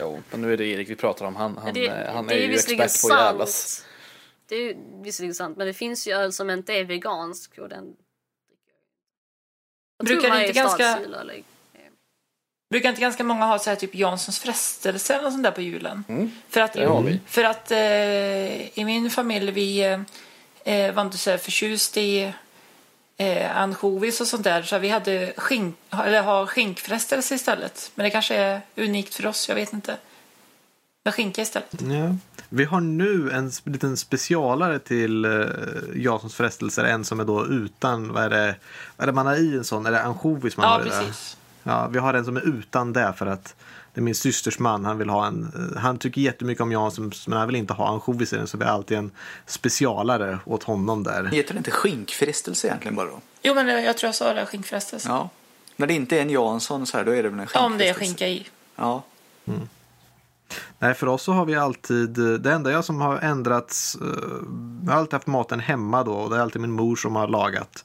Jo, 0.00 0.22
men 0.30 0.40
nu 0.40 0.52
är 0.52 0.56
det 0.56 0.66
Erik 0.66 0.90
vi 0.90 0.96
pratar 0.96 1.26
om. 1.26 1.36
Han, 1.36 1.58
han, 1.58 1.74
det, 1.74 1.86
eh, 1.86 2.14
han 2.14 2.26
det 2.26 2.34
är 2.34 2.48
ju 2.48 2.54
expert 2.54 3.02
på 3.02 3.14
att 3.14 3.20
jävlas. 3.20 3.84
Det 4.48 4.54
är 4.54 4.60
ju 4.60 4.76
visserligen 5.02 5.34
sant, 5.34 5.56
men 5.56 5.66
det 5.66 5.74
finns 5.74 6.06
ju 6.08 6.12
öl 6.12 6.32
som 6.32 6.50
inte 6.50 6.72
är 6.72 6.84
vegansk 6.84 7.58
och 7.58 7.68
den 7.68 7.84
jag 9.98 10.06
Brukar 10.06 10.28
tror 10.28 10.40
inte 10.40 10.52
ganska- 10.52 10.84
är- 10.88 11.42
Brukar 12.70 12.88
inte 12.88 13.00
ganska 13.00 13.24
många 13.24 13.44
ha 13.44 13.58
så 13.58 13.70
här 13.70 13.76
typ 13.76 13.94
Janssons 13.94 14.38
frestelse 14.40 15.14
eller 15.14 15.30
sånt 15.30 15.42
där 15.42 15.50
på 15.50 15.60
julen? 15.60 16.04
För 16.48 16.60
att, 16.60 16.72
det 16.72 16.86
har 16.86 17.02
vi. 17.02 17.20
För 17.26 17.44
att 17.44 17.70
eh, 17.70 18.78
i 18.78 18.84
min 18.84 19.10
familj 19.10 19.50
vi 19.50 19.80
eh, 20.64 20.92
var 20.92 21.02
inte 21.02 21.18
så 21.18 21.30
här 21.30 21.38
förtjust 21.38 21.96
i 21.96 22.32
eh, 23.16 23.56
ansjovis 23.56 24.20
och 24.20 24.26
sånt 24.26 24.44
där 24.44 24.62
så 24.62 24.78
vi 24.78 24.88
hade 24.88 25.32
skink, 25.36 25.76
eller 26.04 26.22
har 26.22 26.46
skinkfrestelse 26.46 27.34
istället. 27.34 27.90
Men 27.94 28.04
det 28.04 28.10
kanske 28.10 28.34
är 28.34 28.60
unikt 28.76 29.14
för 29.14 29.26
oss, 29.26 29.48
jag 29.48 29.54
vet 29.56 29.72
inte. 29.72 29.96
Med 31.04 31.14
skinka 31.14 31.42
istället. 31.42 31.82
Ja. 31.82 32.16
Vi 32.48 32.64
har 32.64 32.80
nu 32.80 33.30
en 33.30 33.50
liten 33.64 33.96
specialare 33.96 34.78
till 34.78 35.26
uh, 35.26 35.48
Jasons 35.94 36.34
frestelser. 36.34 36.84
En 36.84 37.04
som 37.04 37.20
är 37.20 37.24
då 37.24 37.46
utan, 37.46 38.12
vad 38.12 38.24
är 38.24 38.30
det, 38.30 38.56
vad 38.96 39.02
är 39.02 39.06
det 39.06 39.12
man 39.12 39.26
har 39.26 39.36
i 39.36 39.56
en 39.56 39.64
sån? 39.64 39.86
Är 39.86 39.90
det 39.90 40.02
ansjovis 40.02 40.56
man 40.56 40.66
Ja, 40.66 40.70
har 40.70 40.86
i 40.86 41.06
det? 41.06 41.12
Ja, 41.62 41.86
vi 41.86 41.98
har 41.98 42.14
en 42.14 42.24
som 42.24 42.36
är 42.36 42.40
utan 42.40 42.92
det 42.92 43.12
för 43.16 43.26
att 43.26 43.54
det 43.94 44.00
är 44.00 44.02
min 44.02 44.14
systers 44.14 44.58
man. 44.58 44.84
Han 44.84 44.98
vill 44.98 45.08
ha 45.08 45.26
en, 45.26 45.52
eh, 45.74 45.80
han 45.80 45.98
tycker 45.98 46.20
jättemycket 46.20 46.62
om 46.62 46.72
Janssons 46.72 47.28
men 47.28 47.38
han 47.38 47.48
vill 47.48 47.56
inte 47.56 47.72
ha 47.72 47.88
ansjovis 47.88 48.32
i 48.32 48.36
den 48.36 48.46
så 48.46 48.58
vi 48.58 48.64
har 48.64 48.72
alltid 48.72 48.98
en 48.98 49.10
specialare 49.46 50.38
åt 50.44 50.62
honom 50.62 51.02
där. 51.02 51.24
Heter 51.24 51.54
det 51.54 51.58
inte 51.58 51.70
skinkfrestelse 51.70 52.66
egentligen 52.66 52.96
bara 52.96 53.06
då? 53.06 53.20
Jo, 53.42 53.54
men 53.54 53.68
jag 53.68 53.96
tror 53.96 54.08
jag 54.08 54.14
sa 54.14 54.34
det, 54.34 54.46
skinkfrestelse. 54.46 55.08
Ja. 55.08 55.30
När 55.76 55.86
det 55.86 55.94
inte 55.94 56.16
är 56.16 56.22
en 56.22 56.30
Jansson 56.30 56.86
så 56.86 56.96
här, 56.96 57.04
då 57.04 57.10
är 57.10 57.22
det 57.22 57.28
väl 57.28 57.40
en 57.40 57.46
skinkfrestelse? 57.46 57.66
Om 57.66 57.78
det 57.78 57.88
är 57.88 57.94
skinka 57.94 58.28
i. 58.28 58.46
Ja. 58.76 59.02
Nej, 60.78 60.94
för 60.94 61.06
oss 61.06 61.22
så 61.22 61.32
har 61.32 61.44
vi 61.44 61.54
alltid, 61.54 62.18
eh, 62.18 62.24
det 62.24 62.52
enda 62.52 62.72
jag 62.72 62.84
som 62.84 63.00
har 63.00 63.18
ändrats, 63.18 63.96
eh, 64.00 64.08
jag 64.84 64.92
har 64.92 64.98
alltid 64.98 65.12
haft 65.12 65.26
maten 65.26 65.60
hemma 65.60 66.04
då 66.04 66.12
och 66.12 66.30
det 66.30 66.36
är 66.36 66.40
alltid 66.40 66.62
min 66.62 66.72
mor 66.72 66.96
som 66.96 67.16
har 67.16 67.28
lagat. 67.28 67.84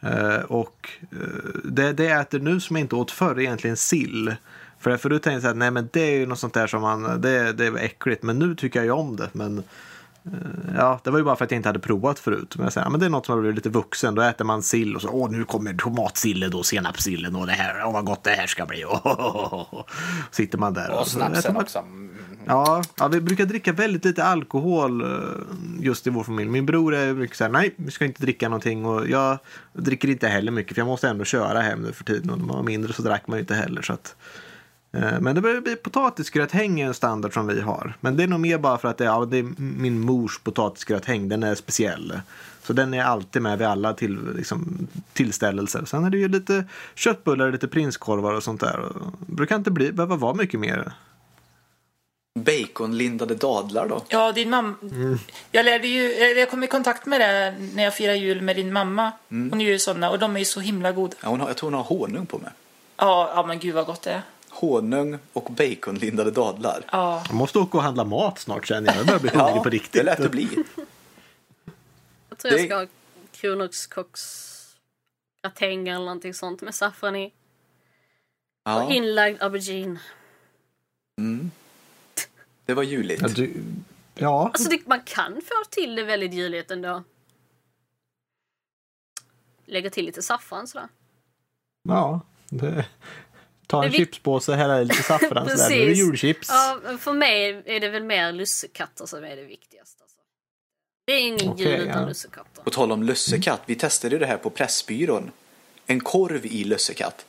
Eh, 0.00 0.40
och 0.48 0.90
det, 1.64 1.92
det 1.92 2.04
jag 2.04 2.20
äter 2.20 2.38
nu 2.38 2.60
som 2.60 2.76
jag 2.76 2.84
inte 2.84 2.94
åt 2.94 3.10
förr 3.10 3.34
är 3.34 3.40
egentligen 3.40 3.76
sill. 3.76 4.34
För 4.78 4.96
förut 4.96 5.22
tänkte 5.22 5.46
jag 5.46 5.52
att 5.52 5.58
nej 5.58 5.70
men 5.70 5.88
det 5.92 6.00
är 6.00 6.18
ju 6.18 6.26
något 6.26 6.38
sånt 6.38 6.54
där 6.54 6.66
som 6.66 6.82
man, 6.82 7.20
det, 7.20 7.52
det 7.52 7.66
är 7.66 7.76
äckligt. 7.76 8.22
Men 8.22 8.38
nu 8.38 8.54
tycker 8.54 8.78
jag 8.78 8.86
ju 8.86 8.92
om 8.92 9.16
det. 9.16 9.28
Men 9.32 9.62
ja, 10.76 11.00
det 11.04 11.10
var 11.10 11.18
ju 11.18 11.24
bara 11.24 11.36
för 11.36 11.44
att 11.44 11.50
jag 11.50 11.58
inte 11.58 11.68
hade 11.68 11.78
provat 11.78 12.18
förut. 12.18 12.54
Men 12.56 12.64
jag 12.64 12.72
säger, 12.72 12.86
ja, 12.86 12.90
men 12.90 13.00
det 13.00 13.06
är 13.06 13.10
något 13.10 13.26
som 13.26 13.32
har 13.34 13.40
blivit 13.40 13.56
lite 13.56 13.68
vuxen. 13.68 14.14
Då 14.14 14.22
äter 14.22 14.44
man 14.44 14.62
sill 14.62 14.96
och 14.96 15.02
så, 15.02 15.08
åh 15.08 15.30
nu 15.30 15.44
kommer 15.44 15.74
tomatsillen 15.74 16.54
och 16.54 16.66
senapssillen 16.66 17.36
och 17.36 17.46
det 17.46 17.52
här, 17.52 17.82
åh 17.86 17.92
vad 17.92 18.04
gott 18.04 18.24
det 18.24 18.30
här 18.30 18.46
ska 18.46 18.66
bli. 18.66 18.84
Sitter 20.30 20.58
man 20.58 20.74
där 20.74 20.90
Och 20.90 21.00
äter 21.00 21.10
snapsen 21.10 21.54
man- 21.54 21.62
också. 21.62 21.84
Ja, 22.46 22.82
ja, 22.98 23.08
vi 23.08 23.20
brukar 23.20 23.44
dricka 23.46 23.72
väldigt 23.72 24.04
lite 24.04 24.24
alkohol 24.24 25.02
eh, 25.02 25.18
just 25.80 26.06
i 26.06 26.10
vår 26.10 26.24
familj. 26.24 26.50
Min 26.50 26.66
bror 26.66 26.94
är 26.94 27.14
mycket 27.14 27.36
så 27.36 27.44
här, 27.44 27.50
nej, 27.50 27.74
vi 27.76 27.90
ska 27.90 28.04
inte 28.04 28.22
dricka 28.22 28.48
någonting. 28.48 28.84
Och 28.86 29.08
jag 29.08 29.38
dricker 29.72 30.08
inte 30.08 30.28
heller 30.28 30.52
mycket 30.52 30.74
för 30.74 30.80
jag 30.80 30.86
måste 30.86 31.08
ändå 31.08 31.24
köra 31.24 31.60
hem 31.60 31.82
nu 31.82 31.92
för 31.92 32.04
tiden. 32.04 32.30
Och 32.30 32.38
när 32.38 32.44
man 32.46 32.56
var 32.56 32.62
mindre 32.62 32.92
så 32.92 33.02
drack 33.02 33.26
man 33.26 33.38
inte 33.38 33.54
heller. 33.54 33.82
Så 33.82 33.92
att, 33.92 34.16
eh, 34.16 34.49
men 34.92 35.34
det 35.34 35.40
börjar 35.40 35.60
bli 35.60 35.76
potatisgratäng 35.76 36.80
är 36.80 36.86
en 36.86 36.94
standard 36.94 37.34
som 37.34 37.46
vi 37.46 37.60
har. 37.60 37.94
Men 38.00 38.16
det 38.16 38.22
är 38.22 38.28
nog 38.28 38.40
mer 38.40 38.58
bara 38.58 38.78
för 38.78 38.88
att 38.88 38.98
det, 38.98 39.04
ja, 39.04 39.24
det 39.24 39.38
är 39.38 39.54
min 39.58 40.00
mors 40.00 40.38
potatisgratäng. 40.38 41.28
Den 41.28 41.42
är 41.42 41.54
speciell. 41.54 42.20
Så 42.62 42.72
den 42.72 42.94
är 42.94 43.04
alltid 43.04 43.42
med 43.42 43.58
vid 43.58 43.66
alla 43.66 43.94
till, 43.94 44.18
liksom, 44.36 44.88
tillställelser. 45.12 45.84
Sen 45.84 46.04
är 46.04 46.10
det 46.10 46.18
ju 46.18 46.28
lite 46.28 46.64
köttbullar, 46.94 47.52
lite 47.52 47.68
prinskorvar 47.68 48.32
och 48.32 48.42
sånt 48.42 48.60
där. 48.60 48.80
Och 48.80 49.12
det 49.26 49.32
brukar 49.32 49.56
inte 49.56 49.70
bli, 49.70 49.92
behöva 49.92 50.16
vara 50.16 50.34
mycket 50.34 50.60
mer. 50.60 50.92
Baconlindade 52.38 53.34
dadlar 53.34 53.88
då? 53.88 54.04
Ja, 54.08 54.32
din 54.32 54.50
mamma. 54.50 54.74
Jag, 55.50 55.64
lärde 55.64 55.88
ju, 55.88 56.02
jag 56.12 56.50
kom 56.50 56.62
i 56.62 56.66
kontakt 56.66 57.06
med 57.06 57.20
det 57.20 57.54
när 57.74 57.84
jag 57.84 57.94
firade 57.94 58.18
jul 58.18 58.40
med 58.40 58.56
din 58.56 58.72
mamma. 58.72 59.12
Hon 59.28 59.60
gör 59.60 59.70
ju 59.70 59.78
sådana 59.78 60.10
och 60.10 60.18
de 60.18 60.34
är 60.34 60.38
ju 60.38 60.44
så 60.44 60.60
himla 60.60 60.92
goda. 60.92 61.16
Ja, 61.22 61.28
hon 61.28 61.40
har, 61.40 61.48
jag 61.48 61.56
tror 61.56 61.70
hon 61.70 61.74
har 61.74 61.84
honung 61.84 62.26
på 62.26 62.38
mig. 62.38 62.50
Ja, 62.96 63.32
ja 63.34 63.46
men 63.46 63.58
gud 63.58 63.74
vad 63.74 63.86
gott 63.86 64.02
det 64.02 64.10
är. 64.10 64.22
Honung 64.60 65.18
och 65.32 65.44
baconlindade 65.52 66.30
dadlar. 66.30 66.84
Ja, 66.92 67.24
Jag 67.26 67.34
måste 67.34 67.58
åka 67.58 67.78
och 67.78 67.84
handla 67.84 68.04
mat 68.04 68.38
snart 68.38 68.66
känner 68.66 68.88
jag. 68.88 68.96
Jag 68.96 69.06
börjar 69.06 69.20
bli 69.20 69.30
hungrig 69.34 69.62
på 69.62 69.68
det 69.68 69.76
riktigt. 69.76 70.04
lät 70.04 70.22
det 70.22 70.28
bli. 70.28 70.48
Jag 72.28 72.38
tror 72.38 72.52
jag 72.52 72.60
Det- 72.60 72.66
ska 72.66 72.76
ha 72.76 72.86
kronärtskocksgratäng 73.32 75.88
eller 75.88 76.04
någonting 76.04 76.34
sånt 76.34 76.62
med 76.62 76.74
saffran 76.74 77.16
i. 77.16 77.26
Och 77.26 77.32
Ja, 78.64 78.92
inlagd 78.92 79.42
aubergine. 79.42 79.98
det 82.66 82.74
var 82.74 82.82
juligt. 82.82 83.22
Ja, 83.22 83.28
du, 83.28 83.62
ja. 84.14 84.50
Alltså 84.54 84.68
det, 84.70 84.86
man 84.86 85.00
kan 85.04 85.32
få 85.34 85.54
till 85.70 85.94
det 85.94 86.04
väldigt 86.04 86.32
juligt 86.34 86.70
ändå. 86.70 87.02
Lägga 89.66 89.90
till 89.90 90.04
lite 90.06 90.22
saffran 90.22 90.66
sådär. 90.66 90.88
ja 91.82 92.20
det, 92.48 92.86
ta 93.70 93.78
en 93.84 93.88
är 93.88 93.92
vik- 93.92 93.96
chipspåse, 93.98 94.54
hälla 94.54 94.80
i 94.80 94.84
lite 94.84 95.02
saffran 95.02 95.48
så 95.48 95.56
där 95.56 95.70
det 95.70 95.86
Precis. 95.86 95.98
julchips. 95.98 96.48
Ja, 96.48 96.80
för 96.98 97.12
mig 97.12 97.62
är 97.66 97.80
det 97.80 97.88
väl 97.88 98.04
mer 98.04 98.32
lussekatter 98.32 99.06
som 99.06 99.24
är 99.24 99.36
det 99.36 99.42
viktigaste. 99.44 100.02
Alltså. 100.02 100.16
Det 101.06 101.12
är 101.12 101.20
ingen 101.20 101.48
Okej, 101.48 101.66
jul 101.66 101.80
utan 101.88 102.02
ja. 102.02 102.08
lussekatter. 102.08 102.62
På 102.62 102.70
tal 102.70 102.92
om 102.92 103.02
lussekatt, 103.02 103.60
vi 103.66 103.74
testade 103.74 104.18
det 104.18 104.26
här 104.26 104.36
på 104.36 104.50
Pressbyrån. 104.50 105.30
En 105.86 106.00
korv 106.00 106.46
i 106.46 106.64
lussekatt. 106.64 107.24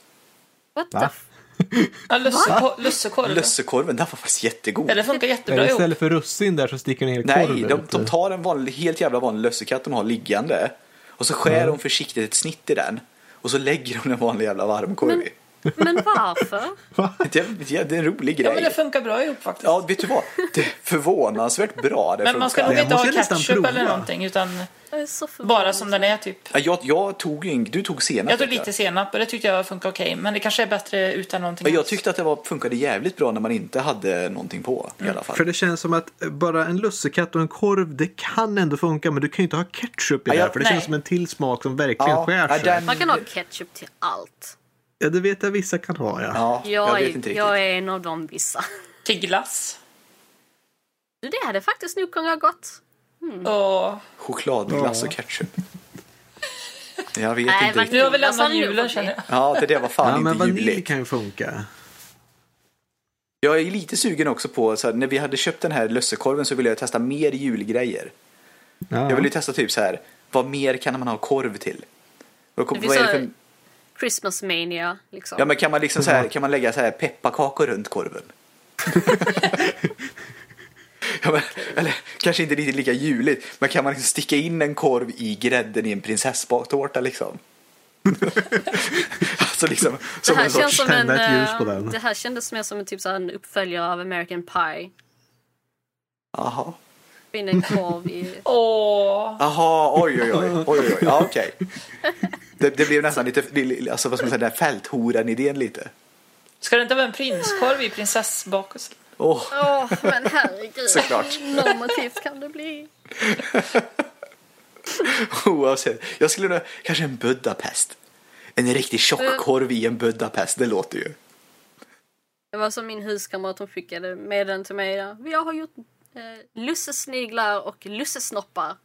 What 0.74 0.90
the 0.90 0.98
f- 1.06 1.24
ja 2.08 2.18
lusseko- 2.18 2.74
lussekorv. 2.82 3.30
Lussekorven, 3.34 3.96
den 3.96 4.06
var 4.10 4.16
faktiskt 4.16 4.44
jättegod. 4.44 4.90
Ja, 4.90 4.94
det 4.94 5.04
funkar 5.04 5.26
Är 5.26 5.30
jättebra 5.30 5.64
ihop. 5.64 5.70
istället 5.70 5.98
för 5.98 6.10
russin 6.10 6.56
där 6.56 6.66
så 6.68 6.78
sticker 6.78 7.06
ni 7.06 7.12
ner 7.18 7.24
Nej, 7.24 7.46
korv 7.46 7.68
de, 7.68 7.74
ut? 7.80 7.90
de 7.90 8.04
tar 8.06 8.30
en 8.30 8.42
vanlig, 8.42 8.72
helt 8.72 9.00
jävla 9.00 9.20
vanlig 9.20 9.42
lusssekatt 9.42 9.84
de 9.84 9.92
har 9.92 10.04
liggande. 10.04 10.70
Och 11.08 11.26
så 11.26 11.34
skär 11.34 11.66
de 11.66 11.78
försiktigt 11.78 12.24
ett 12.24 12.34
snitt 12.34 12.70
i 12.70 12.74
den. 12.74 13.00
Och 13.30 13.50
så 13.50 13.58
lägger 13.58 14.00
de 14.04 14.12
en 14.12 14.18
vanlig 14.18 14.44
jävla 14.44 14.66
varmkorv 14.66 15.22
i. 15.22 15.28
Men 15.76 15.94
varför? 16.04 16.62
Det, 17.30 17.40
det, 17.68 17.82
det 17.88 17.94
är 17.96 17.98
en 17.98 18.04
rolig 18.04 18.40
Ja, 18.40 18.44
men 18.44 18.54
grej. 18.54 18.64
det 18.64 18.70
funkar 18.70 19.00
bra 19.00 19.24
ihop 19.24 19.42
faktiskt. 19.42 19.64
Ja, 19.64 19.80
vet 19.88 19.98
du 19.98 20.06
vad? 20.06 20.22
Det 20.54 20.60
är 20.60 20.72
förvånansvärt 20.82 21.82
bra. 21.82 22.16
Det 22.18 22.24
men 22.24 22.38
man 22.38 22.50
ska 22.50 22.62
nog 22.66 22.74
Jag 22.74 22.82
inte 22.82 22.94
ha 22.94 23.04
ketchup 23.04 23.66
eller 23.66 23.84
någonting 23.84 24.24
utan 24.24 24.48
Jag 24.90 25.08
bara 25.46 25.72
som 25.72 25.90
den 25.90 26.04
är 26.04 26.16
typ. 26.16 26.36
Ja, 26.52 26.58
Jag, 26.58 26.78
jag 26.82 27.18
tog 27.18 27.44
ju, 27.44 27.50
ing- 27.50 27.70
du 27.70 27.82
tog 27.82 28.02
senap. 28.02 28.30
Jag 28.30 28.38
tog 28.38 28.48
lite 28.48 28.72
senap 28.72 29.12
och 29.12 29.18
det 29.18 29.26
tyckte 29.26 29.48
jag 29.48 29.66
funkar 29.66 29.88
okej. 29.88 30.16
Men 30.16 30.34
det 30.34 30.40
kanske 30.40 30.62
är 30.62 30.66
bättre 30.66 31.12
utan 31.12 31.40
någonting 31.40 31.64
Men 31.64 31.74
jag 31.74 31.86
tyckte 31.86 32.10
att 32.10 32.16
det 32.16 32.22
var, 32.22 32.38
funkade 32.44 32.76
jävligt 32.76 33.16
bra 33.16 33.30
när 33.32 33.40
man 33.40 33.50
inte 33.52 33.80
hade 33.80 34.28
någonting 34.28 34.62
på 34.62 34.90
i 35.04 35.08
alla 35.08 35.22
fall. 35.22 35.36
För 35.36 35.44
det 35.44 35.52
känns 35.52 35.80
som 35.80 35.92
att 35.92 36.06
bara 36.30 36.66
en 36.66 36.76
lussekatt 36.76 37.34
och 37.34 37.40
en 37.40 37.48
korv, 37.48 37.96
det 37.96 38.16
kan 38.16 38.58
ändå 38.58 38.76
funka. 38.76 39.10
Men 39.10 39.22
du 39.22 39.28
kan 39.28 39.42
ju 39.42 39.44
inte 39.44 39.56
ha 39.56 39.64
ketchup 39.64 40.28
i 40.28 40.30
Ja, 40.30 40.32
det 40.32 40.38
jag- 40.38 40.44
här. 40.46 40.52
För 40.52 40.58
det 40.60 40.64
nej. 40.64 40.72
känns 40.72 40.84
som 40.84 40.94
en 40.94 41.02
till 41.02 41.28
smak 41.28 41.62
som 41.62 41.76
verkligen 41.76 42.10
Ja, 42.10 42.26
skär 42.26 42.48
sig. 42.48 42.60
den- 42.64 42.84
Man 42.84 42.96
kan 42.96 43.10
ha 43.10 43.16
ketchup 43.34 43.74
till 43.74 43.88
allt. 43.98 44.56
Ja, 45.02 45.08
det 45.08 45.20
vet 45.20 45.42
jag 45.42 45.50
vissa 45.50 45.78
kan 45.78 45.96
ha, 45.96 46.22
ja. 46.22 46.32
Ja, 46.34 46.62
jag, 46.64 46.72
Jag, 46.88 46.94
vet 46.94 47.02
är, 47.02 47.06
inte 47.06 47.16
riktigt. 47.16 47.36
jag 47.36 47.58
är 47.60 47.74
en 47.78 47.88
av 47.88 48.00
de 48.02 48.26
vissa. 48.26 48.64
Till 49.04 49.20
glass. 49.20 49.78
Du, 51.22 51.28
det 51.28 51.46
hade 51.46 51.60
faktiskt 51.60 51.96
nog 51.96 52.10
kunnat 52.10 52.42
ha 52.42 52.48
gått. 52.50 52.82
Och 53.46 53.98
Chokladglass 54.16 55.00
Ja. 55.02 55.06
och 55.08 55.12
ketchup. 55.12 55.56
Jag 57.18 57.34
vet 57.34 57.46
Nej, 57.46 57.68
inte 57.68 57.80
riktigt. 57.80 57.92
nu 57.92 58.02
har 58.02 58.10
vi 58.10 58.18
lämnat 58.18 58.54
julen 58.54 58.88
känner 58.88 59.10
jag. 59.10 59.22
Ja, 59.28 59.56
det 59.60 59.66
där 59.66 59.80
var 59.80 59.88
fan 59.88 60.10
Ja, 60.10 60.18
men 60.20 60.32
inte 60.32 60.46
vanilj 60.46 60.70
juligt. 60.70 60.86
kan 60.88 60.98
ju 60.98 61.04
funka. 61.04 61.64
Jag 63.40 63.60
är 63.60 63.64
lite 63.70 63.96
sugen 63.96 64.28
också 64.28 64.48
på, 64.48 64.76
så 64.76 64.86
här, 64.86 64.94
när 64.94 65.06
vi 65.06 65.18
hade 65.18 65.36
köpt 65.36 65.60
den 65.60 65.72
här 65.72 65.88
lussekorven 65.88 66.44
så 66.44 66.54
ville 66.54 66.68
jag 66.68 66.78
testa 66.78 66.98
mer 66.98 67.32
julgrejer. 67.32 68.12
Ja. 68.88 69.08
Jag 69.08 69.16
vill 69.16 69.24
ju 69.24 69.30
testa 69.30 69.52
typ 69.52 69.70
så 69.70 69.80
här, 69.80 70.00
vad 70.30 70.46
mer 70.46 70.76
kan 70.76 70.98
man 70.98 71.08
ha 71.08 71.18
korv 71.18 71.56
till? 71.56 71.84
Vad, 72.54 72.66
vad 72.66 72.76
är 72.84 72.88
det 72.88 72.94
så- 72.94 73.04
för... 73.04 73.28
Christmas 74.02 74.42
mania 74.42 74.98
liksom. 75.10 75.36
Ja 75.38 75.44
men 75.44 75.56
kan 75.56 75.70
man 75.70 75.80
liksom 75.80 76.02
så 76.02 76.10
här, 76.10 76.28
kan 76.28 76.42
man 76.42 76.50
lägga 76.50 76.72
så 76.72 76.80
här 76.80 76.90
pepparkakor 76.90 77.66
runt 77.66 77.88
korven? 77.88 78.22
ja, 81.22 81.32
men, 81.32 81.42
eller 81.76 81.94
kanske 82.18 82.42
inte 82.42 82.54
riktigt 82.54 82.74
lika 82.74 82.92
juligt, 82.92 83.46
men 83.58 83.68
kan 83.68 83.84
man 83.84 83.92
liksom 83.92 84.06
sticka 84.06 84.36
in 84.36 84.62
en 84.62 84.74
korv 84.74 85.10
i 85.16 85.34
grädden 85.34 85.86
i 85.86 85.92
en 85.92 86.00
prinsesstårta 86.00 87.00
liksom? 87.00 87.38
alltså 89.38 89.66
liksom 89.66 89.98
som 90.22 90.38
en 90.38 90.50
sorts... 90.50 90.76
Som 90.76 90.90
en, 90.90 91.10
ett 91.10 91.32
ljus 91.32 91.58
på 91.58 91.64
den. 91.64 91.90
Det 91.90 91.98
här 91.98 92.14
kändes 92.14 92.52
mer 92.52 92.62
som 92.62 92.78
en, 92.78 92.86
typ 92.86 93.00
så 93.00 93.08
en 93.08 93.30
uppföljare 93.30 93.92
av 93.92 94.00
American 94.00 94.42
Pie. 94.42 94.90
Jaha. 96.36 96.72
In 97.34 97.48
en 97.48 97.62
korv 97.62 98.08
i... 98.08 98.34
Åh! 98.44 99.36
Jaha, 99.40 100.02
oj 100.02 100.22
oj 100.22 100.32
oj. 100.32 100.64
oj, 100.66 100.80
oj. 100.80 100.98
Ja, 101.00 101.20
okej. 101.20 101.50
Okay. 101.54 101.68
Det, 102.58 102.76
det 102.76 102.88
blev 102.88 103.02
nästan 103.02 103.24
lite, 103.24 103.42
alltså 103.90 104.08
vad 104.08 104.18
ska 104.18 104.26
man 104.26 104.30
säga, 104.30 104.38
den 104.38 104.58
fälthoran-idén 104.58 105.58
lite. 105.58 105.88
Ska 106.60 106.76
det 106.76 106.82
inte 106.82 106.94
vara 106.94 107.06
en 107.06 107.12
prinskorv 107.12 107.82
i 107.82 107.90
prinsessbakelsen? 107.90 108.94
Åh, 109.16 109.36
oh. 109.36 109.84
oh, 109.84 109.92
men 110.02 110.26
herregud. 110.26 110.88
Såklart. 110.88 111.40
Normativt 111.40 112.22
kan 112.22 112.40
det 112.40 112.48
bli. 112.48 112.88
Oavsett. 115.46 116.02
Jag 116.18 116.30
skulle 116.30 116.48
nog, 116.48 116.60
kanske 116.82 117.04
en 117.04 117.16
Budapest. 117.16 117.96
En 118.54 118.74
riktigt 118.74 119.00
tjock 119.00 119.36
korv 119.38 119.72
i 119.72 119.86
en 119.86 119.98
Budapest, 119.98 120.58
det 120.58 120.66
låter 120.66 120.98
ju. 120.98 121.12
Det 122.50 122.58
var 122.58 122.70
som 122.70 122.86
min 122.86 123.02
huskamrat, 123.02 123.58
hon 123.58 123.68
skickade 123.68 124.16
med 124.16 124.46
den 124.46 124.64
till 124.64 124.74
mig. 124.74 124.96
Där. 124.96 125.16
Jag 125.24 125.44
har 125.44 125.52
gjort 125.52 125.74
eh, 126.14 126.22
lussesniglar 126.62 127.60
och 127.60 127.86
lussesnoppar. 127.86 128.76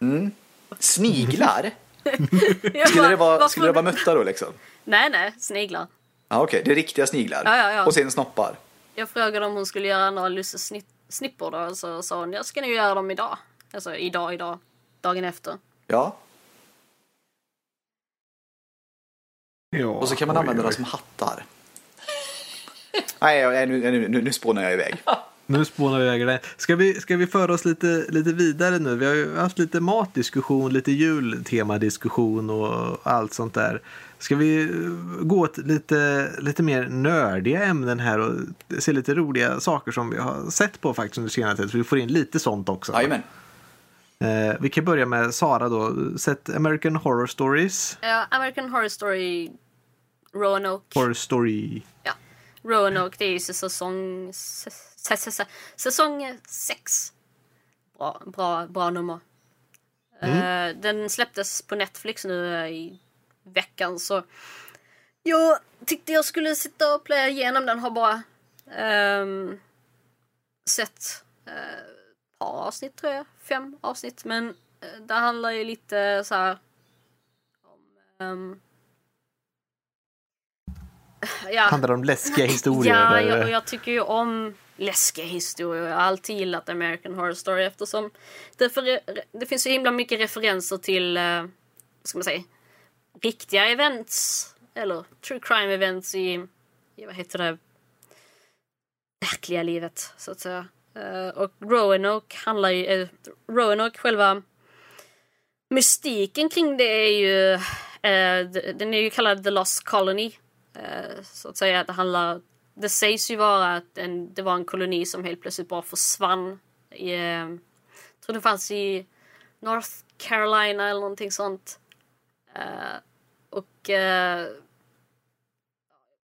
Mm. 0.00 0.30
Sniglar? 0.78 1.70
skulle, 2.86 3.08
det 3.08 3.16
vara, 3.16 3.48
skulle 3.48 3.66
det 3.66 3.72
vara 3.72 3.82
mötta 3.82 4.14
då 4.14 4.22
liksom? 4.22 4.48
Nej, 4.84 5.10
nej, 5.10 5.34
sniglar. 5.38 5.86
Ah, 6.28 6.42
Okej, 6.42 6.44
okay. 6.44 6.62
det 6.62 6.70
är 6.70 6.74
riktiga 6.74 7.06
sniglar. 7.06 7.42
Ja, 7.44 7.56
ja, 7.56 7.72
ja. 7.72 7.86
Och 7.86 7.94
sen 7.94 8.10
snoppar. 8.10 8.56
Jag 8.94 9.08
frågade 9.08 9.46
om 9.46 9.54
hon 9.54 9.66
skulle 9.66 9.88
göra 9.88 10.10
några 10.10 10.28
lussesnippor 10.28 11.50
då, 11.50 11.74
så 11.74 12.02
sa 12.02 12.18
hon 12.18 12.32
jag 12.32 12.46
ska 12.46 12.60
nog 12.60 12.70
göra 12.70 12.94
dem 12.94 13.10
idag. 13.10 13.38
Alltså 13.72 13.96
idag, 13.96 14.34
idag, 14.34 14.58
dagen 15.00 15.24
efter. 15.24 15.58
Ja. 15.86 16.16
ja 19.70 19.86
och 19.86 20.08
så 20.08 20.16
kan 20.16 20.28
man 20.28 20.36
använda 20.36 20.62
dem 20.62 20.72
som 20.72 20.84
hattar. 20.84 21.44
Nej, 23.18 23.66
nu, 23.66 23.90
nu, 23.90 24.08
nu, 24.08 24.22
nu 24.22 24.32
spånar 24.32 24.62
jag 24.62 24.72
iväg. 24.72 25.02
Nu 25.50 25.64
spånar 25.64 25.98
vi 25.98 26.04
iväg 26.04 26.26
det. 26.26 26.40
Ska 26.56 26.76
vi, 26.76 26.94
ska 26.94 27.16
vi 27.16 27.26
föra 27.26 27.54
oss 27.54 27.64
lite, 27.64 28.04
lite 28.08 28.32
vidare 28.32 28.78
nu? 28.78 28.96
Vi 28.96 29.06
har 29.06 29.14
ju 29.14 29.36
haft 29.36 29.58
lite 29.58 29.80
matdiskussion, 29.80 30.72
lite 30.72 30.92
jultemadiskussion 30.92 32.50
och 32.50 33.00
allt 33.02 33.34
sånt 33.34 33.54
där. 33.54 33.82
Ska 34.18 34.36
vi 34.36 34.70
gå 35.20 35.46
till 35.46 35.66
lite, 35.66 36.30
lite 36.38 36.62
mer 36.62 36.88
nördiga 36.88 37.64
ämnen 37.64 38.00
här 38.00 38.18
och 38.18 38.32
se 38.78 38.92
lite 38.92 39.14
roliga 39.14 39.60
saker 39.60 39.92
som 39.92 40.10
vi 40.10 40.18
har 40.18 40.50
sett 40.50 40.80
på 40.80 40.94
faktiskt 40.94 41.18
under 41.18 41.30
senare 41.30 41.56
tid. 41.56 41.70
Så 41.70 41.78
vi 41.78 41.84
får 41.84 41.98
in 41.98 42.08
lite 42.08 42.38
sånt 42.38 42.68
också. 42.68 42.92
Jajamän. 42.92 43.22
Eh, 44.18 44.56
vi 44.60 44.68
kan 44.68 44.84
börja 44.84 45.06
med 45.06 45.34
Sara 45.34 45.68
då. 45.68 45.94
Sett 46.18 46.54
American 46.56 46.96
Horror 46.96 47.26
Stories? 47.26 47.98
Ja, 48.00 48.26
American 48.30 48.70
Horror 48.70 48.88
Story 48.88 49.50
Roanoke. 50.34 50.98
Horror 50.98 51.14
Story. 51.14 51.82
Ja. 52.02 52.12
Roanoke, 52.62 53.16
det 53.18 53.24
är 53.24 53.32
ju 53.32 53.40
säsong, 53.40 54.32
säsong 55.76 56.38
sex. 56.48 57.12
Bra, 57.98 58.22
bra, 58.26 58.66
bra 58.66 58.90
nummer. 58.90 59.20
Mm. 60.20 60.36
Uh, 60.36 60.80
den 60.80 61.10
släpptes 61.10 61.62
på 61.62 61.74
Netflix 61.74 62.24
nu 62.24 62.44
uh, 62.44 62.68
i 62.68 62.98
veckan 63.42 63.98
så 63.98 64.22
jag 65.22 65.58
tyckte 65.86 66.12
jag 66.12 66.24
skulle 66.24 66.54
sitta 66.54 66.94
och 66.94 67.04
playa 67.04 67.28
igenom 67.28 67.66
den. 67.66 67.78
Har 67.78 67.90
bara 67.90 68.22
um, 69.20 69.60
sett 70.70 71.24
uh, 71.48 71.54
ett 71.54 72.38
par 72.38 72.66
avsnitt 72.66 72.96
tror 72.96 73.12
jag. 73.12 73.26
Fem 73.42 73.76
avsnitt. 73.80 74.24
Men 74.24 74.48
uh, 74.48 75.02
det 75.06 75.14
handlar 75.14 75.50
ju 75.50 75.64
lite 75.64 76.24
så 76.24 76.34
här 76.34 76.58
om 78.18 78.26
um, 78.26 78.60
ja. 81.52 81.62
Handlar 81.62 81.90
om 81.90 82.04
läskiga 82.04 82.46
historier? 82.52 82.94
Ja, 82.94 83.20
jag, 83.20 83.50
jag, 83.50 83.64
tycker 83.64 83.92
ju 83.92 84.00
om 84.00 84.54
läskiga 84.80 85.24
historier. 85.24 85.82
Jag 85.82 85.94
har 85.94 86.02
alltid 86.02 86.38
gillat 86.38 86.68
American 86.68 87.14
Horror 87.14 87.34
Story 87.34 87.64
eftersom 87.64 88.10
det, 88.56 88.70
för, 88.70 89.00
det 89.38 89.46
finns 89.46 89.62
så 89.62 89.68
himla 89.68 89.90
mycket 89.90 90.20
referenser 90.20 90.76
till, 90.76 91.16
uh, 91.16 91.44
ska 92.02 92.18
man 92.18 92.24
säga, 92.24 92.42
riktiga 93.22 93.68
events. 93.68 94.46
Eller 94.74 95.04
true 95.20 95.40
crime 95.42 95.74
events 95.74 96.14
i, 96.14 96.46
i 96.96 97.06
vad 97.06 97.14
heter 97.14 97.38
det, 97.38 97.58
verkliga 99.20 99.62
livet 99.62 100.12
så 100.16 100.30
att 100.30 100.40
säga. 100.40 100.66
Uh, 100.96 101.28
och 101.28 101.52
Roanoke 101.60 102.36
handlar 102.36 102.70
ju, 102.70 102.86
uh, 102.86 103.08
Roanoke 103.48 103.98
själva 103.98 104.42
mystiken 105.70 106.48
kring 106.48 106.76
det 106.76 106.84
är 106.84 107.18
ju, 107.18 107.54
uh, 107.54 108.50
den 108.74 108.94
är 108.94 108.98
ju 108.98 109.10
kallad 109.10 109.44
The 109.44 109.50
Lost 109.50 109.84
Colony. 109.84 110.32
Så 111.22 111.48
att 111.48 111.56
säga. 111.56 111.84
Det 111.84 111.92
handlar 111.92 112.40
det 112.80 112.88
sägs 112.88 113.30
ju 113.30 113.36
vara 113.36 113.76
att 113.76 113.98
en, 113.98 114.34
det 114.34 114.42
var 114.42 114.54
en 114.54 114.64
koloni 114.64 115.06
som 115.06 115.24
helt 115.24 115.40
plötsligt 115.40 115.68
bara 115.68 115.82
försvann. 115.82 116.60
I, 116.90 117.10
eh, 117.10 117.18
jag 117.20 117.58
tror 118.20 118.34
det 118.34 118.40
fanns 118.40 118.70
i 118.70 119.06
North 119.60 119.90
Carolina 120.16 120.88
eller 120.88 121.00
någonting 121.00 121.32
sånt. 121.32 121.80
Uh, 122.56 122.98
och 123.50 123.88
uh, 123.88 124.46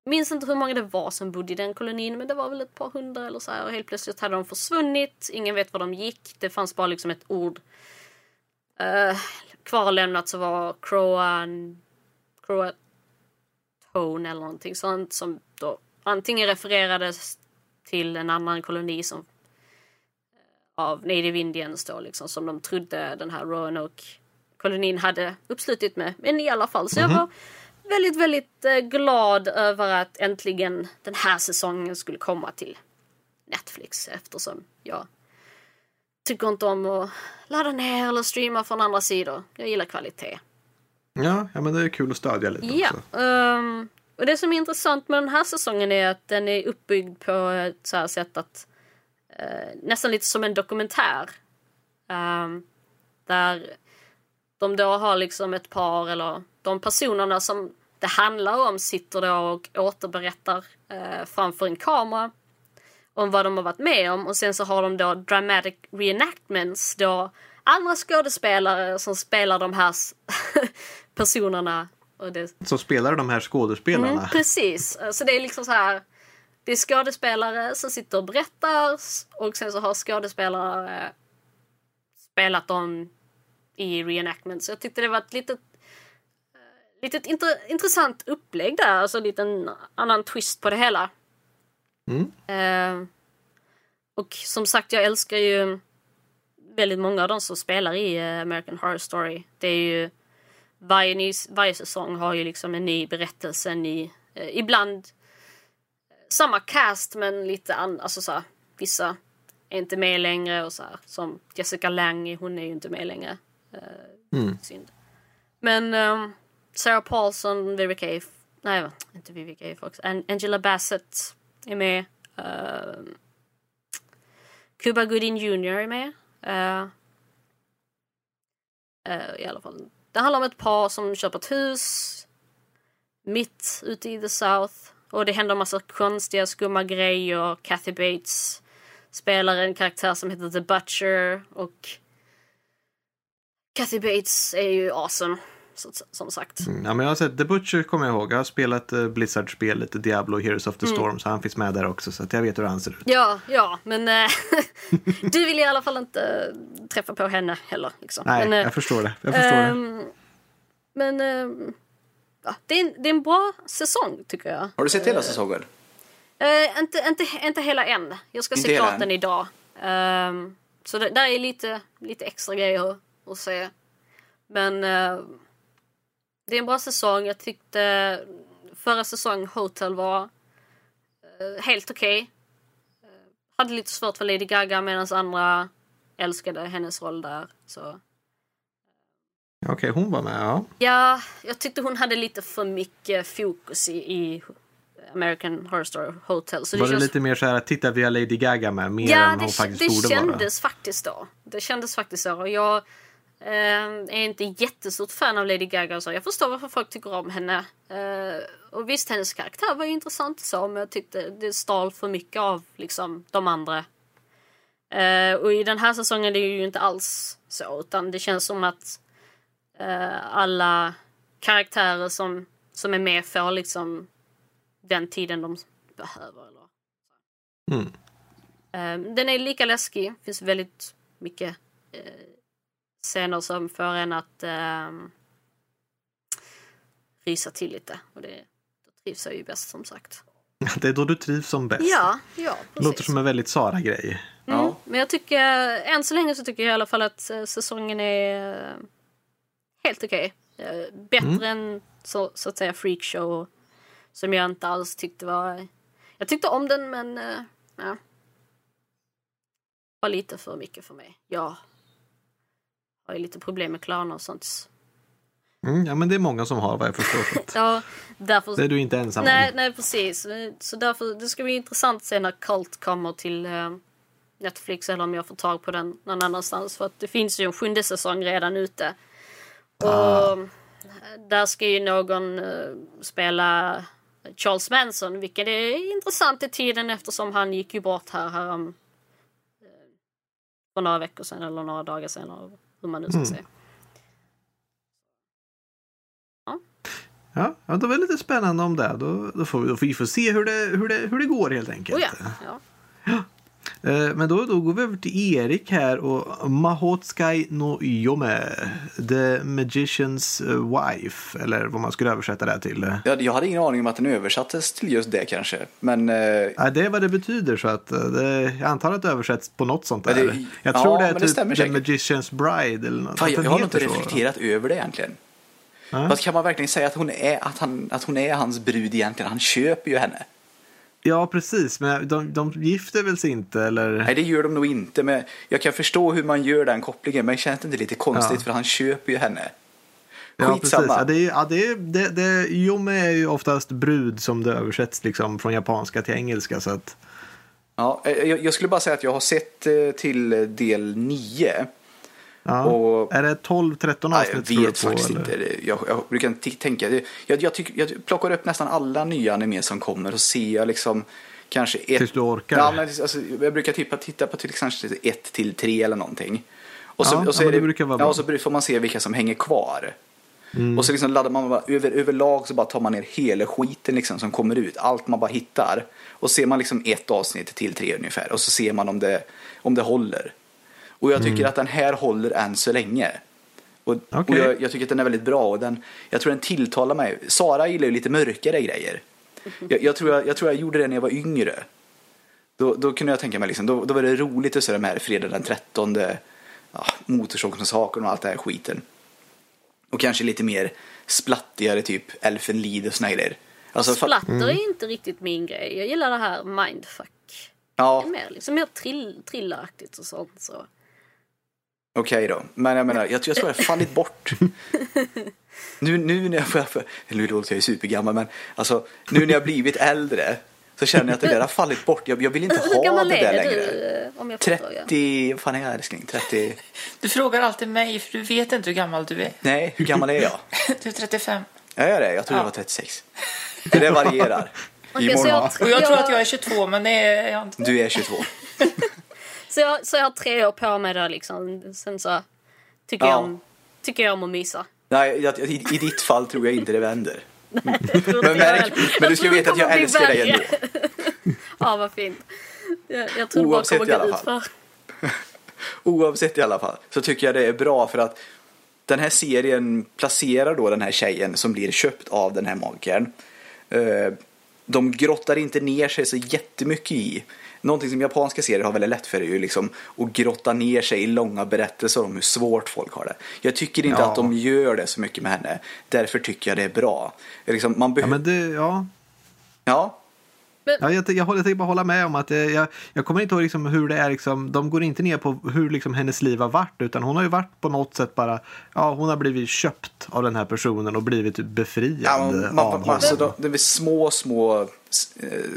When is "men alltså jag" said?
362.76-363.52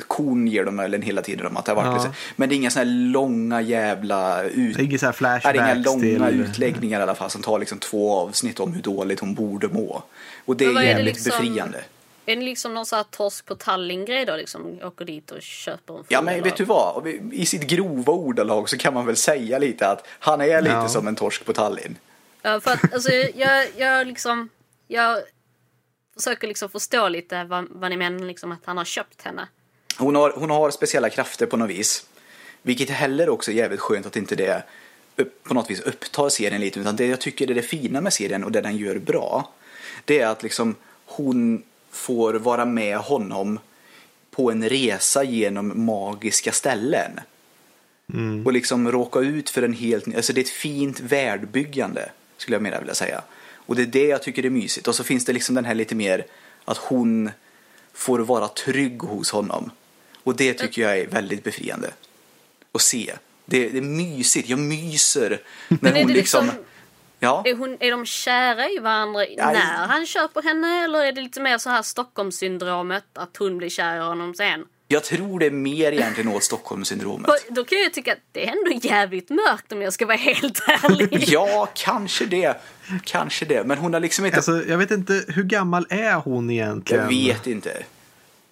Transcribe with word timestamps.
korn 0.07 0.47
ger 0.47 0.65
de 0.65 0.79
eller 0.79 0.99
hela 0.99 1.21
tiden 1.21 1.45
om 1.45 1.57
att 1.57 1.65
det 1.65 1.71
har 1.71 1.75
varit 1.75 1.87
ja. 1.87 1.93
liksom. 1.93 2.11
Men 2.35 2.49
det 2.49 2.55
är 2.55 2.57
inga 2.57 2.69
sådana 2.69 2.91
här 2.91 2.97
långa 2.97 3.61
jävla 3.61 4.43
ut... 4.43 4.77
Det 4.77 4.83
är 4.83 4.85
inga, 4.85 4.97
så 4.97 5.05
här 5.05 5.13
flashbacks 5.13 5.59
är 5.59 5.63
inga 5.63 5.73
långa 5.73 6.29
till... 6.29 6.41
utläggningar 6.41 6.99
i 6.99 7.03
alla 7.03 7.15
fall 7.15 7.29
som 7.29 7.41
tar 7.41 7.59
liksom 7.59 7.79
två 7.79 8.13
avsnitt 8.15 8.59
om 8.59 8.73
hur 8.73 8.81
dåligt 8.81 9.19
hon 9.19 9.33
borde 9.33 9.67
må. 9.67 10.03
Och 10.45 10.57
det 10.57 10.65
är 10.65 10.67
jävligt 10.67 10.89
är 10.89 10.95
det 10.95 11.03
liksom... 11.03 11.31
befriande. 11.31 11.83
Är 12.25 12.35
det 12.35 12.41
liksom 12.41 12.73
någon 12.73 12.85
sån 12.85 12.97
här 12.97 13.05
torsk 13.11 13.45
på 13.45 13.55
Tallinn-grej 13.55 14.25
då? 14.25 14.35
Liksom 14.35 14.79
åker 14.83 15.05
dit 15.05 15.31
och 15.31 15.41
köper 15.41 15.97
en 15.97 16.03
Ja, 16.07 16.21
men 16.21 16.43
vet 16.43 16.55
du 16.55 16.65
vad? 16.65 17.07
I 17.31 17.45
sitt 17.45 17.67
grova 17.67 18.13
ordalag 18.13 18.69
så 18.69 18.77
kan 18.77 18.93
man 18.93 19.05
väl 19.05 19.15
säga 19.15 19.59
lite 19.59 19.87
att 19.87 20.07
han 20.19 20.41
är 20.41 20.61
lite 20.61 20.75
ja. 20.75 20.87
som 20.87 21.07
en 21.07 21.15
torsk 21.15 21.45
på 21.45 21.53
Tallinn. 21.53 21.97
Ja, 22.41 22.59
för 22.59 22.71
att 22.71 22.93
alltså, 22.93 23.11
jag, 23.35 23.67
jag 23.77 24.07
liksom... 24.07 24.49
Jag 24.87 25.17
försöker 26.19 26.47
liksom 26.47 26.69
förstå 26.69 27.09
lite 27.09 27.43
vad, 27.43 27.67
vad 27.69 27.89
ni 27.89 27.97
menar, 27.97 28.25
liksom 28.25 28.51
att 28.51 28.65
han 28.65 28.77
har 28.77 28.85
köpt 28.85 29.21
henne. 29.21 29.47
Hon 29.97 30.15
har, 30.15 30.33
hon 30.35 30.49
har 30.49 30.71
speciella 30.71 31.09
krafter 31.09 31.45
på 31.45 31.57
något 31.57 31.69
vis. 31.69 32.05
Vilket 32.61 32.89
heller 32.89 33.29
också 33.29 33.51
är 33.51 33.55
jävligt 33.55 33.79
skönt 33.79 34.05
att 34.05 34.15
inte 34.15 34.35
det 34.35 34.63
på 35.43 35.53
något 35.53 35.69
vis 35.69 35.79
upptar 35.79 36.29
serien 36.29 36.61
lite. 36.61 36.79
Utan 36.79 36.95
det 36.95 37.05
jag 37.05 37.21
tycker 37.21 37.51
är 37.51 37.55
det 37.55 37.61
fina 37.61 38.01
med 38.01 38.13
serien 38.13 38.43
och 38.43 38.51
det 38.51 38.61
den 38.61 38.77
gör 38.77 38.97
bra. 38.99 39.51
Det 40.05 40.19
är 40.19 40.27
att 40.27 40.43
liksom 40.43 40.75
hon 41.05 41.63
får 41.91 42.33
vara 42.33 42.65
med 42.65 42.97
honom 42.97 43.59
på 44.31 44.51
en 44.51 44.69
resa 44.69 45.23
genom 45.23 45.85
magiska 45.85 46.51
ställen. 46.51 47.19
Mm. 48.13 48.45
Och 48.45 48.53
liksom 48.53 48.91
råka 48.91 49.19
ut 49.19 49.49
för 49.49 49.61
en 49.61 49.73
helt 49.73 50.15
alltså 50.15 50.33
det 50.33 50.41
är 50.41 50.43
ett 50.43 50.49
fint 50.49 50.99
världbyggande 50.99 52.09
skulle 52.37 52.55
jag 52.55 52.61
mer 52.61 52.79
vilja 52.79 52.93
säga. 52.93 53.21
Och 53.69 53.75
det 53.75 53.81
är 53.81 53.85
det 53.85 54.07
jag 54.07 54.23
tycker 54.23 54.45
är 54.45 54.49
mysigt. 54.49 54.87
Och 54.87 54.95
så 54.95 55.03
finns 55.03 55.25
det 55.25 55.33
liksom 55.33 55.55
den 55.55 55.65
här 55.65 55.75
lite 55.75 55.95
mer 55.95 56.25
att 56.65 56.77
hon 56.77 57.31
får 57.93 58.19
vara 58.19 58.47
trygg 58.47 59.01
hos 59.01 59.31
honom. 59.31 59.71
Och 60.23 60.35
det 60.35 60.53
tycker 60.53 60.81
jag 60.81 60.99
är 60.99 61.07
väldigt 61.07 61.43
befriande 61.43 61.91
att 62.71 62.81
se. 62.81 63.13
Det, 63.45 63.69
det 63.69 63.77
är 63.77 63.81
mysigt, 63.81 64.49
jag 64.49 64.59
myser 64.59 65.41
när 65.67 65.93
hon 65.93 66.13
liksom, 66.13 66.45
liksom 66.45 66.65
Ja. 67.19 67.43
Är, 67.45 67.55
hon, 67.55 67.77
är 67.79 67.91
de 67.91 68.05
kära 68.05 68.69
i 68.69 68.79
varandra 68.79 69.25
ja, 69.25 69.51
när 69.51 69.87
han 69.87 70.05
köper 70.05 70.41
henne 70.41 70.83
eller 70.83 71.05
är 71.05 71.11
det 71.11 71.21
lite 71.21 71.41
mer 71.41 71.57
så 71.57 71.69
här 71.69 71.81
Stockholmssyndromet 71.81 73.05
att 73.13 73.37
hon 73.37 73.57
blir 73.57 73.69
kär 73.69 73.95
i 73.95 73.99
honom 73.99 74.35
sen? 74.35 74.65
Jag 74.91 75.03
tror 75.03 75.39
det 75.39 75.45
är 75.45 75.51
mer 75.51 75.91
egentligen 75.91 76.31
åt 76.31 76.43
Stockholmssyndromet. 76.43 77.29
Då 77.49 77.63
kan 77.63 77.77
jag 77.77 77.93
tycka 77.93 78.11
att 78.11 78.19
det 78.31 78.47
är 78.47 78.51
ändå 78.51 78.87
jävligt 78.87 79.29
mörkt 79.29 79.71
om 79.71 79.81
jag 79.81 79.93
ska 79.93 80.05
vara 80.05 80.17
helt 80.17 80.59
ärlig. 80.67 81.23
ja, 81.27 81.69
kanske 81.73 82.25
det. 82.25 82.61
Kanske 83.03 83.45
det. 83.45 83.63
Men 83.63 83.77
hon 83.77 83.93
har 83.93 83.99
liksom 83.99 84.25
inte... 84.25 84.37
Alltså, 84.37 84.63
jag 84.67 84.77
vet 84.77 84.91
inte, 84.91 85.25
hur 85.27 85.43
gammal 85.43 85.85
är 85.89 86.13
hon 86.13 86.49
egentligen? 86.49 87.03
Jag 87.03 87.09
vet 87.09 87.47
inte. 87.47 87.83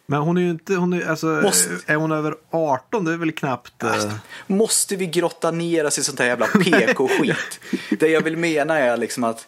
Men 0.06 0.20
hon 0.20 0.38
är 0.38 0.42
ju 0.42 0.50
inte, 0.50 0.74
hon 0.74 0.94
är, 0.94 1.10
alltså, 1.10 1.28
Måste... 1.28 1.70
är 1.86 1.96
hon 1.96 2.12
över 2.12 2.36
18? 2.52 3.06
Det 3.06 3.14
är 3.14 3.18
väl 3.18 3.32
knappt... 3.32 3.84
Uh... 3.84 4.14
Måste 4.48 4.96
vi 4.96 5.06
grotta 5.06 5.52
ner 5.52 5.86
oss 5.86 6.00
i 6.00 6.04
sånt 6.04 6.20
här 6.20 6.26
jävla 6.26 6.48
PK-skit? 6.48 7.60
det 8.00 8.08
jag 8.08 8.22
vill 8.22 8.38
mena 8.38 8.80
är 8.80 8.98
liksom 8.98 9.24
att 9.24 9.48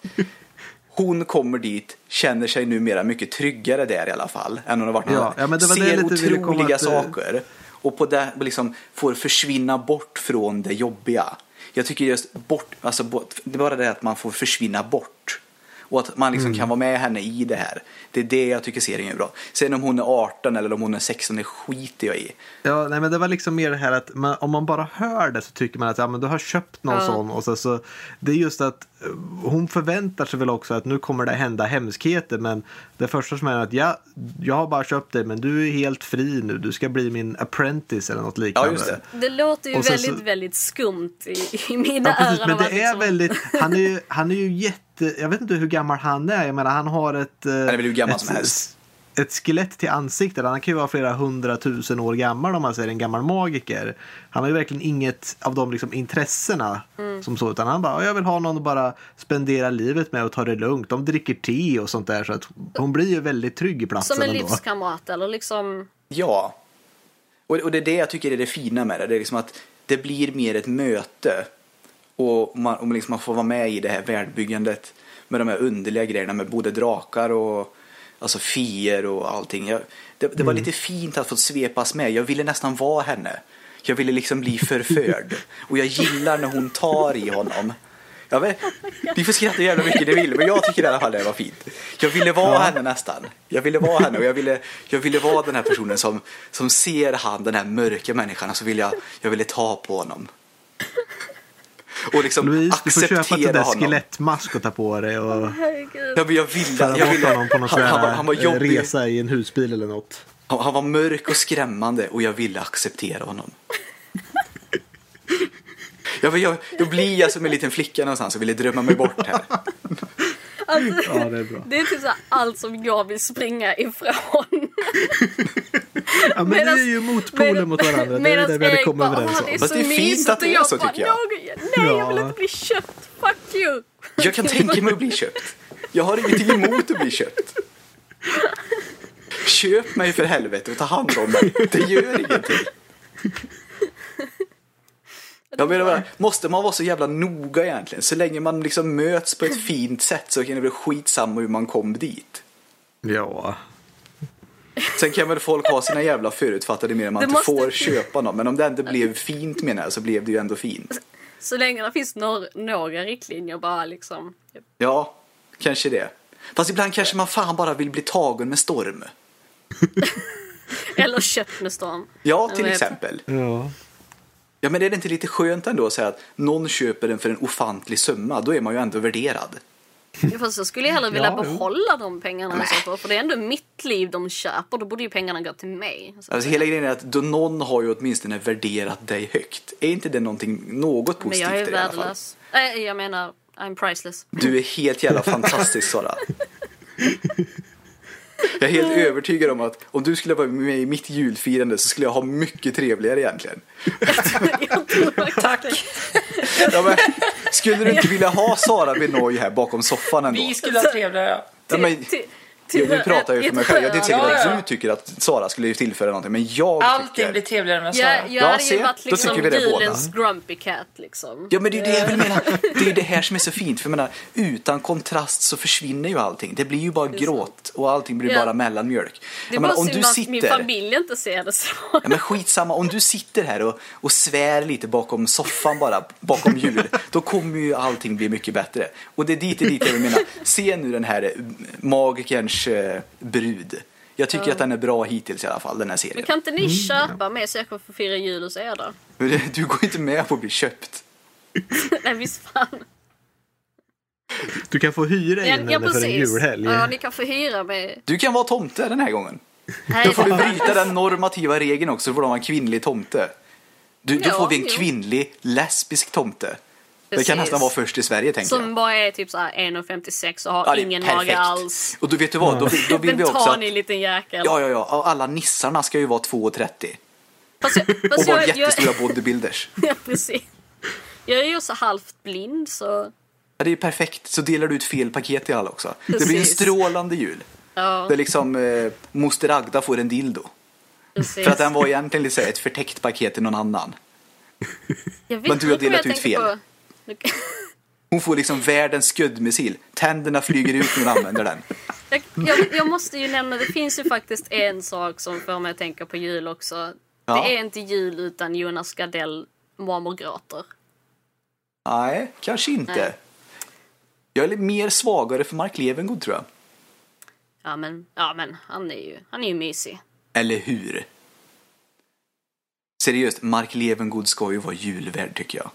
hon 1.00 1.26
kommer 1.26 1.58
dit, 1.58 1.98
känner 2.08 2.48
sig 2.48 2.66
numera 2.66 3.04
mycket 3.04 3.32
tryggare 3.32 3.86
där 3.86 4.08
i 4.08 4.12
alla 4.12 4.28
fall. 4.28 4.62
Än 4.68 4.80
hon 4.80 4.88
har 4.88 4.94
varit 4.94 5.12
ja, 5.12 5.34
ja, 5.38 5.48
men 5.48 5.60
det 5.60 5.66
var 5.66 5.76
Ser 5.76 5.98
det 5.98 6.04
otroliga 6.04 6.76
att... 6.76 6.82
saker. 6.82 7.42
Och 7.82 7.98
på 7.98 8.06
det 8.06 8.32
liksom 8.40 8.74
får 8.94 9.14
försvinna 9.14 9.78
bort 9.78 10.20
från 10.20 10.62
det 10.62 10.74
jobbiga. 10.74 11.38
Jag 11.74 11.86
tycker 11.86 12.06
just 12.06 12.34
bort, 12.34 12.76
alltså 12.82 13.04
bort, 13.04 13.36
det 13.44 13.56
är 13.56 13.60
bara 13.60 13.76
det 13.76 13.92
att 13.92 14.02
man 14.02 14.16
får 14.16 14.32
försvinna 14.32 14.84
bort. 14.84 15.42
Och 15.90 16.00
att 16.00 16.18
man 16.18 16.32
liksom 16.32 16.48
mm. 16.48 16.60
kan 16.60 16.70
vara 16.70 16.78
med 16.78 17.00
henne 17.00 17.20
i 17.20 17.46
det 17.46 17.56
här. 17.56 17.84
Det 18.12 18.20
är 18.20 18.24
det 18.24 18.46
jag 18.48 18.64
tycker 18.64 18.82
serien 18.82 19.12
är 19.12 19.16
bra. 19.16 19.32
Sen 19.54 19.74
om 19.74 19.82
hon 19.82 20.00
är 20.00 20.04
18 20.04 20.56
eller 20.56 20.74
om 20.74 20.82
hon 20.82 20.94
är 20.94 21.00
16, 21.00 21.36
det 21.36 21.44
skiter 21.44 22.08
jag 22.08 22.18
i. 22.18 22.32
Ja, 22.64 22.88
nej 22.88 23.02
men 23.02 23.12
det 23.12 23.18
var 23.18 23.28
liksom 23.28 23.56
mer 23.56 23.72
det 23.72 23.78
här 23.78 23.92
att 23.92 24.16
man, 24.16 24.36
om 24.40 24.52
man 24.52 24.66
bara 24.66 24.88
hör 24.94 25.32
det 25.32 25.42
så 25.42 25.52
tycker 25.52 25.80
man 25.80 25.90
att 25.90 25.98
ja, 25.98 26.08
men 26.08 26.22
du 26.22 26.28
har 26.28 26.38
köpt 26.38 26.84
någon 26.84 26.96
ja. 26.96 27.06
sån. 27.06 27.32
Och 27.32 27.44
så, 27.44 27.56
så, 27.56 27.80
det 28.20 28.32
är 28.32 28.36
just 28.36 28.62
att 28.62 28.88
eh, 29.02 29.08
hon 29.44 29.68
förväntar 29.68 30.26
sig 30.26 30.40
väl 30.40 30.50
också 30.50 30.74
att 30.74 30.86
nu 30.86 31.00
kommer 31.00 31.26
det 31.26 31.32
hända 31.32 31.64
hemskheter. 31.64 32.38
Men 32.38 32.64
det 32.98 33.08
första 33.08 33.38
som 33.38 33.48
är 33.48 33.56
att 33.56 33.74
ja, 33.74 34.00
jag 34.42 34.56
har 34.56 34.68
bara 34.68 34.84
köpt 34.84 35.14
dig 35.14 35.26
men 35.26 35.42
du 35.42 35.68
är 35.68 35.72
helt 35.72 36.04
fri 36.04 36.42
nu. 36.44 36.58
Du 36.58 36.72
ska 36.72 36.90
bli 36.90 37.12
min 37.12 37.36
apprentice 37.40 38.10
eller 38.10 38.22
något 38.22 38.38
liknande. 38.38 38.70
Ja, 38.70 38.74
just 38.74 38.86
det. 38.86 39.20
det 39.20 39.30
låter 39.30 39.70
ju 39.70 39.76
väldigt, 39.76 40.18
så, 40.18 40.24
väldigt 40.24 40.56
skumt 40.56 41.18
i, 41.26 41.74
i 41.74 41.78
mina 41.78 42.10
ja, 42.10 42.16
precis, 42.18 42.40
öron. 42.40 42.48
Men 42.48 42.58
det 42.58 42.82
är 42.82 42.94
liksom... 42.94 43.00
väldigt, 43.00 43.38
han 43.62 43.74
är 43.74 43.78
ju, 43.78 44.00
han 44.08 44.32
är 44.32 44.36
ju 44.36 44.52
jätte 44.52 44.80
jag 45.02 45.30
vet 45.30 45.42
inte 45.42 45.54
hur 45.54 45.68
gammal 45.68 45.98
han 45.98 46.30
är. 46.30 46.46
Jag 46.46 46.56
menar, 46.56 46.72
han 46.72 46.88
har 46.88 47.14
ett... 47.14 47.30
Han 47.44 47.52
är 47.52 47.78
väl 47.78 47.86
hur 47.86 47.94
gammal 47.94 48.16
ett, 48.16 48.22
som 48.22 48.36
helst. 48.36 48.78
Ett 49.16 49.34
skelett 49.34 49.78
till 49.78 49.90
ansikte. 49.90 50.42
Han 50.42 50.62
kan 50.62 50.72
ju 50.72 50.76
vara 50.76 50.88
flera 50.88 51.14
hundratusen 51.14 52.00
år 52.00 52.14
gammal 52.14 52.56
om 52.56 52.62
man 52.62 52.76
säger 52.76 52.90
en 52.90 52.98
gammal 52.98 53.24
magiker. 53.24 53.96
Han 54.30 54.44
har 54.44 54.48
ju 54.48 54.54
verkligen 54.54 54.82
inget 54.82 55.38
av 55.40 55.56
de 55.56 55.72
liksom, 55.72 55.94
intressena 55.94 56.82
mm. 56.98 57.24
som 57.24 57.38
så. 57.38 57.52
Utan 57.52 57.68
han 57.68 57.82
bara, 57.82 58.06
jag 58.06 58.14
vill 58.14 58.24
ha 58.24 58.40
någon 58.40 58.58
att 58.58 58.64
bara 58.64 58.94
spendera 59.18 59.70
livet 59.70 60.12
med 60.12 60.26
och 60.26 60.32
ta 60.32 60.46
det 60.46 60.56
lugnt. 60.56 60.90
De 60.90 61.06
dricker 61.06 61.34
te 61.34 61.80
och 61.80 61.90
sånt 61.90 62.08
där. 62.08 62.24
Så 62.24 62.34
att 62.34 62.48
hon 62.78 62.94
blir 62.94 63.08
ju 63.08 63.20
väldigt 63.20 63.56
trygg 63.56 63.82
i 63.82 63.86
platsen 63.86 64.16
Som 64.16 64.24
en 64.24 64.30
ändå. 64.30 64.42
livskamrat 64.42 65.10
eller 65.10 65.28
liksom... 65.28 65.88
Ja. 66.08 66.56
Och, 67.48 67.58
och 67.58 67.72
det 67.72 67.78
är 67.78 67.86
det 67.86 67.96
jag 67.96 68.10
tycker 68.10 68.32
är 68.32 68.38
det 68.38 68.46
fina 68.46 68.86
med 68.86 69.00
det. 69.00 69.08
Det 69.08 69.16
är 69.16 69.20
liksom 69.20 69.38
att 69.38 69.54
det 69.86 70.04
blir 70.04 70.32
mer 70.32 70.56
ett 70.56 70.68
möte 70.68 71.46
och 72.20 72.58
man, 72.58 72.76
och 72.76 72.94
liksom 72.94 73.12
man 73.12 73.20
får 73.20 73.34
vara 73.34 73.44
med 73.44 73.72
i 73.72 73.80
det 73.80 73.90
här 73.90 74.02
världbyggandet 74.02 74.94
med 75.28 75.42
de 75.42 75.48
här 75.48 75.58
underliga 75.58 76.06
grejerna 76.06 76.34
med 76.34 76.50
både 76.50 76.72
drakar 76.72 77.30
och 77.30 77.76
alltså 78.20 78.40
fier 78.40 79.06
och 79.06 79.32
allting. 79.32 79.68
Jag, 79.68 79.82
det, 80.18 80.28
det 80.28 80.44
var 80.44 80.52
mm. 80.52 80.64
lite 80.64 80.78
fint 80.78 81.18
att 81.18 81.28
få 81.28 81.36
svepas 81.36 81.94
med. 81.94 82.12
Jag 82.12 82.24
ville 82.24 82.44
nästan 82.44 82.76
vara 82.76 83.04
henne. 83.04 83.40
Jag 83.84 83.96
ville 83.96 84.12
liksom 84.12 84.40
bli 84.40 84.58
förförd. 84.58 85.36
Och 85.58 85.78
jag 85.78 85.86
gillar 85.86 86.38
när 86.38 86.48
hon 86.48 86.70
tar 86.70 87.18
i 87.18 87.30
honom. 87.30 87.74
Jag 88.30 88.40
vet, 88.40 88.58
ni 89.16 89.24
får 89.24 89.34
skratta 89.34 89.62
jävla 89.62 89.84
mycket 89.84 90.08
ni 90.08 90.14
vill, 90.14 90.36
men 90.36 90.48
jag 90.48 90.64
tycker 90.64 90.84
i 90.84 90.86
alla 90.86 91.00
fall 91.00 91.12
det 91.12 91.24
var 91.24 91.34
fint. 91.34 91.70
Jag 92.00 92.10
ville 92.10 92.32
vara 92.32 92.54
ja. 92.54 92.60
henne 92.60 92.82
nästan. 92.82 93.26
Jag 93.48 93.62
ville 93.62 93.80
vara 93.80 94.00
henne 94.00 94.18
och 94.18 94.24
jag 94.24 94.34
ville, 94.34 94.60
jag 94.90 95.00
ville 95.00 95.20
vara 95.20 95.46
den 95.46 95.56
här 95.56 95.64
personen 95.64 95.98
som, 95.98 96.22
som 96.52 96.70
ser 96.70 97.14
han, 97.14 97.44
den 97.44 97.56
här 97.56 97.66
mörka 97.66 98.14
människan, 98.14 98.50
och 98.50 98.58
så 98.58 98.66
vill 98.66 98.78
jag, 98.78 98.94
jag 99.22 99.30
ville 99.30 99.44
ta 99.44 99.76
på 99.76 99.98
honom 99.98 100.28
och 102.14 102.24
liksom 102.24 102.48
Louise, 102.48 102.78
du 102.84 102.92
får 102.92 103.02
köpa 103.02 103.36
ett 103.36 103.54
där 103.54 103.64
skelettmask 103.64 104.56
och 104.56 104.62
ta 104.62 104.72
på 104.72 105.02
dig. 105.02 105.20
Och 105.20 105.44
oh, 105.44 105.52
ja, 106.16 106.24
men 106.26 106.36
jag 106.36 106.46
ville, 106.46 106.98
jag 106.98 107.12
ville 107.12 107.28
honom 107.28 107.50
på 107.50 107.58
någon 107.58 107.70
han, 107.70 107.82
han, 107.82 108.16
han 108.16 108.26
var 108.26 108.34
jobbig. 108.34 108.80
resa 108.80 109.08
i 109.08 109.20
en 109.20 109.30
husbil 109.30 109.74
eller 109.74 109.88
något. 109.88 110.26
Han, 110.48 110.60
han 110.60 110.74
var 110.74 110.82
mörk 110.82 111.30
och 111.30 111.36
skrämmande 111.36 112.08
och 112.08 112.22
jag 112.22 112.34
ville 112.34 112.60
acceptera 112.60 113.24
honom. 113.24 113.52
Ja, 116.22 116.32
men 116.32 116.42
jag, 116.42 116.56
då 116.80 116.86
blir 116.86 117.20
jag 117.20 117.32
som 117.32 117.46
en 117.46 117.52
liten 117.52 117.72
flicka 117.72 118.06
någonstans 118.06 118.36
och 118.36 118.42
ville 118.42 118.54
drömma 118.54 118.82
mig 118.82 118.96
bort 118.96 119.28
här. 119.28 119.42
Alltså, 120.70 121.12
Ja, 121.20 121.26
det 121.26 121.38
är 121.40 121.44
bra. 121.44 121.64
det 121.66 121.80
är 121.80 121.84
typ 121.86 122.02
så 122.02 122.08
allt 122.30 122.58
som 122.58 122.84
jag 122.84 123.08
vill 123.08 123.20
springa 123.20 123.76
ifrån. 123.76 124.12
Ja, 126.36 126.44
men 126.44 126.54
Medans- 126.54 126.76
ni 126.76 126.82
är 126.82 126.86
ju 126.86 127.00
motpolen 127.00 127.70
mot 127.70 127.86
varandra. 127.86 128.20
Det 128.20 128.30
är 128.30 128.48
det 128.48 128.58
vi 128.58 128.66
hade 128.66 128.84
kommit 128.84 129.06
överens 129.08 129.32
"Åh, 129.34 129.40
om. 129.40 129.46
det 129.46 129.54
är 129.54 129.60
Fast 129.60 129.74
det 129.74 129.80
är 129.80 129.84
fint 129.84 130.00
mysigt", 130.00 130.30
att 130.30 130.40
det 130.40 130.56
är 130.56 130.64
så, 130.64 130.78
tycker 130.78 131.02
jag. 131.02 131.08
"Någon- 131.08 131.70
Nej, 131.78 131.98
jag 131.98 132.08
vill 132.14 132.18
inte 132.24 132.34
bli 132.38 132.48
köpt. 132.48 133.10
Fuck 133.20 133.56
you. 133.56 133.84
Jag 134.16 134.34
kan 134.34 134.46
tänka 134.58 134.82
mig 134.82 134.92
att 134.94 135.00
bli 135.00 135.12
köpt. 135.12 135.56
Jag 135.92 136.04
har 136.04 136.18
ingenting 136.18 136.50
emot 136.64 136.92
att 136.92 137.00
bli 137.00 137.12
köpt. 137.12 137.60
Köp 139.46 139.96
mig 139.96 140.14
för 140.14 140.24
helvete 140.24 140.72
och 140.72 140.78
ta 140.78 140.86
hand 140.86 141.12
om 141.18 141.32
mig. 141.32 141.54
Det 141.72 141.80
gör 141.80 142.20
ingenting. 142.20 142.58
Jag 145.58 145.70
menar 145.70 145.86
bara, 145.86 146.04
måste 146.18 146.50
man 146.50 146.64
vara 146.64 146.74
så 146.74 146.84
jävla 146.84 147.08
noga 147.08 147.66
egentligen? 147.66 148.02
Så 148.02 148.16
länge 148.16 148.40
man 148.40 148.62
liksom 148.62 148.96
möts 148.96 149.36
på 149.36 149.46
ett 149.46 149.62
fint 149.68 150.02
sätt 150.02 150.26
så 150.32 150.44
kan 150.46 150.56
det 150.56 150.62
bli 150.62 150.70
skitsamma 150.70 151.42
hur 151.42 151.48
man 151.48 151.66
kom 151.66 151.94
dit. 151.98 152.44
Ja, 153.02 153.56
Sen 155.00 155.12
kan 155.12 155.30
väl 155.30 155.40
folk 155.40 155.68
ha 155.68 155.82
sina 155.82 156.02
jävla 156.04 156.32
förutfattade 156.32 156.94
meningar 156.96 157.12
man 157.12 157.22
Det 157.22 157.26
inte 157.26 157.34
måste- 157.34 157.52
får 157.52 157.72
köpa 157.72 158.22
något. 158.22 158.36
Men 158.36 158.48
om 158.48 158.56
det 158.56 158.66
ändå 158.66 158.84
blev 158.84 159.14
fint 159.14 159.64
menar 159.64 159.84
jag 159.84 159.94
så 159.94 160.02
blev 160.02 160.26
det 160.26 160.32
ju 160.32 160.38
ändå 160.38 160.56
fint. 160.56 161.00
Så 161.40 161.58
länge 161.58 161.84
det 161.84 161.92
finns 161.92 162.16
några, 162.16 162.48
några 162.56 163.04
riktlinjer 163.04 163.58
bara 163.58 163.86
liksom. 163.86 164.34
Ja, 164.78 165.16
kanske 165.58 165.90
det. 165.90 166.10
Fast 166.56 166.70
ibland 166.70 166.94
kanske 166.94 167.18
man 167.18 167.28
fan 167.28 167.56
bara 167.56 167.74
vill 167.74 167.90
bli 167.90 168.02
tagen 168.02 168.50
med 168.50 168.60
storm. 168.60 169.04
Eller 170.98 171.22
köpt 171.22 171.62
med 171.62 171.74
storm. 171.74 172.06
Ja, 172.24 172.50
till 172.50 172.66
exempel. 172.66 173.22
ja. 173.26 173.72
Ja, 174.62 174.70
men 174.70 174.82
är 174.82 174.90
det 174.90 174.96
inte 174.96 175.08
lite 175.10 175.28
skönt 175.28 175.68
ändå 175.68 175.86
att 175.88 175.94
säga 175.94 176.08
att 176.08 176.20
någon 176.36 176.68
köper 176.70 177.08
den 177.08 177.20
för 177.20 177.30
en 177.30 177.38
ofantlig 177.38 178.00
summa? 178.00 178.42
Då 178.42 178.54
är 178.56 178.62
man 178.62 178.74
ju 178.74 178.80
ändå 178.80 179.00
värderad. 179.00 179.60
Ja, 180.22 180.40
fast 180.40 180.58
jag 180.58 180.68
skulle 180.68 180.88
ju 180.88 180.94
hellre 180.94 181.10
vilja 181.10 181.28
Ja, 181.28 181.44
jo. 181.46 181.52
behålla 181.52 181.98
de 182.00 182.22
pengarna 182.22 182.64
i 182.64 182.68
så. 182.86 182.98
För 182.98 183.10
det 183.10 183.16
är 183.16 183.20
ändå 183.20 183.36
mitt 183.38 183.84
liv 183.86 184.10
de 184.12 184.30
köper. 184.30 184.78
Då 184.78 184.86
borde 184.86 185.04
ju 185.04 185.10
pengarna 185.10 185.42
gå 185.42 185.54
till 185.54 185.70
mig. 185.70 186.14
Så- 186.22 186.34
Alltså 186.34 186.50
hela 186.50 186.66
grejen 186.66 186.84
är 186.84 186.90
att 186.90 187.02
då 187.04 187.22
någon 187.22 187.62
har 187.62 187.82
ju 187.82 187.96
åtminstone 187.96 188.38
värderat 188.38 189.08
dig 189.08 189.30
högt. 189.34 189.74
Är 189.80 189.90
inte 189.90 190.10
det 190.10 190.20
någonting, 190.20 190.64
något 190.80 191.08
Men 191.24 191.30
positivt 191.30 191.50
jag 191.50 191.58
är 191.60 191.72
i 191.72 191.76
alla 191.78 191.88
fall? 191.88 191.98
värdelös. 191.98 192.38
Äh, 192.52 192.82
jag 192.84 192.98
menar, 192.98 193.34
I'm 193.58 193.76
priceless. 193.76 194.26
Du 194.30 194.58
är 194.58 194.62
helt 194.62 195.04
jävla 195.04 195.24
fantastisk 195.24 195.90
Sara. 195.92 196.16
Jag 198.60 198.70
är 198.70 198.74
helt 198.74 198.98
övertygad 198.98 199.52
om 199.52 199.62
att 199.62 199.86
om 199.86 200.04
du 200.04 200.16
skulle 200.16 200.34
vara 200.34 200.48
med 200.48 200.80
i 200.80 200.86
mitt 200.86 201.10
julfirande 201.10 201.78
så 201.78 201.90
skulle 201.90 202.06
jag 202.06 202.12
ha 202.12 202.22
mycket 202.22 202.76
trevligare 202.76 203.20
egentligen. 203.20 203.62
Tack. 205.42 205.86
Ja, 206.72 206.82
men, 206.82 206.98
skulle 207.52 207.76
du 207.76 207.92
inte 207.92 208.08
vilja 208.08 208.30
ha 208.30 208.56
Sara 208.56 208.94
Benoy 208.94 209.38
här 209.38 209.50
bakom 209.50 209.84
soffan 209.84 210.26
ändå? 210.26 210.42
Vi 210.42 210.54
skulle 210.54 210.80
ha 210.80 210.92
trevligare. 210.92 211.42
Ja, 211.68 211.78
men, 211.78 212.06
till, 212.70 212.80
jag, 212.80 212.90
nu 212.90 213.00
pratar 213.04 213.34
jag 213.34 213.44
ju 213.44 213.50
för 213.50 213.56
mig 213.56 213.66
själv. 213.66 213.84
Jag 213.84 213.96
är 213.96 214.02
säker 214.02 214.20
på 214.20 214.30
Ja, 214.30 214.50
att 214.50 214.58
du 214.68 214.76
tycker 214.76 214.90
att 214.90 215.14
Sara 215.18 215.50
skulle 215.50 215.74
tillföra 215.74 216.08
någonting, 216.08 216.32
men 216.32 216.48
jag 216.50 216.84
Allting 216.84 217.08
tycker... 217.16 217.32
blir 217.32 217.42
trevligare 217.42 217.82
med 217.82 217.96
Sara. 217.96 218.06
Jag, 218.16 218.24
jag 218.30 218.44
Ja, 218.44 218.48
hade 218.48 218.64
se, 218.64 218.76
ju 218.76 218.82
varit 218.84 219.06
liksom 219.06 219.36
tycker 219.36 219.50
vi 219.50 219.58
det 219.60 219.66
båda. 219.72 219.80
julens 219.84 220.08
grumpy 220.14 220.56
cat 220.56 220.88
liksom. 220.96 221.48
Ja 221.52 221.60
men 221.60 221.72
det 221.72 221.80
är 221.80 221.86
ju 221.86 221.92
det 221.92 222.00
jag 222.00 222.08
vill 222.08 222.18
mena. 222.18 222.42
Det 222.62 222.80
är 222.80 222.84
ju 222.86 222.94
det 222.94 223.02
här 223.02 223.22
som 223.22 223.36
är 223.36 223.40
så 223.40 223.52
fint. 223.52 223.80
För 223.82 223.90
jag 223.90 223.98
menar, 223.98 224.10
utan 224.34 224.80
kontrast 224.80 225.42
så 225.42 225.58
försvinner 225.58 226.10
ju 226.10 226.18
allting. 226.20 226.54
Det 226.56 226.66
blir 226.66 226.80
ju 226.80 226.92
bara 226.92 227.08
gråt 227.08 227.72
och 227.76 227.92
allting 227.92 228.18
blir 228.18 228.30
Ja. 228.32 228.40
bara 228.40 228.54
mellanmjölk. 228.54 229.22
Det 229.50 229.56
är 229.56 229.60
bara 229.60 229.68
menar, 229.68 229.80
om 229.80 229.86
synd 229.88 230.02
du 230.02 230.08
att 230.08 230.18
min 230.30 230.42
sitter... 230.42 230.58
familj 230.58 230.96
inte 230.96 231.16
ser 231.16 231.44
det 231.44 231.52
så. 231.52 231.76
Ja, 231.94 232.02
men 232.06 232.18
skitsamma, 232.20 232.74
om 232.74 232.88
du 232.88 233.00
sitter 233.00 233.44
här 233.44 233.62
och, 233.62 233.80
och 233.94 234.12
svär 234.12 234.66
lite 234.66 234.88
bakom 234.88 235.28
soffan 235.28 235.80
bara, 235.80 236.04
bakom 236.20 236.58
jul, 236.58 236.84
då 237.12 237.22
kommer 237.22 237.58
ju 237.60 237.74
allting 237.76 238.16
bli 238.16 238.30
mycket 238.30 238.54
bättre. 238.54 238.88
Och 239.16 239.26
det 239.26 239.34
är 239.34 239.38
dit, 239.38 239.60
det 239.60 239.66
är 239.66 239.70
dit 239.70 239.86
jag 239.86 239.94
vill 239.94 240.02
mena. 240.02 240.18
Se 240.44 240.78
nu 240.78 240.92
den 240.92 241.04
här 241.04 241.24
eh, 241.24 241.30
eh, 242.68 243.02
brud. 243.20 243.82
Jag 244.16 244.30
tycker 244.30 244.52
att 244.52 244.58
den 244.58 244.72
är 244.72 244.78
bra 244.78 245.04
hittills 245.04 245.44
i 245.44 245.48
alla 245.48 245.60
fall, 245.60 245.80
den 245.80 245.90
här 245.90 245.98
serien. 245.98 246.16
Men 246.16 246.26
kan 246.26 246.38
inte 246.38 246.52
ni 246.52 246.70
köpa 246.70 247.30
mig 247.30 247.48
så 247.48 247.58
jag 247.58 247.70
kan 247.70 247.80
få 247.80 247.94
fira 247.94 248.16
jul 248.18 248.44
hos 248.44 248.58
er 248.58 248.76
då? 248.76 248.94
Du 249.54 249.66
går 249.66 249.84
inte 249.84 250.00
med 250.00 250.28
på 250.28 250.34
att 250.36 250.42
bli 250.42 250.50
köpt. 250.50 251.04
Nej 252.04 252.14
visst 252.14 252.42
fan. 252.54 252.68
Du 254.70 254.80
kan 254.80 254.94
få 254.94 255.06
hyra 255.06 255.42
in 255.42 255.48
Ja, 255.50 255.56
henne 255.56 255.72
ja 255.72 255.80
för 255.80 255.88
en 255.88 255.94
precis. 255.94 256.10
julhelg. 256.34 256.66
Ja, 256.66 256.88
ni 256.88 256.98
kan 256.98 257.12
få 257.12 257.22
hyra 257.22 257.64
mig. 257.64 258.02
Du 258.06 258.18
kan 258.18 258.34
vara 258.34 258.44
tomte 258.44 258.90
den 258.90 259.00
här 259.00 259.12
gången. 259.12 259.40
Nej, 259.86 260.08
Då 260.08 260.14
får 260.14 260.24
du 260.24 260.34
bryta 260.36 260.74
den 260.74 260.94
normativa 260.94 261.60
regeln 261.60 261.90
också, 261.90 262.10
då 262.10 262.16
får 262.16 262.22
du 262.22 262.28
ha 262.28 262.36
en 262.36 262.44
kvinnlig 262.44 262.84
tomte. 262.84 263.30
Du, 264.02 264.20
då 264.20 264.30
Ja, 264.30 264.34
får 264.38 264.48
vi 264.50 264.56
en 264.56 264.62
jo. 264.62 264.68
kvinnlig 264.78 265.34
lesbisk 265.42 266.12
tomte. 266.12 266.58
Det 267.10 267.16
Precis. 267.16 267.28
kan 267.28 267.38
nästan 267.38 267.60
vara 267.60 267.70
först 267.70 267.98
i 267.98 268.04
Sverige 268.04 268.34
tänker 268.34 268.56
jag. 268.56 268.62
Som 268.64 268.76
bara 268.76 268.96
är 268.96 269.12
typ 269.12 269.30
såhär 269.30 269.52
1,56 269.52 270.48
och 270.48 270.54
har 270.54 270.66
Ja, 270.66 270.76
det 270.76 270.82
ingen 270.82 271.06
mage 271.06 271.38
alls. 271.38 271.98
Och 272.00 272.10
då 272.10 272.18
vet 272.18 272.32
du 272.32 272.38
vad, 272.38 272.60
då, 272.60 272.66
vill- 272.68 272.86
då 272.90 272.98
vill 272.98 273.16
vi 273.16 273.24
också 273.24 273.36
att... 273.38 273.48
Ventanig 273.48 273.74
liten 273.74 274.00
jäkel. 274.00 274.42
Ja, 274.46 274.62
ja, 274.62 274.68
ja, 274.68 274.84
och 274.98 275.08
alla 275.08 275.28
nissarna 275.28 275.84
ska 275.84 276.00
ju 276.00 276.06
vara 276.06 276.22
2,30. 276.22 276.96
Fast 277.62 277.76
jag, 277.76 277.90
Och 278.20 278.26
vara 278.26 278.40
jag, 278.42 278.50
jag, 278.50 278.58
jättestora 278.58 278.94
bodybuilders. 279.08 279.70
ja, 279.82 279.94
precis. 280.06 280.42
Jag 281.26 281.40
är 281.40 281.44
ju 281.44 281.58
också 281.58 281.74
halvt 281.74 282.16
blind 282.24 282.70
så 282.70 283.12
Ja, 283.58 283.66
det 283.66 283.72
är 283.72 283.76
perfekt. 283.76 284.28
Så 284.28 284.42
delar 284.42 284.68
du 284.68 284.76
ut 284.76 284.84
fel 284.84 285.10
paket 285.10 285.46
till 285.46 285.56
alla 285.56 285.70
också. 285.70 285.94
Det 286.06 286.12
blir 286.12 286.22
en 286.22 286.28
Precis. 286.42 286.54
strålande 286.56 287.16
jul. 287.16 287.44
ja, 287.74 288.06
Där 288.10 288.18
liksom 288.18 288.56
eh, 288.56 288.92
moster 289.12 289.50
Agda 289.50 289.82
får 289.82 289.98
en 290.00 290.08
dildo. 290.08 290.44
precis. 291.16 291.44
För 291.46 291.52
att 291.52 291.58
den 291.58 291.74
var 291.74 291.88
egentligen 291.88 292.32
så 292.32 292.42
här 292.42 292.48
ett 292.50 292.58
förtäckt 292.58 293.02
paket 293.02 293.34
till 293.34 293.44
någon 293.44 293.56
annan. 293.56 293.96
Jag 295.28 295.38
vet 295.38 295.48
men 295.48 295.58
du 295.58 295.70
har 295.70 295.78
delat 295.78 296.06
ut 296.06 296.20
fel. 296.20 296.42
på. 296.42 296.58
Hon 298.12 298.22
får 298.22 298.36
liksom 298.36 298.62
världens 298.62 299.06
skuddmissil. 299.06 299.78
Tänderna 299.94 300.42
flyger 300.42 300.74
ut 300.74 300.90
när 300.98 301.06
hon 301.06 301.18
använder 301.18 301.44
den. 301.44 301.58
Jag, 302.10 302.22
jag, 302.48 302.76
jag 302.76 302.88
måste 302.88 303.18
ju 303.18 303.28
nämna, 303.28 303.58
det 303.58 303.66
finns 303.66 304.00
ju 304.00 304.04
faktiskt 304.04 304.48
en 304.52 304.84
sak 304.84 305.20
som 305.20 305.42
får 305.42 305.60
mig 305.60 305.72
att 305.72 305.78
tänka 305.78 306.06
på 306.06 306.18
jul 306.18 306.48
också. 306.48 306.94
Ja. 307.26 307.44
Det 307.44 307.56
är 307.56 307.60
inte 307.60 307.80
jul 307.80 308.20
utan 308.20 308.56
Jonas 308.56 308.94
Gardell 308.94 309.48
mormor 309.78 310.16
gråter. 310.16 310.64
Nej, 311.90 312.32
kanske 312.40 312.72
inte. 312.72 312.96
Nej. 312.96 313.14
Jag 314.34 314.46
är 314.46 314.50
lite 314.50 314.62
mer 314.62 314.90
svagare 314.90 315.44
för 315.44 315.56
Mark 315.56 315.78
Levengood 315.78 316.22
tror 316.22 316.36
jag. 316.36 316.46
Ja 317.64 317.76
men, 317.76 318.06
ja, 318.16 318.34
men 318.34 318.58
han 318.68 318.92
är 318.92 318.96
ju, 318.96 319.18
han 319.30 319.44
är 319.44 319.48
ju 319.48 319.54
mysig. 319.54 320.02
Eller 320.34 320.58
hur? 320.58 321.06
Seriöst, 323.04 323.42
Mark 323.42 323.76
Levengood 323.76 324.28
ska 324.28 324.52
ju 324.52 324.58
vara 324.58 324.74
julvärd 324.74 325.36
tycker 325.36 325.58
jag. 325.58 325.72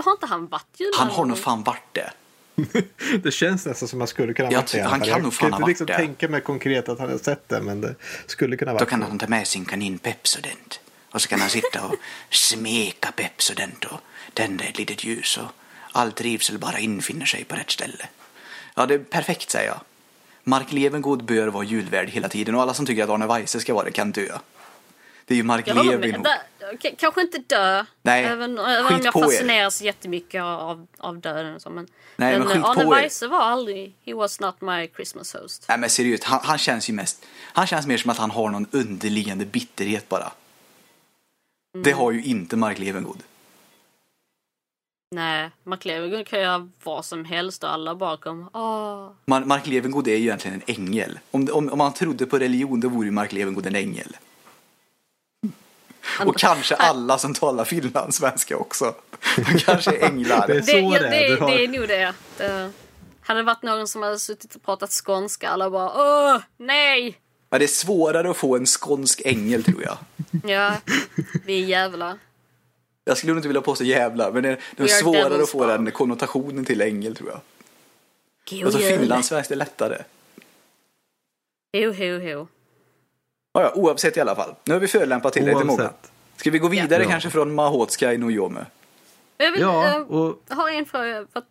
Men 0.00 0.04
har 0.04 0.12
inte 0.12 0.26
han 0.26 0.46
varit 0.46 0.66
julvärd? 0.80 0.98
Han 0.98 1.10
har 1.10 1.24
nog 1.24 1.38
fan 1.38 1.62
varit 1.62 1.94
det. 1.94 2.10
Det 3.22 3.30
känns 3.30 3.66
nästan 3.66 3.88
som 3.88 3.98
man 3.98 4.08
skulle 4.08 4.34
kunna 4.34 4.52
Jag 4.52 4.58
varit 4.58 4.72
det 4.72 4.82
han 4.82 5.00
kan 5.00 5.08
Jag 5.08 5.22
nog 5.22 5.34
fan 5.34 5.50
kan 5.50 5.52
ha 5.52 5.56
inte 5.56 5.62
varit 5.62 5.68
liksom 5.68 5.86
det. 5.86 5.96
tänka 5.96 6.28
mig 6.28 6.40
konkret 6.40 6.88
att 6.88 6.98
han 6.98 7.10
har 7.10 7.18
sett 7.18 7.48
det, 7.48 7.60
men 7.60 7.80
det 7.80 7.94
skulle 8.26 8.56
kunna 8.56 8.72
Då 8.72 8.78
vara 8.78 8.84
kan 8.90 9.02
han 9.02 9.18
ta 9.18 9.26
med 9.26 9.46
sin 9.46 9.64
kanin 9.64 9.98
Pepsodent. 9.98 10.80
Och 11.10 11.22
så 11.22 11.28
kan 11.28 11.40
han 11.40 11.50
sitta 11.50 11.86
och 11.86 11.94
smeka 12.30 13.12
Pepsodent 13.12 13.84
och 13.84 14.00
tända 14.34 14.64
ett 14.64 14.78
litet 14.78 15.04
ljus 15.04 15.36
och 15.38 15.48
all 15.92 16.12
trivsel 16.12 16.58
bara 16.58 16.78
infinner 16.78 17.26
sig 17.26 17.44
på 17.44 17.56
rätt 17.56 17.70
ställe. 17.70 18.08
Ja, 18.74 18.86
det 18.86 18.94
är 18.94 18.98
perfekt 18.98 19.50
säger 19.50 19.68
jag. 19.68 19.80
Mark 20.44 20.72
Levengood 20.72 21.24
bör 21.24 21.48
vara 21.48 21.64
julvärd 21.64 22.08
hela 22.08 22.28
tiden 22.28 22.54
och 22.54 22.62
alla 22.62 22.74
som 22.74 22.86
tycker 22.86 23.04
att 23.04 23.10
Arne 23.10 23.26
Weise 23.26 23.60
ska 23.60 23.74
vara 23.74 23.84
det 23.84 23.92
kan 23.92 24.12
dö. 24.12 24.38
Det 25.24 25.34
är 25.34 25.36
ju 25.36 25.42
Mark 25.42 25.68
Jag. 25.68 25.86
Levengood. 25.86 26.26
Kanske 26.98 27.20
inte 27.20 27.38
dö. 27.38 27.84
Nej, 28.02 28.24
även, 28.24 28.58
även 28.58 28.86
om 28.94 29.00
jag 29.04 29.12
på 29.12 29.20
er. 29.20 29.24
fascineras 29.24 29.82
jättemycket 29.82 30.42
av, 30.42 30.86
av 30.98 31.18
döden. 31.18 31.54
Och 31.54 31.62
så, 31.62 31.70
men 31.70 31.88
Nej, 32.16 32.38
men 32.38 32.48
men 32.48 32.64
Arne. 32.64 32.90
Weise 32.90 33.28
var 33.28 33.40
aldrig, 33.40 33.94
he 34.04 34.14
was 34.14 34.40
not 34.40 34.60
my 34.60 34.88
Christmas 34.88 35.34
host. 35.34 35.64
Nej 35.68 35.78
men 35.78 35.90
seriöst, 35.90 36.24
han, 36.24 36.40
han 36.42 36.58
känns 36.58 36.90
ju 36.90 36.92
mest, 36.92 37.26
han 37.40 37.66
känns 37.66 37.86
mer 37.86 37.96
som 37.96 38.10
att 38.10 38.18
han 38.18 38.30
har 38.30 38.50
någon 38.50 38.66
underliggande 38.70 39.44
bitterhet 39.46 40.08
bara. 40.08 40.32
Det 41.84 41.92
har 41.92 42.12
ju 42.12 42.24
inte 42.24 42.56
Mark 42.56 42.78
Levengood. 42.78 43.22
Nej, 45.14 45.50
Mark 45.64 45.84
Levengood 45.84 46.26
kan 46.26 46.40
göra 46.40 46.70
vad 46.84 47.04
som 47.04 47.24
helst 47.24 47.64
och 47.64 47.72
alla 47.72 47.94
bara 47.94 48.16
kommer 48.16 48.46
åh. 48.56 49.10
Mar- 49.26 49.44
Mark 49.44 49.66
Levengood 49.66 50.08
är 50.08 50.16
ju 50.16 50.22
egentligen 50.22 50.62
en 50.66 50.74
ängel. 50.76 51.18
Om, 51.30 51.48
om, 51.52 51.68
om 51.68 51.78
man 51.78 51.92
trodde 51.94 52.26
på 52.26 52.38
religion 52.38 52.80
då 52.80 52.88
vore 52.88 53.06
ju 53.06 53.10
Mark 53.10 53.32
Levengood 53.32 53.66
en 53.66 53.76
ängel. 53.76 54.16
Och 56.26 56.38
kanske 56.38 56.74
alla 56.74 57.18
som 57.18 57.34
talar 57.34 57.64
finlandssvenska 57.64 58.56
också. 58.56 58.94
De 59.36 59.58
kanske 59.58 59.96
är 59.96 60.04
änglar. 60.04 60.46
Det 60.46 60.56
är 60.56 60.62
så 60.62 60.72
Det, 60.72 60.80
ja, 60.80 60.90
det 60.90 61.08
det, 61.08 61.16
är. 61.16 61.46
Det 61.46 61.64
är 61.64 61.68
nog 61.68 61.88
det. 61.88 62.14
det. 62.36 62.70
Hade 63.20 63.40
det 63.40 63.44
varit 63.44 63.62
någon 63.62 63.88
som 63.88 64.02
hade 64.02 64.18
suttit 64.18 64.54
och 64.54 64.62
pratat 64.62 64.90
skånska 64.90 65.48
alla 65.48 65.70
bara 65.70 65.90
åh, 65.94 66.40
nej! 66.56 67.18
Ja, 67.50 67.58
det 67.58 67.64
är 67.64 67.68
svårare 67.68 68.30
att 68.30 68.36
få 68.36 68.56
en 68.56 68.66
skånsk 68.66 69.22
ängel 69.24 69.64
tror 69.64 69.82
jag. 69.82 69.98
Ja, 70.50 70.76
vi 71.46 71.62
är 71.62 71.66
jävlar. 71.66 72.18
Jag 73.04 73.16
skulle 73.18 73.32
nog 73.32 73.38
inte 73.38 73.48
vilja 73.48 73.60
påstå 73.62 73.84
jävla, 73.84 74.30
men 74.30 74.42
det, 74.42 74.58
det 74.76 74.82
är 74.82 74.86
svårare 74.86 75.42
att 75.42 75.50
få 75.50 75.66
den 75.66 75.90
konnotationen 75.90 76.64
till 76.64 76.80
ängel 76.80 77.16
tror 77.16 77.30
jag. 77.30 77.40
Alltså 78.64 78.78
finlandssvenskt 78.78 79.52
är 79.52 79.56
lättare. 79.56 80.02
Jo, 81.72 81.94
jo, 81.98 82.16
jo. 82.22 82.48
Ja, 83.52 83.62
ja, 83.62 83.72
oavsett 83.74 84.16
i 84.16 84.20
alla 84.20 84.34
fall. 84.36 84.54
Nu 84.64 84.74
har 84.74 84.80
vi 84.80 84.88
förolämpat 84.88 85.32
till 85.32 85.44
lite 85.44 85.64
många. 85.64 85.82
Oavsett. 85.82 86.12
Ska 86.36 86.50
vi 86.50 86.58
gå 86.58 86.68
vidare 86.68 87.02
Ja. 87.02 87.08
kanske 87.08 87.30
från 87.30 87.54
Mahotska 87.54 88.12
i 88.12 88.18
Nojome? 88.18 88.66
Jag 89.36 89.52
vill, 89.52 89.60
Ja, 89.60 89.88
eh, 89.96 90.00
och 90.02 90.38
har 90.48 90.70
en 90.70 90.86
fråga. 90.86 91.26
För, 91.32 91.38
att- 91.38 91.46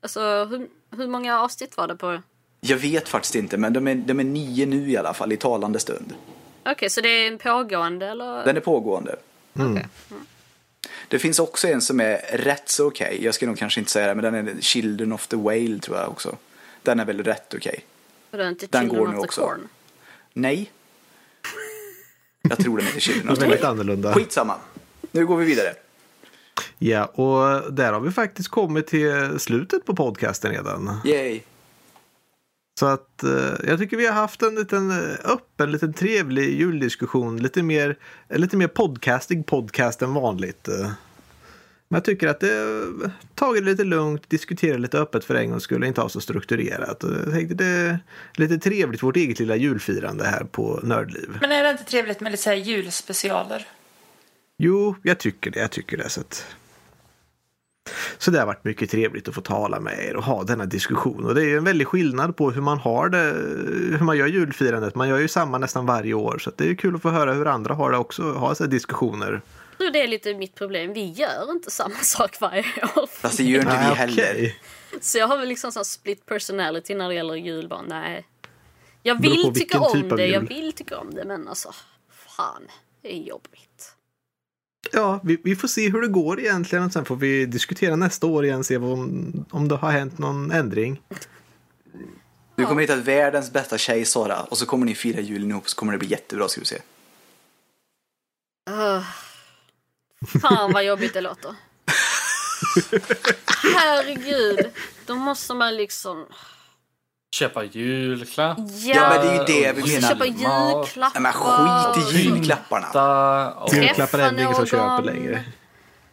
alltså, 0.00 0.20
hur, 0.44 0.68
hur 0.96 1.06
många 1.08 1.40
avsnitt 1.40 1.76
var 1.76 1.88
det 1.88 1.96
på? 1.96 2.22
Jag 2.60 2.76
vet 2.76 3.08
faktiskt 3.08 3.34
inte, 3.34 3.56
men 3.56 3.72
de 3.72 3.88
är, 3.88 3.94
de 3.94 4.20
är 4.20 4.24
nio 4.24 4.66
nu 4.66 4.90
i 4.90 4.96
alla 4.96 5.14
fall, 5.14 5.32
i 5.32 5.36
talande 5.36 5.78
stund. 5.78 6.14
Okej, 6.66 6.90
så 6.90 7.00
det 7.00 7.08
är 7.08 7.28
en 7.32 7.38
pågående 7.38 8.06
eller? 8.08 8.44
Den 8.44 8.56
är 8.56 8.60
pågående. 8.60 9.16
Okej. 9.54 9.86
Det 11.08 11.18
finns 11.18 11.38
också 11.38 11.68
en 11.68 11.80
som 11.80 12.00
är 12.00 12.16
rätt 12.32 12.68
så 12.68 12.86
okej. 12.86 13.18
Jag 13.24 13.34
ska 13.34 13.46
nog 13.46 13.58
kanske 13.58 13.80
inte 13.80 13.90
säga 13.92 14.06
det, 14.06 14.14
men 14.14 14.34
den 14.34 14.48
är 14.48 14.60
Children 14.60 15.12
of 15.12 15.26
the 15.26 15.36
Whale 15.36 15.78
tror 15.78 15.96
jag 15.96 16.08
också. 16.08 16.36
Den 16.82 17.00
är 17.00 17.04
väl 17.04 17.24
rätt 17.24 17.54
okej. 17.54 17.84
Och 18.30 18.38
det 18.38 18.44
är 18.44 18.48
inte 18.48 18.66
Den 18.66 18.80
Children 18.82 19.04
går 19.04 19.08
nu 19.12 19.18
också. 19.18 19.40
Corn? 19.40 19.68
Nej. 20.32 20.70
Jag 22.42 22.58
tror 22.58 22.76
den 22.76 22.86
heter 22.86 23.00
Children 23.00 23.26
det 23.26 23.32
of 23.32 23.38
the 23.38 23.46
Whale. 23.46 23.68
annorlunda. 23.68 24.14
Skitsamma. 24.14 24.54
Nu 25.12 25.26
går 25.26 25.36
vi 25.36 25.44
vidare. 25.44 25.74
Ja, 26.78 27.04
och 27.04 27.72
där 27.72 27.92
har 27.92 28.00
vi 28.00 28.10
faktiskt 28.10 28.48
kommit 28.48 28.86
till 28.86 29.38
slutet 29.38 29.84
på 29.84 29.96
podcasten 29.96 30.50
redan. 30.50 31.00
Yay. 31.04 31.40
Så 32.80 32.86
att 32.86 33.22
eh, 33.22 33.68
jag 33.68 33.78
tycker 33.78 33.96
vi 33.96 34.06
har 34.06 34.14
haft 34.14 34.42
en 34.42 34.54
liten 34.54 34.90
eh, 34.90 34.96
öppen, 35.24 35.72
liten 35.72 35.92
trevlig 35.92 36.58
juldiskussion. 36.60 37.36
Lite 37.42 37.62
mer, 37.62 37.98
eh, 38.28 38.38
lite 38.38 38.56
mer 38.56 38.66
podcastig 38.66 39.46
podcast 39.46 40.02
än 40.02 40.14
vanligt. 40.14 40.68
Men 41.92 41.96
jag 41.96 42.04
tycker 42.04 42.28
att 42.28 42.40
det 42.40 42.78
tagit 43.34 43.64
det 43.64 43.70
lite 43.70 43.84
lugnt, 43.84 44.30
diskutera 44.30 44.76
lite 44.76 44.98
öppet 44.98 45.24
för 45.24 45.34
en 45.34 45.50
gångs 45.50 45.62
skull, 45.62 45.84
inte 45.84 46.00
ha 46.00 46.08
så 46.08 46.20
strukturerat. 46.20 47.04
Jag 47.24 47.32
tänkte 47.32 47.54
det 47.54 47.64
är 47.64 47.98
lite 48.34 48.58
trevligt, 48.58 49.02
vårt 49.02 49.16
eget 49.16 49.38
lilla 49.38 49.56
julfirande 49.56 50.24
här 50.24 50.44
på 50.44 50.80
Nördliv. 50.82 51.38
Men 51.40 51.52
är 51.52 51.64
det 51.64 51.70
inte 51.70 51.84
trevligt 51.84 52.20
med 52.20 52.32
lite 52.32 52.42
så 52.42 52.52
julspecialer? 52.52 53.66
Jo, 54.58 54.96
jag 55.02 55.18
tycker 55.18 55.50
det. 55.50 55.60
Jag 55.60 55.70
tycker 55.70 55.96
det. 55.96 56.08
Så, 56.08 56.20
att... 56.20 56.46
så 58.18 58.30
det 58.30 58.38
har 58.38 58.46
varit 58.46 58.64
mycket 58.64 58.90
trevligt 58.90 59.28
att 59.28 59.34
få 59.34 59.40
tala 59.40 59.80
med 59.80 59.98
er 60.08 60.16
och 60.16 60.24
ha 60.24 60.42
denna 60.42 60.66
diskussion. 60.66 61.24
Och 61.24 61.34
det 61.34 61.42
är 61.42 61.48
ju 61.48 61.56
en 61.56 61.64
väldig 61.64 61.86
skillnad 61.86 62.36
på 62.36 62.50
hur 62.50 62.62
man 62.62 62.78
har 62.78 63.08
det, 63.08 63.34
hur 63.98 64.04
man 64.04 64.16
gör 64.16 64.26
julfirandet. 64.26 64.94
Man 64.94 65.08
gör 65.08 65.18
ju 65.18 65.28
samma 65.28 65.58
nästan 65.58 65.86
varje 65.86 66.14
år. 66.14 66.38
Så 66.38 66.50
det 66.56 66.68
är 66.68 66.74
kul 66.74 66.94
att 66.94 67.02
få 67.02 67.10
höra 67.10 67.32
hur 67.32 67.46
andra 67.46 67.74
har 67.74 67.90
det 67.90 67.98
också, 67.98 68.32
ha 68.32 68.54
så 68.54 68.66
diskussioner. 68.66 69.40
Tror 69.82 69.90
det 69.90 70.02
är 70.02 70.08
lite 70.08 70.34
mitt 70.34 70.54
problem. 70.54 70.92
Vi 70.92 71.10
gör 71.10 71.50
inte 71.50 71.70
samma 71.70 71.94
sak 72.02 72.40
varje 72.40 72.64
år. 72.96 73.06
Fast 73.06 73.36
det 73.36 73.44
gör 73.44 73.60
inte 73.60 73.70
vi 73.70 73.76
Ah, 73.76 73.94
heller. 73.94 74.56
Så 75.00 75.18
jag 75.18 75.28
har 75.28 75.38
väl 75.38 75.48
liksom 75.48 75.72
sån 75.72 75.84
split 75.84 76.26
personality 76.26 76.94
när 76.94 77.08
det 77.08 77.14
gäller 77.14 77.34
jul. 77.34 77.68
Bara, 77.68 77.82
nej. 77.82 78.26
Jag 79.02 79.22
vill 79.22 79.54
tycka 79.54 79.80
om 79.80 80.02
typ 80.02 80.16
det, 80.16 80.26
jag 80.26 80.40
vill 80.40 80.72
tycka 80.72 80.98
om 80.98 81.14
det, 81.14 81.24
men 81.24 81.48
alltså 81.48 81.72
fan, 82.10 82.62
det 83.02 83.12
är 83.12 83.22
jobbigt. 83.22 83.94
Ja, 84.92 85.20
vi, 85.24 85.38
vi 85.44 85.56
får 85.56 85.68
se 85.68 85.90
hur 85.90 86.00
det 86.02 86.08
går 86.08 86.40
egentligen 86.40 86.84
och 86.84 86.92
sen 86.92 87.04
får 87.04 87.16
vi 87.16 87.46
diskutera 87.46 87.96
nästa 87.96 88.26
år 88.26 88.44
igen 88.44 88.64
se 88.64 88.76
om, 88.76 89.46
om 89.50 89.68
det 89.68 89.76
har 89.76 89.90
hänt 89.90 90.18
någon 90.18 90.50
ändring. 90.50 91.02
Du 92.56 92.66
kommer 92.66 92.80
hitta 92.80 92.96
världens 92.96 93.52
bästa 93.52 93.78
tjej 93.78 94.04
Sara 94.04 94.40
och 94.42 94.58
så 94.58 94.66
kommer 94.66 94.86
ni 94.86 94.94
fira 94.94 95.20
julen 95.20 95.50
ihop 95.50 95.68
så 95.68 95.76
kommer 95.76 95.92
det 95.92 95.98
bli 95.98 96.08
jättebra 96.08 96.48
ska 96.48 96.60
vi 96.60 96.66
se. 96.66 96.78
Uh, 98.70 99.02
fan 100.42 100.72
vad 100.72 100.84
jobbigt 100.84 101.14
det 101.14 101.20
låter. 101.20 101.54
Herregud, 103.74 104.70
då 105.06 105.14
måste 105.14 105.54
man 105.54 105.76
liksom... 105.76 106.26
Köpa 107.34 107.64
julklapp. 107.64 108.58
Ja, 108.84 109.08
men 109.08 109.26
det 109.26 109.32
är 109.32 109.38
ju 109.38 109.44
det 109.62 109.72
vi 109.72 109.94
menar. 109.94 110.08
köpa 110.08 110.26
julklappar. 110.26 111.20
Nej 111.20 111.22
men 111.22 111.32
skit 111.32 112.14
i 112.14 112.18
julklapparna. 112.22 112.86
Ta 112.86 113.50
och 113.50 113.74
Julklappar 113.74 114.18
är 114.18 114.32
det 114.32 114.42
ingen 114.42 114.54
som 114.54 114.66
köper 114.66 115.02
längre. 115.02 115.44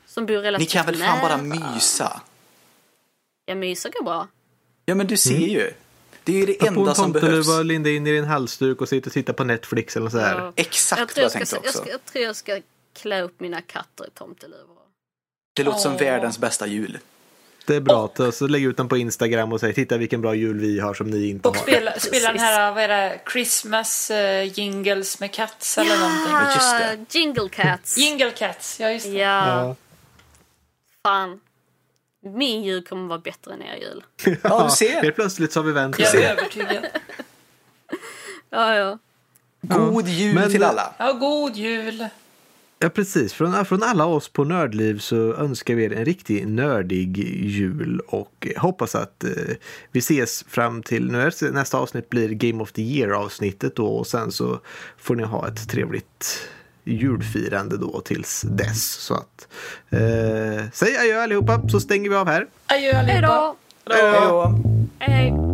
Som 0.08 0.26
bor 0.26 0.36
Ni 0.36 0.42
relativt 0.42 0.70
kan 0.72 0.86
väl 0.86 0.96
fan 0.96 1.20
bara 1.22 1.38
mysa? 1.38 2.22
Ja, 3.46 3.56
mysa 3.56 3.90
går 3.90 4.04
bra. 4.04 4.28
Ja 4.86 4.96
men 4.96 5.08
du 5.08 5.18
ser 5.18 5.38
ju. 5.48 5.72
Det 6.24 6.34
är 6.34 6.38
ju 6.38 6.46
det 6.46 6.54
Ta 6.54 6.66
på 6.66 6.72
en 6.72 6.78
enda 6.78 6.96
som 6.96 7.12
behövs. 7.12 7.46
tomteluva, 7.46 7.64
linda 7.64 7.90
in 7.90 8.08
i 8.08 8.12
din 8.12 8.26
halsduk 8.26 8.82
och 8.82 8.90
sitta 8.90 9.08
och 9.10 9.14
titta 9.14 9.34
på 9.34 9.44
Netflix 9.44 9.98
eller 9.98 10.10
så 10.10 10.20
här. 10.20 10.40
Ja. 10.40 10.54
Exakt 10.56 11.00
Jag 11.00 11.06
vad 11.06 11.14
tror 11.16 11.22
jag 11.24 11.42
jag, 11.42 11.48
ska, 11.48 11.56
tänkte 11.56 11.56
jag, 11.56 11.70
också. 11.70 11.82
ska, 11.82 11.90
jag 11.92 12.06
tror 12.06 12.24
jag 12.26 12.36
ska 12.36 12.60
klä 13.02 13.22
upp 13.22 13.40
mina 13.40 13.62
katter 13.62 14.08
i 14.08 14.10
tomteluvor. 14.14 14.76
Det 15.54 15.64
låter 15.64 15.80
som 15.80 15.98
världens 15.98 16.38
bästa 16.40 16.68
jul. 16.68 16.98
Det 17.66 17.76
är 17.76 17.80
bra. 17.82 18.12
Och 18.18 18.34
så 18.34 18.48
lägg 18.48 18.64
ut 18.64 18.78
den 18.78 18.90
på 18.90 18.98
Instagram 18.98 19.54
och 19.54 19.60
säg 19.60 19.74
titta 19.74 19.98
vilken 19.98 20.22
bra 20.22 20.36
jul 20.36 20.60
vi 20.60 20.80
har 20.80 20.94
som 20.94 21.10
ni 21.10 21.28
inte 21.30 21.48
Och 21.50 21.56
har. 21.56 21.64
spela, 21.64 22.00
spela 22.00 22.32
den 22.32 22.40
här, 22.42 22.72
vad 22.72 22.84
är 22.84 22.88
det, 22.88 23.22
Christmas 23.32 24.12
eh, 24.12 24.60
jingles 24.60 25.20
med 25.20 25.32
cats 25.34 25.78
eller 25.78 25.98
någonting. 25.98 26.34
Ja, 26.34 26.54
just 26.54 27.10
det. 27.12 27.20
Jingle 27.20 27.50
cats. 27.50 27.98
Jingle 27.98 28.32
cats, 28.32 28.80
ja 28.80 28.92
just 28.92 29.06
det. 29.06 29.12
ja, 29.12 29.48
Ja. 29.66 29.76
fan. 31.04 31.40
Min 32.22 32.64
jul 32.64 32.84
kommer 32.86 33.08
vara 33.08 33.20
bättre 33.20 33.54
än 33.54 33.62
er 33.62 33.76
jul. 33.76 34.04
Ja, 34.44 34.64
du 34.64 34.70
ser. 34.70 34.90
Helt 35.04 35.16
plötsligt 35.16 35.52
så 35.54 35.60
har 35.60 35.66
vi 35.66 35.72
vänt 35.72 36.00
Jag 36.00 36.16
är 36.16 36.32
övertygad. 36.32 36.86
Ja, 38.50 38.76
ja. 38.76 38.98
God 39.62 40.08
jul 40.08 40.36
Men- 40.36 40.52
till 40.52 40.64
alla. 40.64 40.94
Ja, 40.98 41.14
god 41.14 41.56
jul. 41.56 42.08
Ja, 42.82 42.90
precis. 42.90 43.34
Från, 43.34 43.66
från 43.66 43.84
alla 43.84 44.06
oss 44.06 44.30
på 44.30 44.44
Nördliv 44.44 45.00
så 45.00 45.34
önskar 45.34 45.76
vi 45.76 45.84
er 45.84 45.94
en 45.94 46.06
riktigt 46.06 46.48
nördig 46.48 47.18
jul 47.46 48.02
och 48.08 48.48
hoppas 48.58 48.96
att 48.96 49.24
eh, 49.24 49.56
vi 49.92 50.00
ses 50.00 50.44
fram 50.44 50.84
till 50.84 51.12
nu 51.12 51.22
är, 51.22 51.52
nästa 51.52 51.78
avsnitt 51.78 52.10
blir 52.10 52.30
Game 52.30 52.64
of 52.64 52.72
the 52.72 52.82
Year 52.82 53.12
avsnittet 53.12 53.76
då 53.76 53.88
och 53.88 54.08
sen 54.08 54.32
så 54.32 54.60
får 54.98 55.16
ni 55.16 55.24
ha 55.24 55.48
ett 55.48 55.70
trevligt 55.70 56.50
julfirande 56.84 57.78
då 57.78 58.02
tills 58.02 58.42
dess. 58.42 58.92
Så 58.92 59.14
att 59.14 59.48
eh, 59.90 60.66
säg 60.74 60.98
adjö 60.98 61.22
allihopa 61.24 61.70
så 61.70 61.80
stänger 61.80 62.10
vi 62.10 62.16
av 62.16 62.28
här. 62.28 62.48
Adjö 62.66 62.94
Hej 62.94 63.16
allihopa. 63.16 63.56
då! 63.86 63.94
Hej 63.94 64.12
då. 64.30 64.60
Hej, 65.00 65.14
hej. 65.14 65.49